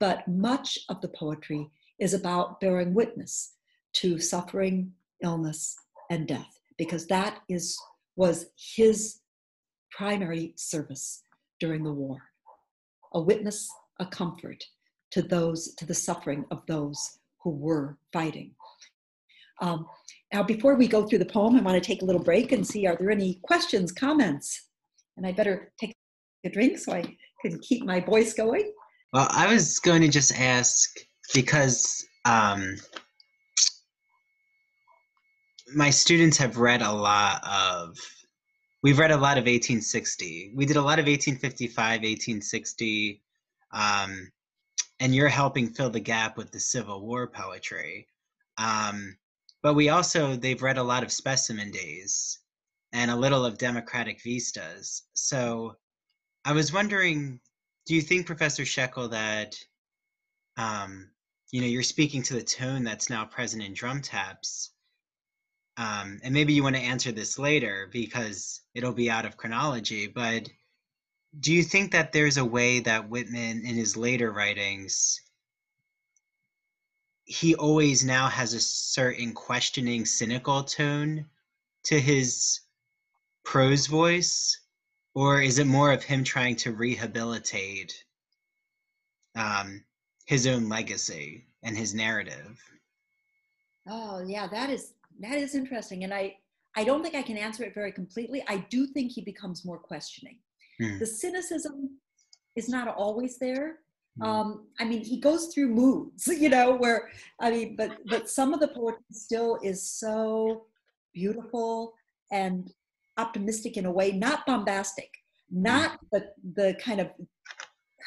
But 0.00 0.26
much 0.28 0.78
of 0.88 1.00
the 1.00 1.08
poetry 1.08 1.70
is 1.98 2.14
about 2.14 2.60
bearing 2.60 2.92
witness 2.92 3.54
to 3.94 4.18
suffering, 4.18 4.92
illness, 5.22 5.74
and 6.10 6.28
death, 6.28 6.60
because 6.76 7.06
that 7.06 7.38
is 7.48 7.78
was 8.16 8.46
his 8.74 9.20
primary 9.90 10.52
service 10.56 11.22
during 11.60 11.84
the 11.84 11.92
war. 11.92 12.18
A 13.14 13.20
witness, 13.20 13.68
a 14.00 14.06
comfort 14.06 14.64
to 15.10 15.22
those, 15.22 15.74
to 15.76 15.86
the 15.86 15.94
suffering 15.94 16.44
of 16.50 16.62
those 16.66 17.18
who 17.42 17.50
were 17.50 17.98
fighting. 18.12 18.52
Um, 19.60 19.86
now, 20.32 20.42
before 20.42 20.74
we 20.74 20.88
go 20.88 21.06
through 21.06 21.20
the 21.20 21.26
poem, 21.26 21.56
I 21.56 21.62
want 21.62 21.82
to 21.82 21.86
take 21.86 22.02
a 22.02 22.04
little 22.04 22.22
break 22.22 22.52
and 22.52 22.66
see 22.66 22.86
are 22.86 22.96
there 22.96 23.10
any 23.10 23.38
questions, 23.42 23.92
comments? 23.92 24.68
And 25.16 25.26
I 25.26 25.32
better 25.32 25.72
take 25.78 25.94
a 26.44 26.50
drink 26.50 26.78
so 26.78 26.92
I 26.92 27.16
can 27.42 27.58
keep 27.60 27.84
my 27.84 28.00
voice 28.00 28.34
going. 28.34 28.72
Well, 29.12 29.28
I 29.30 29.52
was 29.52 29.78
going 29.78 30.02
to 30.02 30.08
just 30.08 30.38
ask 30.38 30.90
because 31.32 32.06
um, 32.24 32.76
my 35.74 35.90
students 35.90 36.36
have 36.36 36.58
read 36.58 36.82
a 36.82 36.92
lot 36.92 37.42
of 37.44 37.96
we've 38.82 38.98
read 38.98 39.10
a 39.10 39.16
lot 39.16 39.38
of 39.38 39.44
1860. 39.44 40.52
We 40.54 40.66
did 40.66 40.76
a 40.76 40.82
lot 40.82 40.98
of 40.98 41.06
1855, 41.06 41.76
1860, 41.76 43.22
um, 43.72 44.30
and 45.00 45.14
you're 45.14 45.28
helping 45.28 45.68
fill 45.68 45.90
the 45.90 46.00
gap 46.00 46.36
with 46.36 46.50
the 46.52 46.60
Civil 46.60 47.00
War 47.06 47.26
poetry. 47.26 48.06
Um, 48.58 49.16
but 49.62 49.74
we 49.74 49.88
also 49.88 50.36
they've 50.36 50.62
read 50.62 50.78
a 50.78 50.82
lot 50.82 51.02
of 51.02 51.12
Specimen 51.12 51.70
Days 51.70 52.38
and 52.96 53.10
a 53.10 53.16
little 53.16 53.44
of 53.44 53.58
Democratic 53.58 54.22
Vistas. 54.22 55.02
So 55.12 55.76
I 56.46 56.52
was 56.52 56.72
wondering, 56.72 57.38
do 57.84 57.94
you 57.94 58.00
think, 58.00 58.26
Professor 58.26 58.62
Scheckel, 58.62 59.10
that 59.10 59.54
um, 60.56 61.10
you 61.52 61.60
know 61.60 61.66
you're 61.66 61.82
speaking 61.82 62.22
to 62.22 62.34
the 62.34 62.42
tone 62.42 62.84
that's 62.84 63.10
now 63.10 63.26
present 63.26 63.62
in 63.62 63.74
drum 63.74 64.00
taps? 64.00 64.70
Um, 65.76 66.20
and 66.22 66.32
maybe 66.32 66.54
you 66.54 66.62
want 66.62 66.74
to 66.76 66.80
answer 66.80 67.12
this 67.12 67.38
later 67.38 67.90
because 67.92 68.62
it'll 68.74 68.94
be 68.94 69.10
out 69.10 69.26
of 69.26 69.36
chronology. 69.36 70.06
But 70.06 70.48
do 71.38 71.52
you 71.52 71.62
think 71.62 71.92
that 71.92 72.12
there's 72.12 72.38
a 72.38 72.44
way 72.46 72.80
that 72.80 73.10
Whitman, 73.10 73.66
in 73.66 73.74
his 73.74 73.94
later 73.94 74.32
writings, 74.32 75.20
he 77.24 77.54
always 77.56 78.06
now 78.06 78.28
has 78.28 78.54
a 78.54 78.60
certain 78.60 79.34
questioning, 79.34 80.06
cynical 80.06 80.64
tone 80.64 81.26
to 81.84 82.00
his 82.00 82.60
prose 83.46 83.86
voice? 83.86 84.60
Or 85.14 85.40
is 85.40 85.58
it 85.58 85.66
more 85.66 85.92
of 85.92 86.02
him 86.02 86.22
trying 86.22 86.56
to 86.56 86.72
rehabilitate 86.72 88.04
um, 89.34 89.82
his 90.26 90.46
own 90.46 90.68
legacy 90.68 91.46
and 91.62 91.74
his 91.74 91.94
narrative? 91.94 92.60
Oh, 93.88 94.22
yeah, 94.26 94.46
that 94.48 94.68
is 94.68 94.92
that 95.20 95.38
is 95.38 95.54
interesting. 95.54 96.04
And 96.04 96.12
I, 96.12 96.36
I 96.76 96.84
don't 96.84 97.02
think 97.02 97.14
I 97.14 97.22
can 97.22 97.38
answer 97.38 97.62
it 97.62 97.74
very 97.74 97.92
completely. 97.92 98.44
I 98.48 98.58
do 98.68 98.86
think 98.86 99.12
he 99.12 99.22
becomes 99.22 99.64
more 99.64 99.78
questioning. 99.78 100.38
Mm. 100.82 100.98
The 100.98 101.06
cynicism 101.06 101.98
is 102.54 102.68
not 102.68 102.88
always 102.88 103.38
there. 103.38 103.78
Mm. 104.20 104.26
Um, 104.26 104.66
I 104.78 104.84
mean, 104.84 105.02
he 105.02 105.18
goes 105.18 105.46
through 105.46 105.68
moods, 105.68 106.26
you 106.26 106.50
know, 106.50 106.76
where 106.76 107.08
I 107.40 107.50
mean, 107.50 107.76
but 107.76 107.96
but 108.06 108.28
some 108.28 108.52
of 108.52 108.60
the 108.60 108.68
poetry 108.68 109.00
still 109.12 109.58
is 109.62 109.82
so 109.88 110.66
beautiful 111.14 111.94
and 112.30 112.70
optimistic 113.16 113.76
in 113.76 113.86
a 113.86 113.92
way, 113.92 114.12
not 114.12 114.46
bombastic, 114.46 115.10
not 115.50 115.92
mm. 115.92 115.98
the 116.12 116.26
the 116.54 116.74
kind 116.74 117.00
of 117.00 117.08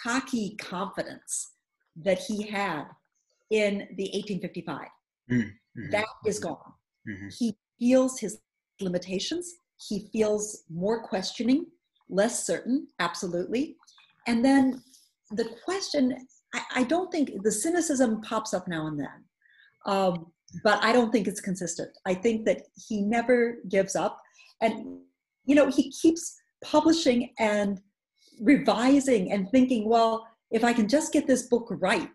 cocky 0.04 0.56
confidence 0.58 1.52
that 1.96 2.20
he 2.20 2.44
had 2.48 2.86
in 3.50 3.88
the 3.98 4.10
1855. 4.14 4.88
Mm. 5.32 5.42
Mm-hmm. 5.42 5.92
That 5.92 6.06
is 6.26 6.40
gone. 6.40 6.58
Mm-hmm. 7.08 7.28
He 7.38 7.58
feels 7.80 8.20
his 8.20 8.40
limitations. 8.80 9.56
He 9.88 10.10
feels 10.12 10.64
more 10.70 11.04
questioning, 11.04 11.66
less 12.10 12.46
certain, 12.46 12.88
absolutely. 13.00 13.78
And 14.28 14.44
then 14.44 14.82
the 15.32 15.50
question 15.64 16.28
I, 16.54 16.62
I 16.76 16.84
don't 16.84 17.12
think 17.12 17.32
the 17.44 17.52
cynicism 17.52 18.22
pops 18.22 18.54
up 18.54 18.68
now 18.68 18.88
and 18.88 19.00
then, 19.00 19.26
um, 19.86 20.28
but 20.64 20.84
I 20.84 20.92
don't 20.92 21.12
think 21.12 21.28
it's 21.28 21.42
consistent. 21.42 21.90
I 22.06 22.14
think 22.14 22.46
that 22.46 22.64
he 22.88 23.02
never 23.02 23.58
gives 23.70 23.96
up. 23.96 24.20
And, 24.62 25.00
you 25.46 25.56
know, 25.56 25.70
he 25.70 25.92
keeps 25.92 26.36
publishing 26.64 27.34
and 27.40 27.80
revising 28.42 29.32
and 29.32 29.50
thinking, 29.50 29.90
well, 29.90 30.26
if 30.52 30.64
I 30.64 30.74
can 30.74 30.88
just 30.88 31.14
get 31.14 31.28
this 31.28 31.44
book 31.48 31.68
right, 31.70 32.10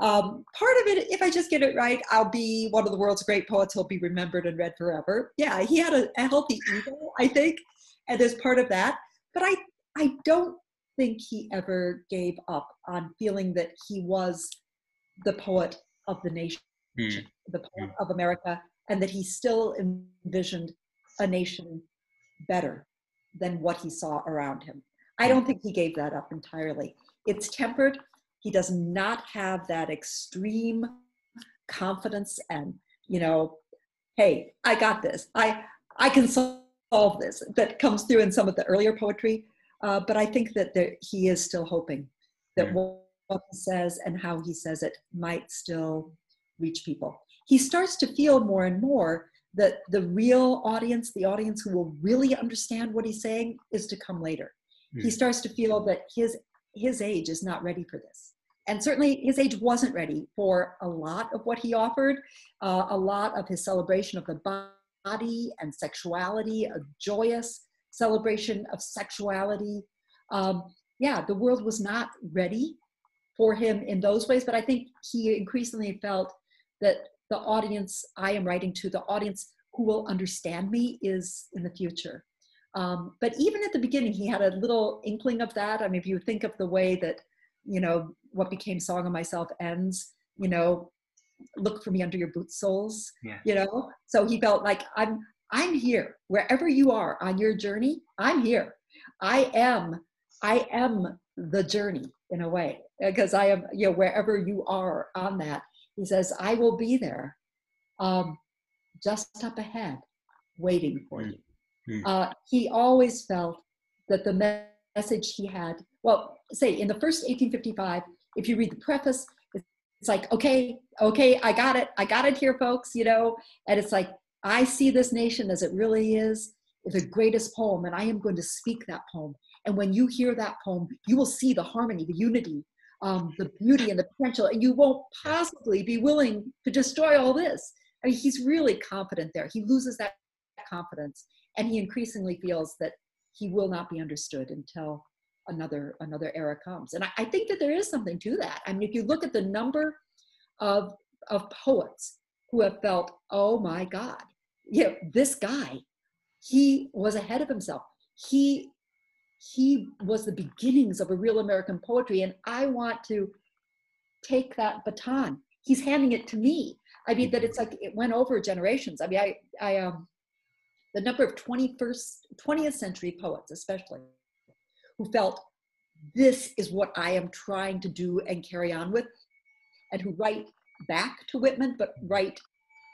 um, 0.00 0.44
part 0.58 0.76
of 0.82 0.88
it, 0.88 1.06
if 1.10 1.22
I 1.22 1.30
just 1.30 1.50
get 1.50 1.62
it 1.62 1.76
right, 1.76 2.00
I'll 2.10 2.30
be 2.30 2.68
one 2.70 2.84
of 2.84 2.90
the 2.90 2.98
world's 2.98 3.22
great 3.22 3.48
poets. 3.48 3.74
He'll 3.74 3.84
be 3.84 3.98
remembered 3.98 4.46
and 4.46 4.58
read 4.58 4.74
forever. 4.76 5.32
Yeah, 5.36 5.62
he 5.62 5.78
had 5.78 5.92
a, 5.92 6.08
a 6.16 6.28
healthy 6.28 6.58
ego, 6.74 7.12
I 7.18 7.28
think, 7.28 7.58
and 8.08 8.18
there's 8.18 8.34
part 8.36 8.58
of 8.58 8.68
that. 8.70 8.98
But 9.34 9.44
I, 9.44 9.54
I 9.96 10.14
don't 10.24 10.56
think 10.96 11.18
he 11.20 11.48
ever 11.52 12.04
gave 12.10 12.34
up 12.48 12.68
on 12.88 13.14
feeling 13.18 13.54
that 13.54 13.70
he 13.86 14.02
was 14.02 14.48
the 15.24 15.34
poet 15.34 15.76
of 16.08 16.20
the 16.24 16.30
nation, 16.30 16.60
mm. 16.98 17.24
the 17.48 17.60
poet 17.60 17.90
mm. 17.90 17.94
of 18.00 18.10
America, 18.10 18.60
and 18.90 19.00
that 19.00 19.10
he 19.10 19.22
still 19.22 19.74
envisioned 19.78 20.72
a 21.18 21.26
nation 21.26 21.82
better 22.48 22.86
than 23.38 23.60
what 23.60 23.78
he 23.78 23.90
saw 23.90 24.22
around 24.26 24.62
him. 24.62 24.82
I 25.18 25.28
don't 25.28 25.46
think 25.46 25.60
he 25.62 25.72
gave 25.72 25.94
that 25.94 26.12
up 26.12 26.32
entirely. 26.32 26.96
It's 27.26 27.48
tempered 27.48 27.98
he 28.44 28.50
does 28.50 28.70
not 28.70 29.24
have 29.32 29.66
that 29.68 29.88
extreme 29.88 30.84
confidence 31.66 32.38
and, 32.50 32.74
you 33.08 33.18
know, 33.18 33.56
hey, 34.16 34.52
I 34.64 34.74
got 34.74 35.02
this. 35.02 35.28
I 35.34 35.62
I 35.96 36.10
can 36.10 36.28
solve 36.28 37.20
this. 37.20 37.42
That 37.56 37.78
comes 37.78 38.02
through 38.02 38.20
in 38.20 38.30
some 38.30 38.46
of 38.46 38.54
the 38.54 38.64
earlier 38.66 38.96
poetry. 38.96 39.46
Uh, 39.82 40.00
but 40.06 40.16
I 40.16 40.26
think 40.26 40.52
that 40.52 40.74
there, 40.74 40.92
he 41.00 41.28
is 41.28 41.42
still 41.42 41.64
hoping 41.64 42.06
that 42.56 42.72
what, 42.72 43.00
what 43.28 43.42
he 43.50 43.56
says 43.56 43.98
and 44.04 44.20
how 44.20 44.42
he 44.42 44.52
says 44.52 44.82
it 44.82 44.96
might 45.16 45.50
still 45.50 46.12
reach 46.58 46.84
people. 46.84 47.18
He 47.46 47.56
starts 47.56 47.96
to 47.96 48.14
feel 48.14 48.40
more 48.40 48.66
and 48.66 48.80
more 48.80 49.30
that 49.54 49.78
the 49.90 50.02
real 50.02 50.62
audience, 50.64 51.12
the 51.12 51.24
audience 51.24 51.62
who 51.62 51.76
will 51.76 51.96
really 52.00 52.34
understand 52.34 52.92
what 52.92 53.06
he's 53.06 53.22
saying, 53.22 53.58
is 53.72 53.86
to 53.86 53.96
come 53.96 54.20
later. 54.20 54.52
Mm. 54.96 55.02
He 55.02 55.08
hmm. 55.08 55.14
starts 55.14 55.40
to 55.42 55.48
feel 55.48 55.84
that 55.84 56.02
his 56.14 56.36
his 56.76 57.00
age 57.00 57.28
is 57.28 57.44
not 57.44 57.62
ready 57.62 57.84
for 57.88 58.00
this 58.00 58.34
and 58.66 58.82
certainly 58.82 59.16
his 59.16 59.38
age 59.38 59.56
wasn't 59.56 59.94
ready 59.94 60.26
for 60.34 60.76
a 60.80 60.88
lot 60.88 61.30
of 61.34 61.42
what 61.44 61.58
he 61.58 61.74
offered, 61.74 62.16
uh, 62.62 62.86
a 62.90 62.96
lot 62.96 63.38
of 63.38 63.46
his 63.46 63.64
celebration 63.64 64.18
of 64.18 64.24
the 64.26 64.40
body 65.04 65.50
and 65.60 65.74
sexuality, 65.74 66.64
a 66.64 66.78
joyous 67.00 67.66
celebration 67.90 68.64
of 68.72 68.80
sexuality. 68.80 69.82
Um, 70.30 70.64
yeah, 70.98 71.24
the 71.26 71.34
world 71.34 71.62
was 71.62 71.80
not 71.80 72.08
ready 72.32 72.76
for 73.36 73.54
him 73.54 73.82
in 73.82 74.00
those 74.00 74.28
ways, 74.28 74.44
but 74.44 74.54
I 74.54 74.62
think 74.62 74.88
he 75.12 75.36
increasingly 75.36 75.98
felt 76.00 76.32
that 76.80 77.08
the 77.34 77.42
audience 77.56 77.92
I 78.16 78.30
am 78.38 78.44
writing 78.44 78.72
to, 78.80 78.90
the 78.90 79.06
audience 79.14 79.40
who 79.74 79.82
will 79.88 80.06
understand 80.14 80.70
me, 80.70 80.98
is 81.02 81.24
in 81.56 81.62
the 81.66 81.76
future. 81.80 82.16
Um, 82.80 83.00
but 83.20 83.32
even 83.38 83.60
at 83.64 83.72
the 83.72 83.84
beginning, 83.86 84.12
he 84.12 84.26
had 84.34 84.42
a 84.42 84.56
little 84.64 85.00
inkling 85.04 85.40
of 85.40 85.54
that. 85.54 85.80
I 85.80 85.88
mean, 85.88 86.00
if 86.00 86.06
you 86.06 86.18
think 86.18 86.42
of 86.44 86.52
the 86.58 86.72
way 86.76 86.88
that 87.04 87.18
you 87.64 87.80
know, 87.80 88.14
what 88.32 88.50
became 88.50 88.78
Song 88.78 89.06
of 89.06 89.12
Myself 89.12 89.48
ends, 89.60 90.12
you 90.36 90.48
know, 90.48 90.90
look 91.56 91.82
for 91.82 91.90
me 91.90 92.02
under 92.02 92.18
your 92.18 92.28
boot 92.28 92.50
soles, 92.50 93.10
yeah. 93.22 93.38
you 93.44 93.54
know? 93.54 93.90
So 94.06 94.26
he 94.26 94.40
felt 94.40 94.62
like 94.62 94.82
I'm, 94.96 95.18
I'm 95.52 95.74
here 95.74 96.16
wherever 96.28 96.68
you 96.68 96.90
are 96.90 97.18
on 97.20 97.38
your 97.38 97.56
journey. 97.56 98.02
I'm 98.18 98.44
here. 98.44 98.74
I 99.20 99.50
am, 99.54 100.00
I 100.42 100.66
am 100.72 101.18
the 101.36 101.62
journey 101.62 102.12
in 102.30 102.42
a 102.42 102.48
way 102.48 102.80
because 103.00 103.34
I 103.34 103.46
am, 103.46 103.64
you 103.72 103.86
know, 103.86 103.92
wherever 103.92 104.36
you 104.36 104.64
are 104.66 105.08
on 105.14 105.38
that. 105.38 105.62
He 105.96 106.04
says, 106.04 106.32
I 106.38 106.54
will 106.54 106.76
be 106.76 106.96
there, 106.96 107.36
um, 107.98 108.38
just 109.02 109.44
up 109.44 109.58
ahead, 109.58 109.98
waiting 110.58 111.06
for 111.08 111.22
mm. 111.22 111.32
you. 111.32 112.02
Mm. 112.02 112.02
Uh, 112.04 112.32
he 112.48 112.68
always 112.68 113.24
felt 113.26 113.58
that 114.08 114.24
the 114.24 114.32
message 114.96 115.34
he 115.34 115.46
had 115.46 115.76
well, 116.04 116.36
say 116.52 116.78
in 116.78 116.86
the 116.86 116.94
first 116.94 117.22
1855, 117.22 118.02
if 118.36 118.46
you 118.46 118.56
read 118.56 118.70
the 118.70 118.76
preface, 118.76 119.26
it's 119.54 120.08
like, 120.08 120.30
okay, 120.30 120.76
okay, 121.00 121.40
I 121.42 121.52
got 121.52 121.76
it. 121.76 121.88
I 121.96 122.04
got 122.04 122.26
it 122.26 122.36
here, 122.36 122.56
folks, 122.58 122.94
you 122.94 123.04
know, 123.04 123.36
and 123.66 123.80
it's 123.80 123.90
like, 123.90 124.10
I 124.44 124.64
see 124.64 124.90
this 124.90 125.12
nation 125.12 125.50
as 125.50 125.62
it 125.62 125.72
really 125.72 126.16
is, 126.16 126.52
the 126.84 127.00
greatest 127.00 127.56
poem, 127.56 127.86
and 127.86 127.94
I 127.94 128.04
am 128.04 128.18
going 128.18 128.36
to 128.36 128.42
speak 128.42 128.84
that 128.86 129.00
poem. 129.10 129.34
And 129.64 129.74
when 129.78 129.94
you 129.94 130.06
hear 130.06 130.34
that 130.34 130.56
poem, 130.62 130.86
you 131.08 131.16
will 131.16 131.24
see 131.24 131.54
the 131.54 131.62
harmony, 131.62 132.04
the 132.04 132.14
unity, 132.14 132.62
um, 133.04 133.34
the 133.38 133.50
beauty, 133.60 133.90
and 133.90 133.98
the 133.98 134.06
potential, 134.16 134.46
and 134.46 134.62
you 134.62 134.72
won't 134.72 135.04
possibly 135.22 135.82
be 135.82 135.98
willing 135.98 136.52
to 136.64 136.70
destroy 136.70 137.20
all 137.20 137.34
this. 137.34 137.72
I 138.02 138.08
mean, 138.08 138.16
he's 138.16 138.44
really 138.44 138.76
confident 138.76 139.30
there. 139.34 139.48
He 139.52 139.64
loses 139.66 139.98
that 139.98 140.14
confidence, 140.68 141.26
and 141.58 141.68
he 141.68 141.78
increasingly 141.78 142.40
feels 142.42 142.76
that 142.80 142.92
he 143.32 143.50
will 143.50 143.68
not 143.68 143.90
be 143.90 144.00
understood 144.00 144.50
until 144.50 145.04
another 145.48 145.94
another 146.00 146.32
era 146.34 146.56
comes 146.64 146.94
and 146.94 147.04
I, 147.04 147.08
I, 147.18 147.24
think 147.26 147.50
that 147.50 147.60
there 147.60 147.72
is 147.72 147.90
something 147.90 148.18
to 148.20 148.36
that 148.38 148.62
i 148.66 148.72
mean 148.72 148.88
if 148.88 148.94
you 148.94 149.02
look 149.02 149.22
at 149.22 149.34
the 149.34 149.42
number 149.42 149.94
of 150.60 150.94
of 151.28 151.50
poets 151.50 152.18
who 152.50 152.62
have 152.62 152.80
felt 152.80 153.10
oh 153.30 153.58
my 153.58 153.84
god 153.84 154.22
know 154.66 154.94
this 155.12 155.34
guy 155.34 155.80
he 156.40 156.88
was 156.94 157.14
ahead 157.14 157.42
of 157.42 157.48
himself 157.48 157.82
he 158.14 158.70
he 159.52 159.88
was 160.02 160.24
the 160.24 160.32
beginnings 160.32 161.00
of 161.00 161.10
a 161.10 161.14
real 161.14 161.38
american 161.38 161.78
poetry 161.78 162.22
and 162.22 162.34
i 162.46 162.66
want 162.66 163.02
to 163.04 163.30
take 164.24 164.56
that 164.56 164.84
baton. 164.84 165.38
He's 165.62 165.82
handing 165.82 166.12
it 166.12 166.26
to 166.28 166.36
me. 166.36 166.78
I 167.06 167.14
mean 167.14 167.30
that 167.30 167.44
it's 167.44 167.58
like 167.58 167.76
it 167.80 167.94
went 167.94 168.12
over 168.12 168.40
generations. 168.40 169.00
I 169.00 169.06
mean 169.06 169.20
i 169.20 169.36
i 169.60 169.78
um 169.78 170.08
the 170.94 171.00
number 171.00 171.24
of 171.24 171.34
21st 171.34 172.16
20th 172.36 172.74
century 172.74 173.16
poets 173.20 173.50
especially 173.50 174.00
who 174.96 175.10
felt 175.10 175.40
this 176.14 176.52
is 176.56 176.70
what 176.70 176.92
I 176.96 177.10
am 177.12 177.28
trying 177.30 177.80
to 177.80 177.88
do 177.88 178.20
and 178.28 178.48
carry 178.48 178.72
on 178.72 178.92
with, 178.92 179.06
and 179.90 180.02
who 180.02 180.10
write 180.12 180.46
back 180.86 181.26
to 181.28 181.38
Whitman, 181.38 181.76
but 181.78 181.94
write 182.02 182.38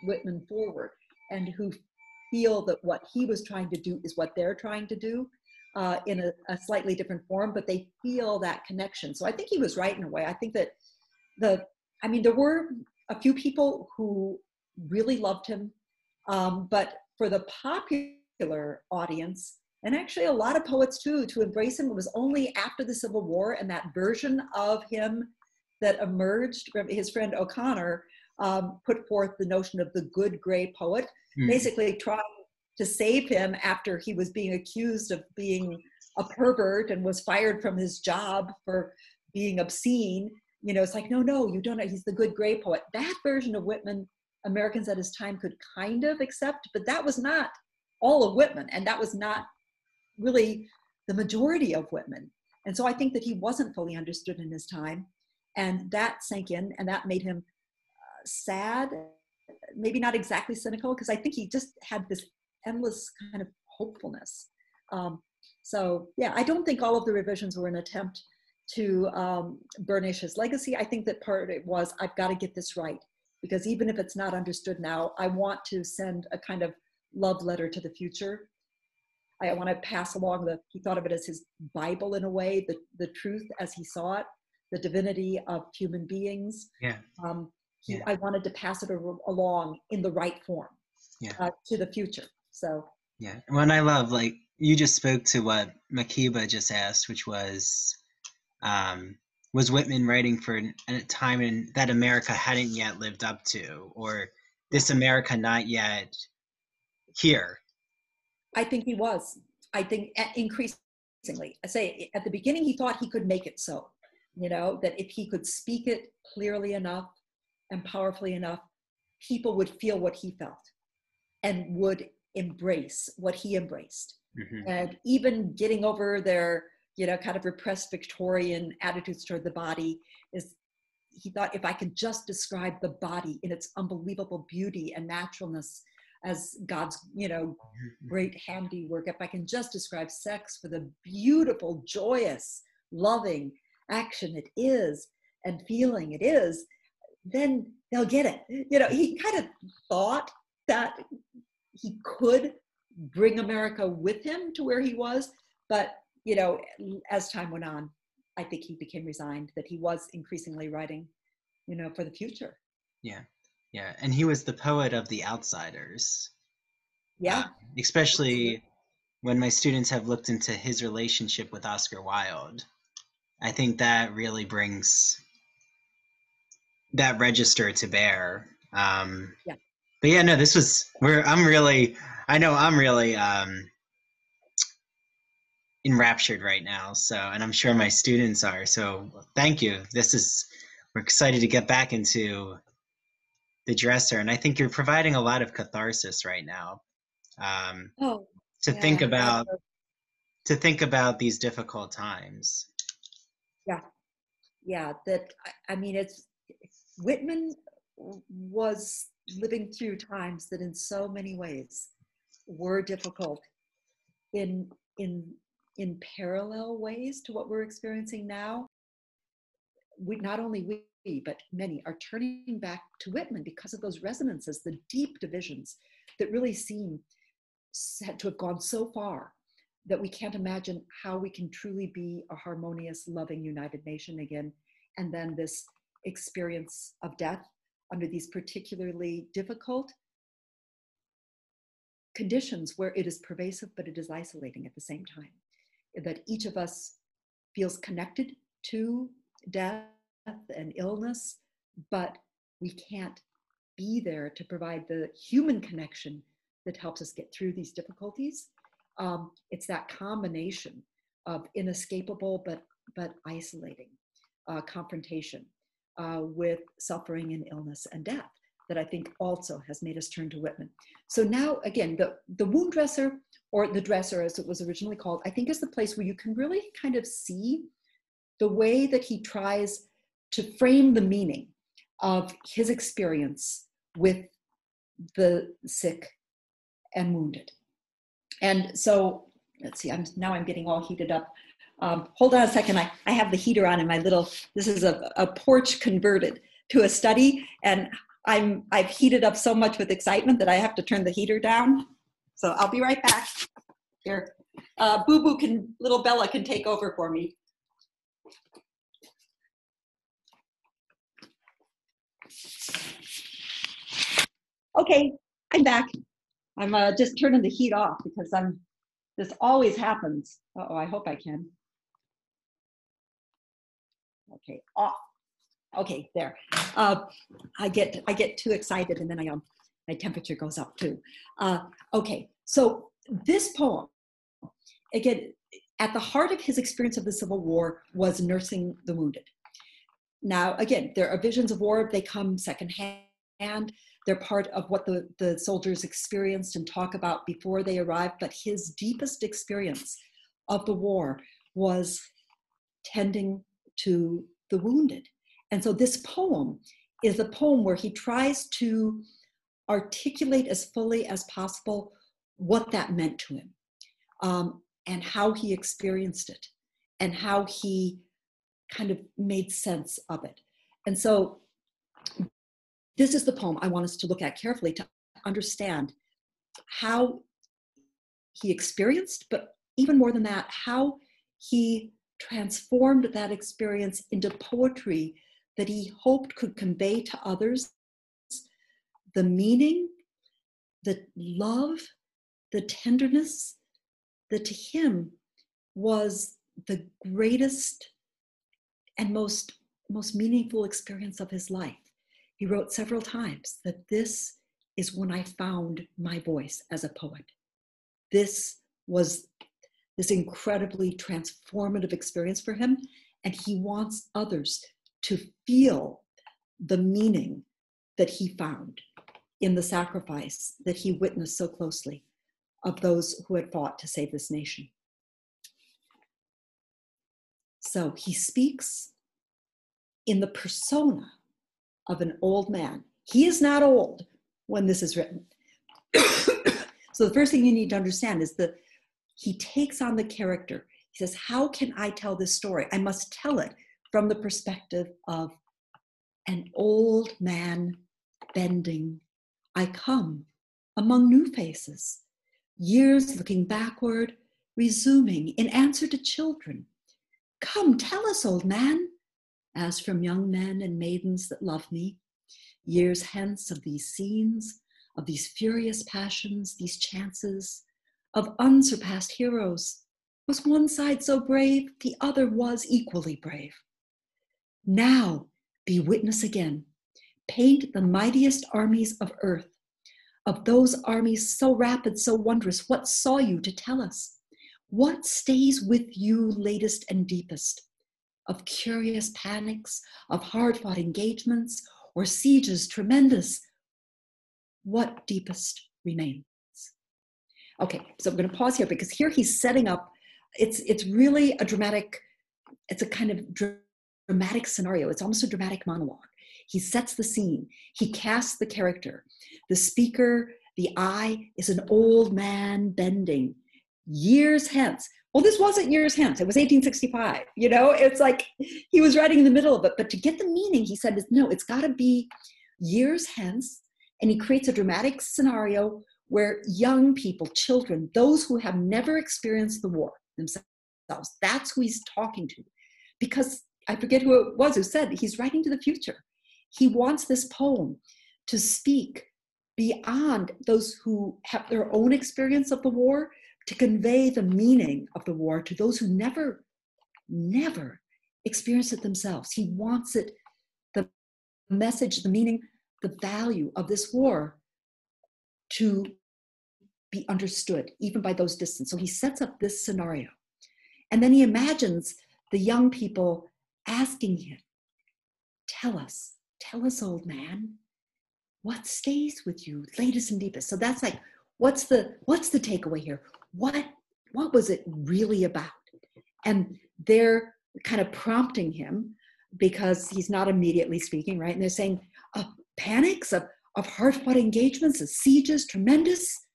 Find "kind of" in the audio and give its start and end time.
45.77-46.23, 63.33-63.49, 76.39-76.73, 127.17-127.45, 149.19-149.47, 276.81-277.05, 368.73-368.99, 502.87-503.25, 577.65-577.91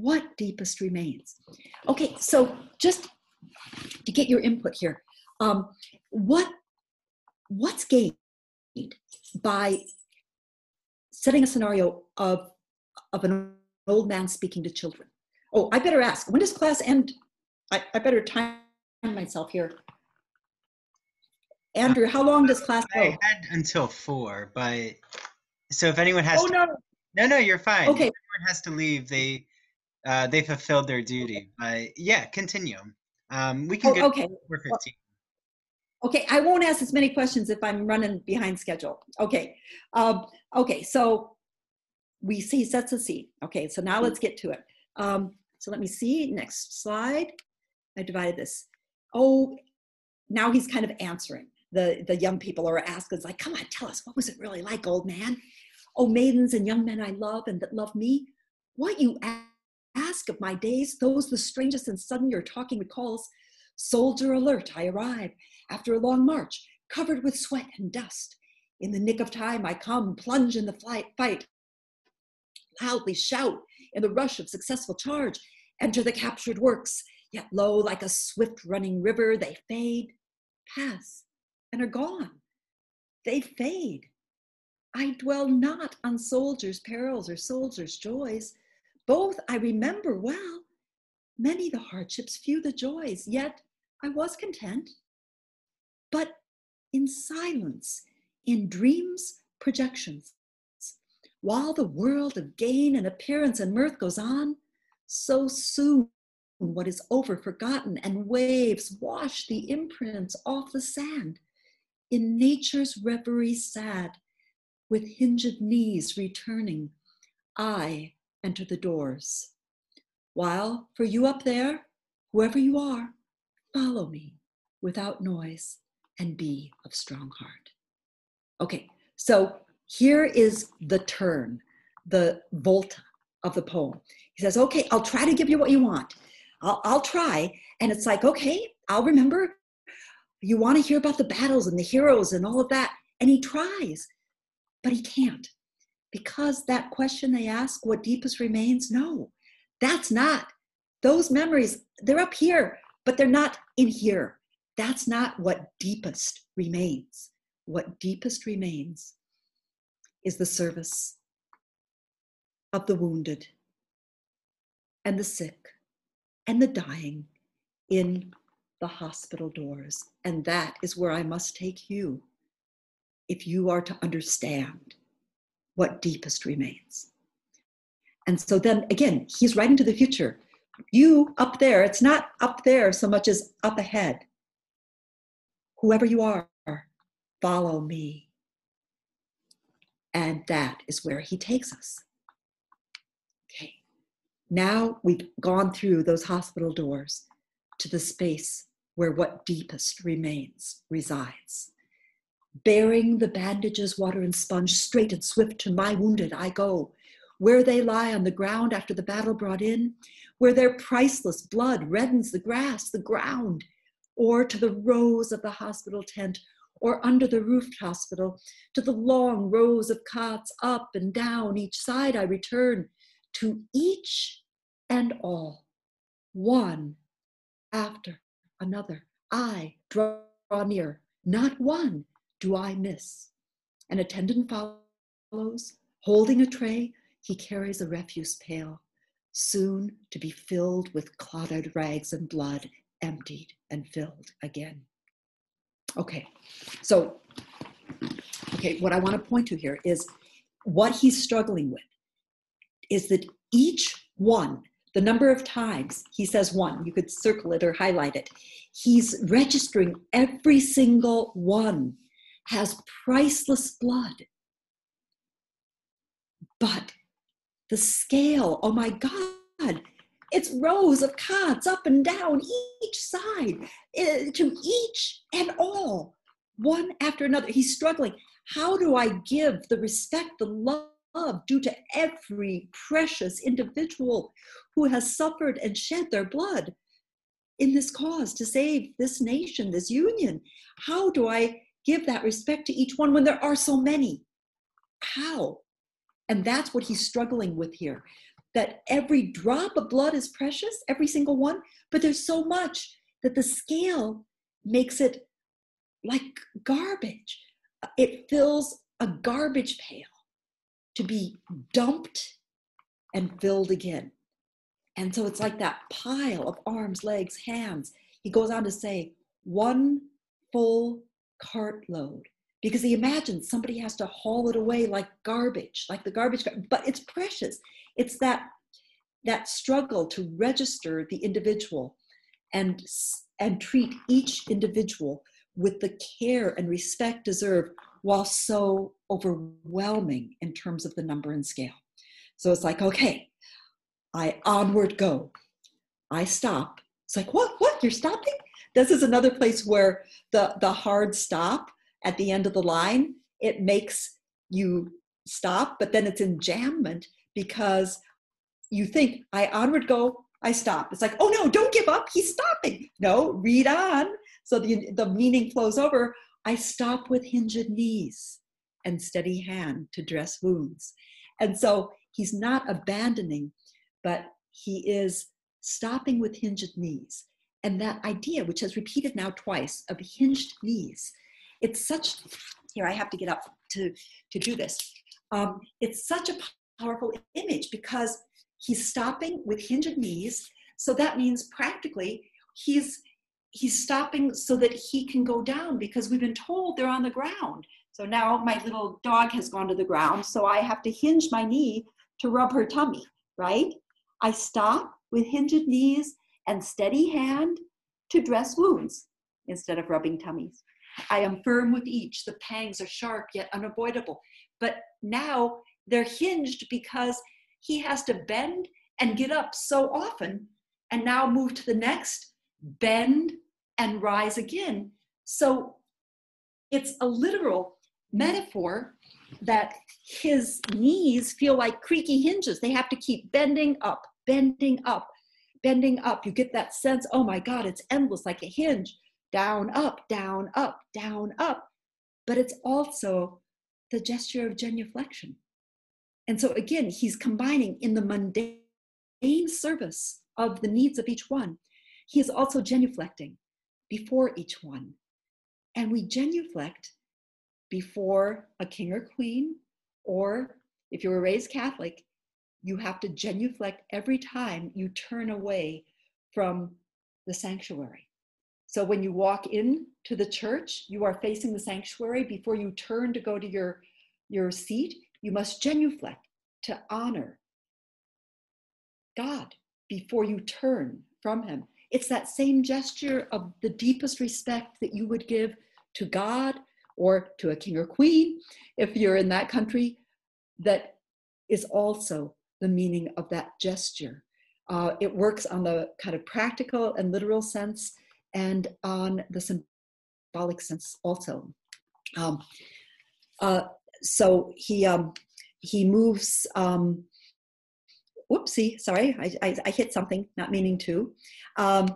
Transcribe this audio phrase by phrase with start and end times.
[0.00, 1.36] what deepest remains
[1.88, 3.08] okay so just
[4.04, 5.02] to get your input here
[5.40, 5.68] um,
[6.10, 6.48] what
[7.48, 8.14] what's gained
[9.42, 9.78] by
[11.10, 12.50] setting a scenario of
[13.12, 13.52] of an
[13.86, 15.08] old man speaking to children
[15.52, 16.30] Oh, I better ask.
[16.30, 17.12] When does class end?
[17.72, 18.58] I, I better time
[19.02, 19.72] myself here.
[21.74, 23.00] Andrew, how long does class go?
[23.00, 24.94] I had until four, but
[25.70, 26.66] so if anyone has Oh, to, no.
[27.16, 27.88] no, no, you're fine.
[27.88, 28.06] Okay.
[28.08, 29.46] If anyone has to leave, they
[30.06, 31.50] uh, they fulfilled their duty.
[31.58, 32.78] But yeah, continue.
[33.30, 34.28] Um, we can Oh, get okay.
[36.02, 39.00] Okay, I won't ask as many questions if I'm running behind schedule.
[39.18, 39.56] Okay,
[39.92, 40.26] um,
[40.56, 41.36] okay, so
[42.22, 43.28] we see sets a seed.
[43.44, 44.64] Okay, so now let's get to it.
[44.96, 47.32] Um, so let me see, next slide.
[47.98, 48.66] I divided this.
[49.14, 49.58] Oh,
[50.30, 51.48] now he's kind of answering.
[51.72, 54.38] The, the young people are asking, it's like, come on, tell us, what was it
[54.38, 55.36] really like, old man?
[55.96, 58.28] Oh, maidens and young men I love and that love me,
[58.76, 59.18] what you
[59.96, 63.28] ask of my days, those the strangest and sudden your talking recalls.
[63.76, 65.30] Soldier alert, I arrive
[65.70, 68.36] after a long march, covered with sweat and dust.
[68.80, 71.46] In the nick of time, I come, plunge in the flight, fight,
[72.80, 73.58] loudly shout
[73.92, 75.38] in the rush of successful charge,
[75.80, 80.12] enter the captured works, yet lo, like a swift running river, they fade,
[80.74, 81.24] pass,
[81.72, 82.30] and are gone.
[83.24, 84.06] They fade.
[84.94, 88.54] I dwell not on soldiers' perils or soldiers' joys.
[89.10, 90.60] Both I remember well.
[91.36, 93.60] Many the hardships, few the joys, yet
[94.04, 94.88] I was content.
[96.12, 96.36] But
[96.92, 98.04] in silence,
[98.46, 100.34] in dreams, projections,
[101.40, 104.58] while the world of gain and appearance and mirth goes on,
[105.08, 106.08] so soon
[106.58, 111.40] what is over forgotten and waves wash the imprints off the sand.
[112.12, 114.18] In nature's reverie sad,
[114.88, 116.90] with hinged knees returning,
[117.56, 118.12] I
[118.44, 119.50] enter the doors.
[120.34, 121.86] While for you up there,
[122.32, 123.10] whoever you are,
[123.74, 124.34] follow me
[124.82, 125.78] without noise
[126.18, 127.70] and be of strong heart.
[128.60, 131.60] Okay, so here is the turn,
[132.06, 133.02] the volta
[133.42, 134.00] of the poem.
[134.34, 136.14] He says, Okay, I'll try to give you what you want.
[136.62, 137.52] I'll, I'll try.
[137.80, 139.56] And it's like, Okay, I'll remember.
[140.42, 142.92] You want to hear about the battles and the heroes and all of that.
[143.20, 144.08] And he tries,
[144.82, 145.46] but he can't.
[146.12, 148.90] Because that question they ask, what deepest remains?
[148.90, 149.30] No,
[149.80, 150.52] that's not.
[151.02, 154.38] Those memories, they're up here, but they're not in here.
[154.76, 157.30] That's not what deepest remains.
[157.66, 159.14] What deepest remains
[160.24, 161.16] is the service
[162.72, 163.46] of the wounded
[165.04, 165.68] and the sick
[166.46, 167.24] and the dying
[167.88, 168.32] in
[168.80, 170.04] the hospital doors.
[170.24, 172.22] And that is where I must take you
[173.28, 174.94] if you are to understand
[175.74, 177.08] what deepest remains.
[178.26, 180.38] And so then again, he's right into the future.
[180.92, 184.20] You up there, it's not up there so much as up ahead.
[185.78, 186.48] Whoever you are,
[187.40, 188.28] follow me.
[190.12, 192.00] And that is where he takes us.
[193.50, 193.74] Okay.
[194.50, 197.24] Now we've gone through those hospital doors
[197.78, 198.66] to the space
[198.96, 201.72] where what deepest remains resides.
[202.64, 206.92] Bearing the bandages, water, and sponge, straight and swift to my wounded I go,
[207.38, 209.94] where they lie on the ground after the battle brought in,
[210.38, 213.64] where their priceless blood reddens the grass, the ground,
[214.16, 216.38] or to the rows of the hospital tent,
[216.80, 218.38] or under the roofed hospital,
[218.74, 222.88] to the long rows of cots up and down each side I return,
[223.34, 224.42] to each
[224.88, 225.66] and all,
[226.32, 226.96] one
[227.72, 228.20] after
[228.60, 229.06] another.
[229.30, 230.18] I draw
[230.66, 232.04] near, not one
[232.40, 233.28] do I miss.
[233.90, 238.80] An attendant follows, holding a tray, he carries a refuse pail,
[239.32, 242.68] soon to be filled with clotted rags and blood,
[243.02, 244.80] emptied and filled again.
[245.96, 246.26] Okay,
[246.82, 247.20] so,
[248.54, 250.06] okay, what I want to point to here is
[250.64, 251.80] what he's struggling with
[252.90, 254.62] is that each one,
[254.94, 258.30] the number of times he says one, you could circle it or highlight it,
[258.72, 261.96] he's registering every single one
[262.50, 264.26] has priceless blood.
[266.58, 266.92] But
[267.70, 269.82] the scale, oh my God,
[270.32, 272.40] it's rows of cots up and down
[272.82, 276.16] each side eh, to each and all,
[276.56, 277.46] one after another.
[277.46, 278.14] He's struggling.
[278.54, 284.32] How do I give the respect, the love due to every precious individual
[284.74, 286.74] who has suffered and shed their blood
[287.60, 290.40] in this cause to save this nation, this union?
[290.78, 294.22] How do I give that respect to each one when there are so many?
[295.02, 295.58] How?
[296.28, 298.04] And that's what he's struggling with here.
[298.54, 301.60] That every drop of blood is precious, every single one,
[301.90, 304.24] but there's so much that the scale
[304.64, 305.28] makes it
[306.04, 307.40] like garbage.
[307.96, 310.06] It fills a garbage pail
[310.96, 311.36] to be
[311.72, 312.36] dumped
[313.14, 314.12] and filled again.
[314.96, 317.92] And so it's like that pile of arms, legs, hands.
[318.22, 319.12] He goes on to say,
[319.44, 320.00] one
[320.52, 321.02] full
[321.42, 322.22] cartload.
[322.62, 326.86] Because he imagines somebody has to haul it away like garbage, like the garbage, but
[326.86, 327.58] it's precious.
[327.96, 328.42] It's that
[329.24, 331.96] that struggle to register the individual
[332.52, 332.82] and
[333.38, 335.22] and treat each individual
[335.56, 337.72] with the care and respect deserved
[338.02, 341.74] while so overwhelming in terms of the number and scale.
[342.36, 343.28] So it's like, okay,
[344.14, 345.32] I onward go.
[346.10, 346.80] I stop.
[347.06, 347.52] It's like, what?
[347.58, 347.82] What?
[347.82, 348.34] You're stopping?
[348.74, 351.70] This is another place where the, the hard stop
[352.04, 354.16] at the end of the line, it makes
[354.48, 354.92] you
[355.26, 357.04] stop, but then it's enjambment
[357.34, 357.98] because
[358.70, 360.92] you think, I onward go, I stop.
[360.92, 362.08] It's like, oh no, don't give up.
[362.12, 362.88] He's stopping.
[362.98, 364.06] No, read on.
[364.44, 366.14] So the, the meaning flows over.
[366.44, 368.38] I stop with hinged knees
[368.86, 370.94] and steady hand to dress wounds.
[371.40, 373.52] And so he's not abandoning,
[374.02, 375.26] but he is
[375.60, 377.26] stopping with hinged knees.
[377.62, 381.12] And that idea, which has repeated now twice, of hinged knees,
[381.60, 382.16] it's such,
[382.74, 383.42] here I have to get up
[383.72, 383.92] to,
[384.32, 384.78] to do this.
[385.32, 386.38] Um, it's such a
[386.80, 388.16] powerful image because
[388.58, 390.48] he's stopping with hinged knees.
[390.76, 392.22] So that means practically
[392.54, 393.02] he's
[393.52, 397.10] he's stopping so that he can go down because we've been told they're on the
[397.10, 397.66] ground.
[397.92, 401.28] So now my little dog has gone to the ground, so I have to hinge
[401.32, 401.84] my knee
[402.20, 403.04] to rub her tummy,
[403.36, 403.72] right?
[404.22, 406.14] I stop with hinged knees
[406.46, 407.58] and steady hand
[408.10, 409.06] to dress wounds
[409.46, 410.62] instead of rubbing tummies.
[411.08, 412.24] I am firm with each.
[412.24, 414.20] The pangs are sharp yet unavoidable.
[414.58, 417.20] But now they're hinged because
[417.60, 418.68] he has to bend
[419.00, 420.46] and get up so often
[420.90, 423.32] and now move to the next, bend
[423.78, 424.90] and rise again.
[425.24, 425.76] So
[426.70, 427.76] it's a literal
[428.12, 428.94] metaphor
[429.42, 429.74] that
[430.04, 432.60] his knees feel like creaky hinges.
[432.60, 435.08] They have to keep bending up, bending up,
[435.62, 436.26] bending up.
[436.26, 438.96] You get that sense, oh my God, it's endless like a hinge
[439.32, 441.68] down, up, down, up, down, up.
[442.26, 443.40] But it's also
[443.90, 445.34] the gesture of genuflection.
[446.28, 451.58] And so again, he's combining in the mundane service of the needs of each one,
[452.06, 453.34] he is also genuflecting
[453.88, 454.94] before each one.
[455.76, 456.92] And we genuflect
[457.70, 459.56] before a king or queen,
[460.04, 460.56] or
[460.90, 462.02] if you were raised Catholic,
[462.62, 465.84] you have to genuflect every time you turn away
[466.32, 466.70] from
[467.26, 468.06] the sanctuary.
[468.66, 472.24] So when you walk in to the church, you are facing the sanctuary.
[472.24, 473.80] Before you turn to go to your,
[474.28, 476.26] your seat, you must genuflect
[476.62, 477.38] to honor
[479.16, 479.54] God
[479.88, 481.64] before you turn from Him.
[481.90, 485.56] It's that same gesture of the deepest respect that you would give
[485.94, 486.54] to God
[486.96, 488.40] or to a king or queen
[488.76, 489.98] if you're in that country
[490.60, 490.96] that
[491.48, 494.24] is also the meaning of that gesture.
[494.68, 497.92] Uh, it works on the kind of practical and literal sense
[498.34, 501.52] and on the symbolic sense also.
[502.16, 502.42] Um,
[503.40, 503.62] uh,
[504.02, 505.12] so he um,
[505.60, 506.46] he moves.
[506.54, 507.04] Um,
[508.30, 511.12] whoopsie, sorry, I, I, I, hit something, not meaning to.
[511.56, 511.88] Um,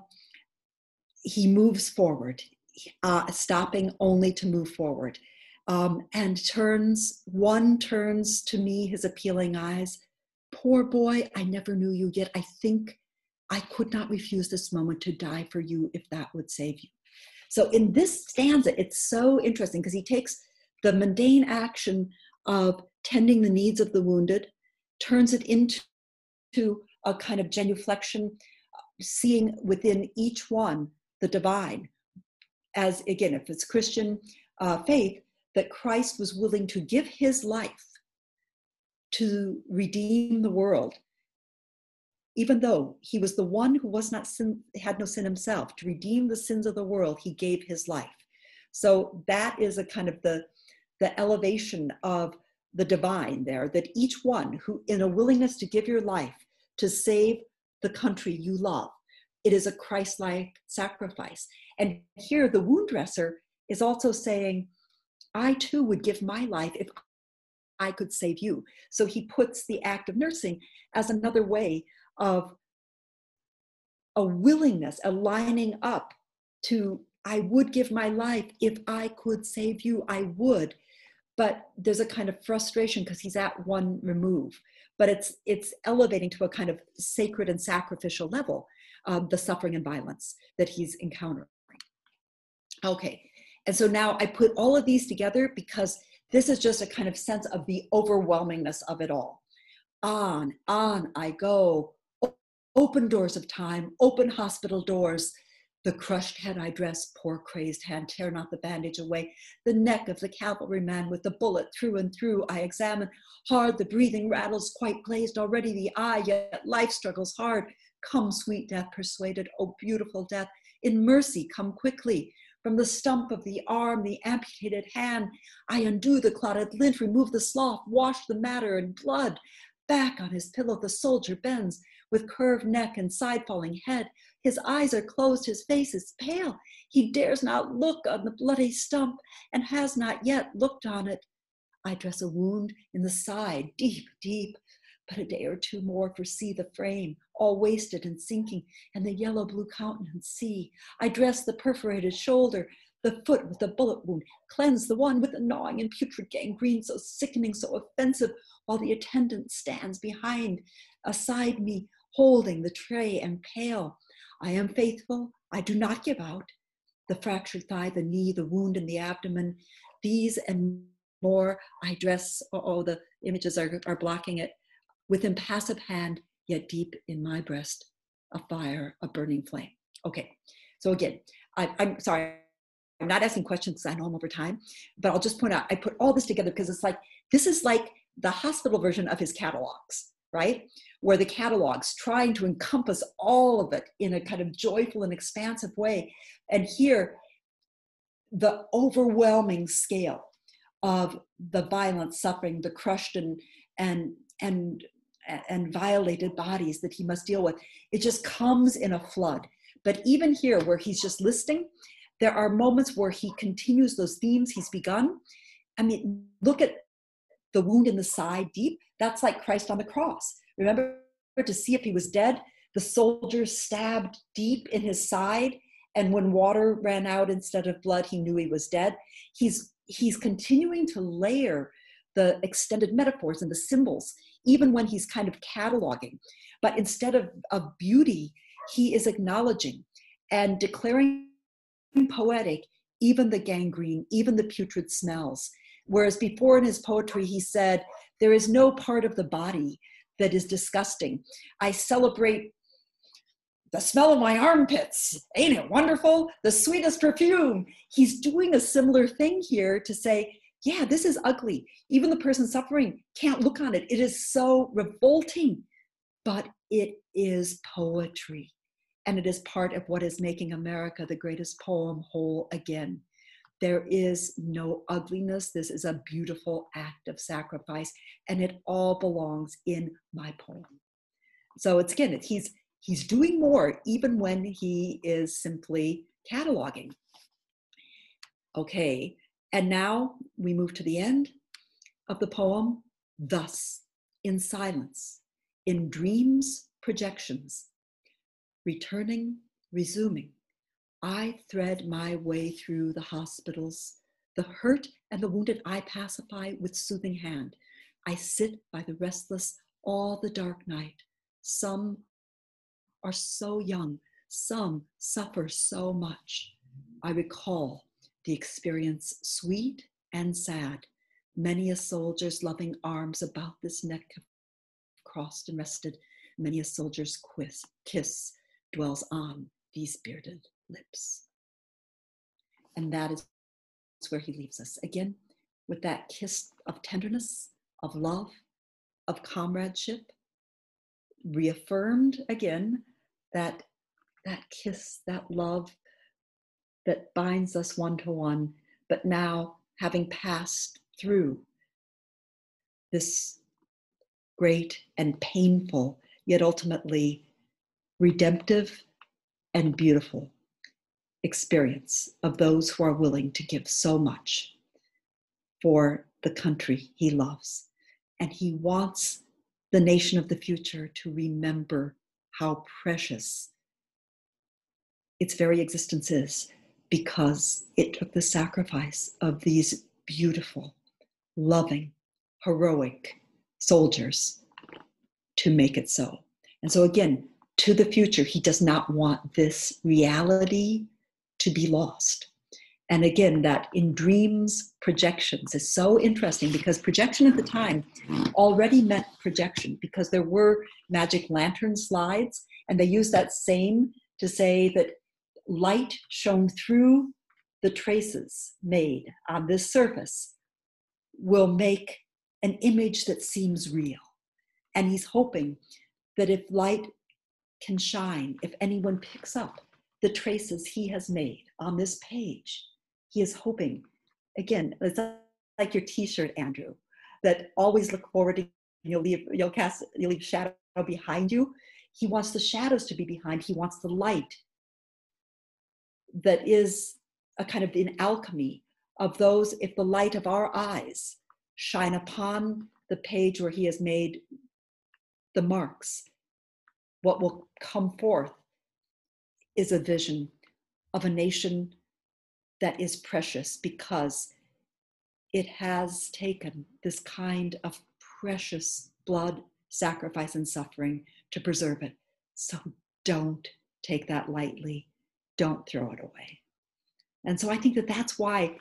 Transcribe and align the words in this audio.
he 1.22 1.46
moves 1.46 1.88
forward, 1.88 2.42
uh, 3.04 3.30
stopping 3.30 3.92
only 4.00 4.32
to 4.32 4.48
move 4.48 4.70
forward, 4.70 5.18
um, 5.68 6.00
and 6.12 6.44
turns. 6.46 7.22
One 7.26 7.78
turns 7.78 8.42
to 8.44 8.58
me 8.58 8.86
his 8.86 9.04
appealing 9.04 9.56
eyes. 9.56 9.98
Poor 10.54 10.84
boy, 10.84 11.28
I 11.34 11.42
never 11.42 11.74
knew 11.74 11.90
you 11.90 12.10
yet. 12.14 12.30
I 12.34 12.44
think 12.62 12.98
I 13.50 13.60
could 13.60 13.92
not 13.92 14.08
refuse 14.08 14.48
this 14.48 14.72
moment 14.72 15.00
to 15.02 15.12
die 15.12 15.48
for 15.50 15.60
you 15.60 15.90
if 15.92 16.08
that 16.10 16.28
would 16.32 16.50
save 16.50 16.80
you. 16.80 16.88
So 17.50 17.70
in 17.70 17.92
this 17.92 18.24
stanza, 18.26 18.78
it's 18.80 19.10
so 19.10 19.40
interesting 19.40 19.80
because 19.82 19.92
he 19.92 20.02
takes 20.02 20.40
the 20.82 20.92
mundane 20.92 21.44
action 21.44 22.08
of 22.46 22.82
tending 23.02 23.42
the 23.42 23.50
needs 23.50 23.80
of 23.80 23.92
the 23.92 24.02
wounded, 24.02 24.46
turns 25.00 25.34
it 25.34 25.42
into 25.42 26.82
a 27.04 27.14
kind 27.14 27.40
of 27.40 27.50
genuflection, 27.50 28.30
seeing 29.00 29.56
within 29.62 30.08
each 30.16 30.50
one 30.50 30.88
the 31.20 31.28
divine. 31.28 31.88
As 32.76 33.02
again, 33.08 33.34
if 33.34 33.50
it's 33.50 33.64
Christian 33.64 34.18
uh, 34.60 34.82
faith, 34.84 35.20
that 35.54 35.70
Christ 35.70 36.18
was 36.18 36.34
willing 36.34 36.66
to 36.68 36.80
give 36.80 37.06
his 37.06 37.44
life 37.44 37.84
to 39.18 39.60
redeem 39.68 40.42
the 40.42 40.50
world 40.50 40.94
even 42.36 42.60
though 42.60 42.96
he 43.00 43.18
was 43.18 43.36
the 43.36 43.44
one 43.44 43.76
who 43.76 43.88
was 43.88 44.10
not 44.10 44.26
sin, 44.26 44.60
had 44.76 44.98
no 44.98 45.04
sin 45.04 45.24
himself, 45.24 45.76
to 45.76 45.86
redeem 45.86 46.26
the 46.26 46.36
sins 46.36 46.66
of 46.66 46.74
the 46.74 46.84
world, 46.84 47.18
he 47.22 47.34
gave 47.34 47.62
his 47.62 47.86
life. 47.86 48.08
So 48.72 49.22
that 49.28 49.58
is 49.60 49.78
a 49.78 49.84
kind 49.84 50.08
of 50.08 50.20
the, 50.22 50.44
the 50.98 51.18
elevation 51.18 51.92
of 52.02 52.36
the 52.74 52.84
divine 52.84 53.44
there, 53.44 53.68
that 53.68 53.88
each 53.94 54.24
one 54.24 54.54
who, 54.64 54.82
in 54.88 55.02
a 55.02 55.08
willingness 55.08 55.58
to 55.58 55.66
give 55.66 55.86
your 55.86 56.00
life 56.00 56.34
to 56.78 56.88
save 56.88 57.38
the 57.82 57.88
country 57.88 58.32
you 58.32 58.56
love, 58.56 58.90
it 59.44 59.52
is 59.52 59.68
a 59.68 59.72
Christ 59.72 60.18
like 60.18 60.54
sacrifice. 60.66 61.46
And 61.78 62.00
here 62.16 62.48
the 62.48 62.60
wound 62.60 62.88
dresser 62.88 63.42
is 63.68 63.80
also 63.80 64.10
saying, 64.10 64.66
I 65.36 65.54
too 65.54 65.84
would 65.84 66.02
give 66.02 66.20
my 66.20 66.46
life 66.46 66.72
if 66.74 66.88
I 67.78 67.92
could 67.92 68.12
save 68.12 68.38
you. 68.38 68.64
So 68.90 69.06
he 69.06 69.22
puts 69.26 69.66
the 69.66 69.82
act 69.82 70.08
of 70.08 70.16
nursing 70.16 70.60
as 70.94 71.10
another 71.10 71.42
way 71.42 71.84
of 72.18 72.54
a 74.16 74.24
willingness, 74.24 75.00
a 75.04 75.10
lining 75.10 75.74
up 75.82 76.14
to, 76.66 77.00
I 77.24 77.40
would 77.40 77.72
give 77.72 77.90
my 77.90 78.08
life 78.08 78.46
if 78.60 78.78
I 78.86 79.08
could 79.08 79.46
save 79.46 79.82
you, 79.82 80.04
I 80.08 80.22
would. 80.36 80.74
But 81.36 81.68
there's 81.76 82.00
a 82.00 82.06
kind 82.06 82.28
of 82.28 82.44
frustration 82.44 83.02
because 83.02 83.20
he's 83.20 83.36
at 83.36 83.66
one 83.66 83.98
remove. 84.02 84.60
But 84.98 85.08
it's 85.08 85.34
it's 85.46 85.74
elevating 85.84 86.30
to 86.30 86.44
a 86.44 86.48
kind 86.48 86.70
of 86.70 86.78
sacred 86.96 87.48
and 87.48 87.60
sacrificial 87.60 88.28
level, 88.28 88.68
um, 89.06 89.26
the 89.28 89.38
suffering 89.38 89.74
and 89.74 89.82
violence 89.82 90.36
that 90.58 90.68
he's 90.68 90.96
encountering. 91.02 91.48
Okay, 92.84 93.20
and 93.66 93.74
so 93.74 93.88
now 93.88 94.16
I 94.20 94.26
put 94.26 94.52
all 94.56 94.76
of 94.76 94.84
these 94.84 95.08
together 95.08 95.52
because 95.56 95.98
this 96.34 96.48
is 96.48 96.58
just 96.58 96.82
a 96.82 96.86
kind 96.86 97.06
of 97.06 97.16
sense 97.16 97.46
of 97.46 97.64
the 97.66 97.84
overwhelmingness 97.92 98.82
of 98.88 99.00
it 99.00 99.08
all. 99.08 99.40
On, 100.02 100.52
on 100.66 101.12
I 101.14 101.30
go, 101.30 101.94
open 102.74 103.06
doors 103.06 103.36
of 103.36 103.46
time, 103.46 103.92
open 104.00 104.28
hospital 104.28 104.82
doors. 104.82 105.32
The 105.84 105.92
crushed 105.92 106.38
head 106.38 106.58
I 106.58 106.70
dress, 106.70 107.12
poor 107.22 107.38
crazed 107.38 107.84
hand, 107.84 108.08
tear 108.08 108.32
not 108.32 108.50
the 108.50 108.56
bandage 108.56 108.98
away. 108.98 109.32
The 109.64 109.74
neck 109.74 110.08
of 110.08 110.18
the 110.18 110.28
cavalryman 110.28 111.08
with 111.08 111.22
the 111.22 111.36
bullet 111.38 111.66
through 111.78 111.98
and 111.98 112.12
through 112.12 112.44
I 112.50 112.60
examine. 112.60 113.10
Hard 113.48 113.78
the 113.78 113.84
breathing 113.84 114.28
rattles, 114.28 114.74
quite 114.76 115.04
glazed 115.04 115.38
already 115.38 115.72
the 115.72 115.90
eye, 115.96 116.24
yet 116.26 116.62
life 116.64 116.90
struggles 116.90 117.36
hard. 117.36 117.72
Come, 118.10 118.32
sweet 118.32 118.68
death, 118.68 118.88
persuaded, 118.90 119.46
oh 119.60 119.76
beautiful 119.78 120.26
death, 120.28 120.48
in 120.82 121.06
mercy 121.06 121.48
come 121.54 121.74
quickly. 121.74 122.34
From 122.64 122.76
the 122.76 122.86
stump 122.86 123.30
of 123.30 123.44
the 123.44 123.60
arm, 123.66 124.02
the 124.02 124.24
amputated 124.24 124.86
hand, 124.94 125.28
I 125.68 125.80
undo 125.80 126.18
the 126.18 126.30
clotted 126.30 126.72
lint, 126.72 126.98
remove 126.98 127.30
the 127.30 127.38
slough, 127.38 127.82
wash 127.86 128.24
the 128.24 128.36
matter 128.36 128.78
and 128.78 128.94
blood. 128.94 129.38
Back 129.86 130.18
on 130.18 130.30
his 130.30 130.48
pillow, 130.48 130.80
the 130.80 130.88
soldier 130.88 131.36
bends 131.36 131.82
with 132.10 132.26
curved 132.26 132.64
neck 132.64 132.96
and 132.96 133.12
side 133.12 133.44
falling 133.46 133.78
head. 133.84 134.08
His 134.42 134.58
eyes 134.64 134.94
are 134.94 135.02
closed, 135.02 135.44
his 135.44 135.64
face 135.64 135.94
is 135.94 136.14
pale. 136.18 136.58
He 136.88 137.12
dares 137.12 137.42
not 137.42 137.74
look 137.74 138.06
on 138.08 138.24
the 138.24 138.30
bloody 138.30 138.72
stump 138.72 139.16
and 139.52 139.62
has 139.64 139.98
not 139.98 140.24
yet 140.24 140.48
looked 140.54 140.86
on 140.86 141.06
it. 141.06 141.22
I 141.84 141.94
dress 141.94 142.22
a 142.22 142.28
wound 142.28 142.72
in 142.94 143.02
the 143.02 143.10
side, 143.10 143.72
deep, 143.76 144.06
deep, 144.22 144.56
but 145.08 145.18
a 145.18 145.24
day 145.24 145.44
or 145.44 145.56
two 145.56 145.82
more 145.82 146.12
foresee 146.14 146.52
the 146.52 146.68
frame, 146.74 147.16
all 147.34 147.60
wasted 147.60 148.06
and 148.06 148.20
sinking, 148.20 148.62
and 148.94 149.04
the 149.04 149.12
yellow 149.12 149.44
blue 149.44 149.66
countenance 149.66 150.28
see. 150.28 150.72
I 151.00 151.08
dress 151.08 151.44
the 151.44 151.54
perforated 151.54 152.14
shoulder, 152.14 152.68
the 153.02 153.22
foot 153.26 153.46
with 153.46 153.58
the 153.58 153.68
bullet 153.68 154.04
wound, 154.06 154.22
cleanse 154.50 154.88
the 154.88 154.96
one 154.96 155.20
with 155.20 155.32
the 155.32 155.40
gnawing 155.40 155.80
and 155.80 155.90
putrid 155.90 156.30
gangrene, 156.30 156.82
so 156.82 156.96
sickening, 156.96 157.52
so 157.52 157.76
offensive, 157.76 158.32
while 158.66 158.78
the 158.78 158.92
attendant 158.92 159.52
stands 159.52 159.98
behind, 159.98 160.60
aside 161.04 161.58
me, 161.58 161.86
holding 162.14 162.62
the 162.62 162.70
tray 162.70 163.20
and 163.20 163.42
pail. 163.42 163.98
I 164.40 164.52
am 164.52 164.68
faithful, 164.68 165.32
I 165.52 165.60
do 165.60 165.74
not 165.74 166.04
give 166.04 166.18
out. 166.18 166.44
The 167.08 167.16
fractured 167.16 167.68
thigh, 167.68 167.90
the 167.90 168.02
knee, 168.02 168.32
the 168.32 168.46
wound 168.46 168.78
in 168.78 168.86
the 168.86 168.98
abdomen, 168.98 169.56
these 170.02 170.38
and 170.48 170.82
more 171.22 171.58
I 171.82 171.96
dress, 172.00 172.42
oh, 172.52 172.82
the 172.82 173.00
images 173.24 173.58
are, 173.58 173.80
are 173.86 173.96
blocking 173.96 174.38
it, 174.38 174.52
with 175.08 175.24
impassive 175.24 175.78
hand, 175.78 176.20
yet 176.48 176.68
deep 176.68 176.94
in 177.08 177.22
my 177.22 177.40
breast, 177.40 177.86
a 178.32 178.40
fire, 178.48 178.96
a 179.02 179.08
burning 179.08 179.42
flame. 179.42 179.70
Okay, 180.06 180.30
so 180.78 180.92
again, 180.92 181.20
I, 181.56 181.70
I'm 181.78 182.00
sorry, 182.00 182.34
I'm 183.00 183.08
not 183.08 183.22
asking 183.22 183.44
questions 183.44 183.82
because 183.82 183.94
I 183.94 183.98
know 183.98 184.06
I'm 184.06 184.14
over 184.14 184.28
time, 184.28 184.60
but 184.98 185.10
I'll 185.10 185.20
just 185.20 185.40
point 185.40 185.52
out 185.52 185.66
I 185.70 185.76
put 185.76 185.96
all 185.98 186.12
this 186.12 186.26
together 186.26 186.50
because 186.50 186.68
it's 186.68 186.82
like 186.82 186.98
this 187.32 187.46
is 187.46 187.64
like 187.64 187.90
the 188.18 188.30
hospital 188.30 188.78
version 188.78 189.08
of 189.08 189.18
his 189.18 189.32
catalogs, 189.32 190.12
right? 190.32 190.68
Where 191.00 191.16
the 191.16 191.24
catalogs 191.24 191.94
trying 191.96 192.34
to 192.34 192.46
encompass 192.46 193.02
all 193.18 193.60
of 193.60 193.72
it 193.72 193.88
in 193.98 194.14
a 194.14 194.20
kind 194.20 194.40
of 194.40 194.56
joyful 194.56 195.02
and 195.02 195.12
expansive 195.12 195.70
way. 195.76 196.14
And 196.50 196.64
here, 196.64 197.16
the 198.30 198.64
overwhelming 198.72 199.66
scale 199.68 200.24
of 200.82 201.18
the 201.50 201.62
violent 201.62 202.14
suffering, 202.14 202.60
the 202.60 202.70
crushed 202.70 203.16
and 203.16 203.40
and 203.78 204.12
and 204.40 204.84
and 205.48 205.72
violated 205.72 206.36
bodies 206.36 206.80
that 206.80 206.92
he 206.92 207.04
must 207.04 207.26
deal 207.26 207.42
with. 207.42 207.56
It 207.92 208.02
just 208.02 208.24
comes 208.24 208.76
in 208.76 208.92
a 208.92 209.00
flood. 209.00 209.46
But 209.84 210.00
even 210.04 210.34
here, 210.34 210.60
where 210.60 210.76
he's 210.76 211.00
just 211.00 211.20
listing, 211.20 211.68
there 212.20 212.32
are 212.32 212.48
moments 212.48 212.96
where 212.96 213.10
he 213.10 213.32
continues 213.38 213.96
those 213.96 214.18
themes 214.18 214.50
he's 214.50 214.68
begun. 214.70 215.18
I 215.78 215.82
mean, 215.82 216.24
look 216.42 216.62
at 216.62 216.76
the 217.52 217.60
wound 217.60 217.86
in 217.86 217.96
the 217.96 218.04
side 218.04 218.50
deep. 218.52 218.78
That's 218.98 219.22
like 219.22 219.44
Christ 219.44 219.70
on 219.70 219.78
the 219.78 219.84
cross. 219.84 220.36
Remember 220.58 220.96
to 221.44 221.54
see 221.54 221.74
if 221.74 221.82
he 221.82 221.92
was 221.92 222.08
dead? 222.08 222.40
The 222.74 222.80
soldier 222.80 223.46
stabbed 223.46 224.18
deep 224.34 224.68
in 224.70 224.80
his 224.80 225.08
side, 225.08 225.58
and 225.94 226.12
when 226.12 226.32
water 226.32 226.74
ran 226.74 227.06
out 227.06 227.30
instead 227.30 227.66
of 227.66 227.82
blood, 227.82 228.06
he 228.06 228.20
knew 228.20 228.36
he 228.36 228.48
was 228.48 228.68
dead. 228.68 228.96
He's 229.34 229.72
he's 229.86 230.16
continuing 230.16 230.86
to 230.88 231.00
layer 231.00 231.70
the 232.14 232.38
extended 232.42 232.94
metaphors 232.94 233.42
and 233.42 233.50
the 233.50 233.56
symbols, 233.56 234.14
even 234.46 234.72
when 234.72 234.86
he's 234.86 235.06
kind 235.06 235.28
of 235.28 235.40
cataloging. 235.40 236.18
But 236.62 236.78
instead 236.78 237.14
of, 237.14 237.30
of 237.50 237.76
beauty, 237.78 238.32
he 238.72 238.94
is 238.94 239.06
acknowledging 239.06 239.84
and 240.30 240.58
declaring 240.58 241.28
poetic 242.10 242.64
even 243.00 243.28
the 243.28 243.38
gangrene, 243.38 244.06
even 244.10 244.36
the 244.36 244.44
putrid 244.44 244.90
smells. 244.90 245.50
Whereas 245.86 246.16
before 246.16 246.58
in 246.58 246.64
his 246.64 246.78
poetry, 246.78 247.26
he 247.26 247.40
said, 247.40 247.84
There 248.20 248.32
is 248.32 248.48
no 248.48 248.72
part 248.72 249.04
of 249.04 249.16
the 249.16 249.24
body 249.24 249.78
that 250.18 250.32
is 250.32 250.46
disgusting. 250.46 251.22
I 251.60 251.70
celebrate 251.72 252.52
the 253.72 253.80
smell 253.80 254.12
of 254.12 254.20
my 254.20 254.38
armpits. 254.38 255.26
Ain't 255.36 255.56
it 255.56 255.68
wonderful? 255.68 256.30
The 256.44 256.52
sweetest 256.52 257.00
perfume. 257.00 257.66
He's 257.92 258.20
doing 258.20 258.54
a 258.54 258.60
similar 258.60 259.06
thing 259.06 259.42
here 259.46 259.80
to 259.80 259.94
say, 259.94 260.38
yeah, 260.64 260.84
this 260.84 261.04
is 261.04 261.18
ugly. 261.24 261.66
Even 261.90 262.10
the 262.10 262.16
person 262.16 262.46
suffering 262.46 263.02
can't 263.20 263.42
look 263.42 263.60
on 263.60 263.74
it. 263.74 263.84
It 263.90 264.00
is 264.00 264.32
so 264.32 264.70
revolting, 264.72 265.62
but 266.24 266.48
it 266.70 266.94
is 267.14 267.60
poetry. 267.74 268.50
And 269.06 269.18
it 269.18 269.26
is 269.26 269.40
part 269.40 269.74
of 269.74 269.82
what 269.88 270.02
is 270.02 270.20
making 270.20 270.54
America 270.54 271.04
the 271.06 271.16
greatest 271.16 271.60
poem 271.60 272.02
whole 272.10 272.48
again. 272.52 273.00
There 273.60 273.86
is 273.88 274.32
no 274.38 274.82
ugliness. 274.88 275.50
This 275.50 275.70
is 275.70 275.84
a 275.84 276.00
beautiful 276.06 276.68
act 276.74 277.08
of 277.08 277.20
sacrifice, 277.20 277.92
and 278.28 278.42
it 278.42 278.60
all 278.66 278.98
belongs 278.98 279.58
in 279.66 279.90
my 280.12 280.34
poem. 280.38 280.64
So 281.58 281.78
it's 281.78 281.92
again, 281.92 282.18
he's 282.22 282.50
he's 282.80 283.06
doing 283.06 283.38
more 283.38 283.80
even 283.86 284.18
when 284.18 284.44
he 284.44 285.00
is 285.02 285.40
simply 285.40 286.06
cataloging. 286.30 286.92
Okay, 288.56 289.16
and 289.54 289.68
now 289.68 290.16
we 290.36 290.52
move 290.52 290.74
to 290.74 290.82
the 290.82 290.98
end 290.98 291.28
of 292.08 292.18
the 292.18 292.26
poem. 292.26 292.82
Thus, 293.20 293.82
in 294.24 294.40
silence, 294.40 295.20
in 295.64 295.88
dreams, 295.88 296.70
projections, 296.82 297.66
returning, 298.66 299.36
resuming, 299.72 300.30
I 301.04 301.38
thread 301.48 301.86
my 301.86 302.16
way 302.16 302.50
through 302.50 302.94
the 302.94 303.00
hospitals. 303.00 303.98
The 304.34 304.42
hurt 304.42 304.88
and 305.12 305.20
the 305.20 305.28
wounded 305.28 305.62
I 305.64 305.82
pacify 305.82 306.54
with 306.58 306.74
soothing 306.74 307.14
hand. 307.14 307.54
I 308.08 308.16
sit 308.16 308.58
by 308.72 308.82
the 308.82 308.94
restless 308.94 309.54
all 309.84 310.18
the 310.20 310.30
dark 310.30 310.66
night. 310.66 311.00
Some 311.42 311.98
are 313.04 313.12
so 313.12 313.60
young, 313.60 314.00
some 314.28 314.82
suffer 314.98 315.48
so 315.48 315.92
much. 315.92 316.56
I 317.04 317.10
recall 317.10 317.84
the 318.24 318.32
experience 318.32 319.14
sweet 319.22 319.82
and 320.12 320.36
sad. 320.36 320.86
Many 321.36 321.70
a 321.70 321.76
soldier's 321.76 322.42
loving 322.42 322.74
arms 322.84 323.22
about 323.22 323.54
this 323.62 323.84
neck 323.84 324.04
have 324.14 324.24
crossed 325.04 325.48
and 325.48 325.58
rested. 325.58 325.98
Many 326.38 326.60
a 326.60 326.64
soldier's 326.64 327.16
quiz, 327.16 327.62
kiss 327.84 328.32
dwells 328.72 329.06
on 329.10 329.46
these 329.74 329.96
bearded 329.98 330.46
lips. 330.68 331.28
And 332.76 332.92
that 332.92 333.12
is 333.12 333.26
where 334.10 334.20
he 334.20 334.32
leaves 334.32 334.60
us. 334.60 334.78
Again, 334.82 335.14
with 335.68 335.82
that 335.82 336.08
kiss 336.08 336.50
of 336.66 336.82
tenderness, 336.82 337.50
of 337.82 337.94
love, 337.94 338.30
of 339.08 339.22
comradeship, 339.22 340.00
reaffirmed 341.24 342.18
again 342.28 342.82
that 343.32 343.62
that 344.24 344.44
kiss, 344.50 345.00
that 345.06 345.30
love, 345.30 345.70
that 346.86 347.12
binds 347.14 347.56
us 347.56 347.76
one 347.78 347.96
to 347.98 348.10
one, 348.10 348.52
but 348.88 349.04
now 349.04 349.56
having 349.76 350.08
passed 350.10 350.80
through 350.98 351.38
this 352.92 353.38
great 354.38 354.78
and 354.98 355.20
painful, 355.20 355.98
yet 356.26 356.42
ultimately 356.42 357.24
redemptive 357.98 358.82
and 359.54 359.76
beautiful 359.76 360.30
experience 361.22 362.10
of 362.22 362.36
those 362.36 362.70
who 362.70 362.84
are 362.84 362.92
willing 362.92 363.32
to 363.32 363.42
give 363.42 363.66
so 363.66 363.98
much 363.98 364.56
for 365.62 366.06
the 366.22 366.30
country 366.30 366.90
he 366.96 367.10
loves. 367.10 367.68
And 368.20 368.32
he 368.32 368.54
wants 368.54 369.22
the 369.72 369.80
nation 369.80 370.18
of 370.18 370.28
the 370.28 370.36
future 370.36 370.88
to 370.88 371.12
remember 371.12 371.96
how 372.30 372.64
precious 372.82 373.50
its 375.18 375.34
very 375.34 375.60
existence 375.60 376.10
is 376.10 376.48
because 376.98 377.64
it 377.76 377.92
took 377.92 378.12
the 378.12 378.22
sacrifice 378.22 379.16
of 379.20 379.40
these 379.40 379.84
beautiful, 380.06 380.76
loving, 381.36 381.90
heroic 382.44 383.20
soldiers 383.58 384.44
to 385.38 385.50
make 385.50 385.76
it 385.76 385.90
so. 385.90 386.18
And 386.62 386.70
so, 386.70 386.84
again, 386.84 387.28
to 387.56 387.74
the 387.74 387.84
future, 387.84 388.22
he 388.22 388.38
does 388.38 388.62
not 388.62 388.88
want 388.94 389.34
this 389.34 389.80
reality 389.82 390.86
to 391.40 391.50
be 391.50 391.66
lost. 391.66 392.28
And 392.90 393.04
again, 393.04 393.42
that 393.42 393.66
in 393.74 393.92
dreams, 393.92 394.74
projections 394.80 395.52
is 395.52 395.74
so 395.74 395.98
interesting 395.98 396.52
because 396.52 396.78
projection 396.78 397.26
at 397.26 397.36
the 397.36 397.42
time 397.42 397.82
already 398.36 398.82
meant 398.82 399.06
projection 399.20 399.78
because 399.80 400.10
there 400.10 400.28
were 400.36 400.64
magic 400.88 401.26
lantern 401.28 401.74
slides, 401.74 402.44
and 402.68 402.78
they 402.78 402.84
used 402.84 403.10
that 403.10 403.32
same 403.32 403.90
to 404.20 404.28
say 404.28 404.70
that 404.76 404.90
light 405.48 405.94
shown 406.08 406.48
through 406.48 407.12
the 407.62 407.70
traces 407.70 408.54
made 408.62 409.12
on 409.28 409.46
this 409.46 409.72
surface 409.72 410.34
will 411.18 411.46
make 411.46 411.98
an 412.42 412.54
image 412.60 413.06
that 413.06 413.22
seems 413.22 413.72
real. 413.72 413.98
And 414.74 414.90
he's 414.90 415.04
hoping 415.04 415.56
that 416.16 416.30
if 416.30 416.42
light 416.50 416.86
can 417.62 417.78
shine, 417.78 418.36
if 418.42 418.54
anyone 418.60 418.98
picks 418.98 419.36
up 419.36 419.60
the 420.02 420.08
traces 420.10 420.66
he 420.66 420.88
has 420.88 421.08
made 421.08 421.44
on 421.58 421.76
this 421.76 421.98
page, 422.06 422.64
he 423.08 423.22
is 423.22 423.34
hoping, 423.34 423.82
again, 424.36 424.74
it's 424.80 425.00
like 425.58 425.72
your 425.72 425.84
t-shirt, 425.86 426.32
Andrew, 426.36 426.74
that 427.22 427.50
always 427.56 427.92
look 427.92 428.10
forward 428.10 428.36
to 428.36 428.46
you'll 428.82 429.00
leave 429.00 429.26
you'll 429.32 429.50
cast 429.50 429.82
you'll 429.96 430.10
leave 430.10 430.22
shadow 430.22 430.52
behind 430.86 431.32
you. 431.32 431.54
He 431.92 432.06
wants 432.06 432.32
the 432.32 432.40
shadows 432.40 432.84
to 432.86 432.94
be 432.94 433.04
behind. 433.04 433.42
He 433.42 433.54
wants 433.54 433.78
the 433.78 433.88
light 433.88 434.34
that 436.22 436.46
is 436.46 436.96
a 437.38 437.44
kind 437.44 437.64
of 437.64 437.74
an 437.74 437.96
alchemy 437.98 438.62
of 439.00 439.18
those, 439.18 439.54
if 439.60 439.74
the 439.74 439.84
light 439.84 440.14
of 440.14 440.26
our 440.26 440.54
eyes 440.54 441.16
shine 441.56 441.94
upon 441.94 442.68
the 442.88 442.96
page 442.98 443.40
where 443.40 443.50
he 443.50 443.64
has 443.64 443.80
made 443.80 444.20
the 445.34 445.42
marks, 445.42 446.04
what 447.02 447.20
will 447.20 447.48
come 447.60 447.96
forth 447.98 448.32
is 449.56 449.72
a 449.72 449.78
vision 449.78 450.28
of 450.92 451.04
a 451.04 451.10
nation 451.10 451.72
that 452.60 452.80
is 452.80 452.96
precious 452.96 453.56
because 453.56 454.28
it 455.32 455.46
has 455.46 456.08
taken 456.10 456.64
this 456.84 457.00
kind 457.00 457.56
of 457.64 457.80
precious 458.20 458.90
blood, 459.06 459.42
sacrifice, 459.68 460.36
and 460.36 460.46
suffering 460.46 461.04
to 461.32 461.40
preserve 461.40 461.82
it. 461.82 461.96
So 462.34 462.58
don't 463.04 463.46
take 463.82 464.06
that 464.08 464.28
lightly. 464.28 464.86
Don't 465.36 465.66
throw 465.68 465.90
it 465.92 466.00
away. 466.00 466.40
And 467.24 467.38
so 467.38 467.50
I 467.50 467.56
think 467.56 467.74
that 467.74 467.88
that's 467.88 468.18
why 468.18 468.58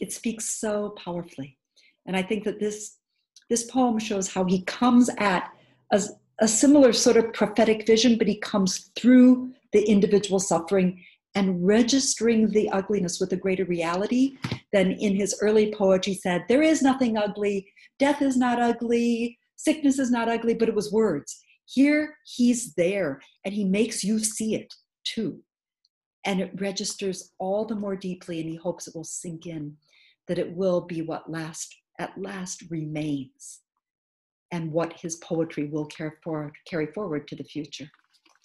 it 0.00 0.12
speaks 0.12 0.44
so 0.46 0.90
powerfully. 0.90 1.58
And 2.06 2.16
I 2.16 2.22
think 2.22 2.44
that 2.44 2.60
this, 2.60 2.96
this 3.50 3.64
poem 3.64 3.98
shows 3.98 4.32
how 4.32 4.44
he 4.44 4.62
comes 4.62 5.10
at 5.18 5.50
a, 5.90 6.02
a 6.40 6.48
similar 6.48 6.92
sort 6.92 7.16
of 7.16 7.32
prophetic 7.32 7.86
vision, 7.86 8.16
but 8.18 8.28
he 8.28 8.38
comes 8.38 8.90
through 8.96 9.52
the 9.72 9.82
individual 9.82 10.38
suffering 10.38 11.04
and 11.34 11.66
registering 11.66 12.48
the 12.50 12.70
ugliness 12.70 13.20
with 13.20 13.32
a 13.32 13.36
greater 13.36 13.64
reality 13.66 14.38
than 14.72 14.92
in 14.92 15.14
his 15.14 15.36
early 15.42 15.72
poetry 15.72 16.14
said, 16.14 16.44
There 16.48 16.62
is 16.62 16.80
nothing 16.80 17.18
ugly, 17.18 17.66
death 17.98 18.22
is 18.22 18.36
not 18.36 18.60
ugly, 18.60 19.38
sickness 19.56 19.98
is 19.98 20.10
not 20.10 20.28
ugly, 20.28 20.54
but 20.54 20.68
it 20.68 20.74
was 20.74 20.92
words. 20.92 21.38
Here 21.66 22.16
he's 22.24 22.72
there 22.74 23.20
and 23.44 23.52
he 23.52 23.64
makes 23.64 24.04
you 24.04 24.18
see 24.18 24.54
it 24.54 24.72
too 25.04 25.40
and 26.26 26.40
it 26.40 26.50
registers 26.60 27.32
all 27.38 27.64
the 27.64 27.74
more 27.74 27.96
deeply 27.96 28.40
and 28.40 28.50
he 28.50 28.56
hopes 28.56 28.88
it 28.88 28.94
will 28.94 29.04
sink 29.04 29.46
in 29.46 29.76
that 30.28 30.38
it 30.38 30.52
will 30.54 30.80
be 30.80 31.00
what 31.00 31.30
last 31.30 31.74
at 31.98 32.20
last 32.20 32.64
remains 32.68 33.60
and 34.50 34.70
what 34.70 34.92
his 34.92 35.16
poetry 35.16 35.66
will 35.66 35.86
carry 35.86 36.12
forward, 36.22 36.52
carry 36.68 36.86
forward 36.86 37.26
to 37.28 37.36
the 37.36 37.44
future 37.44 37.88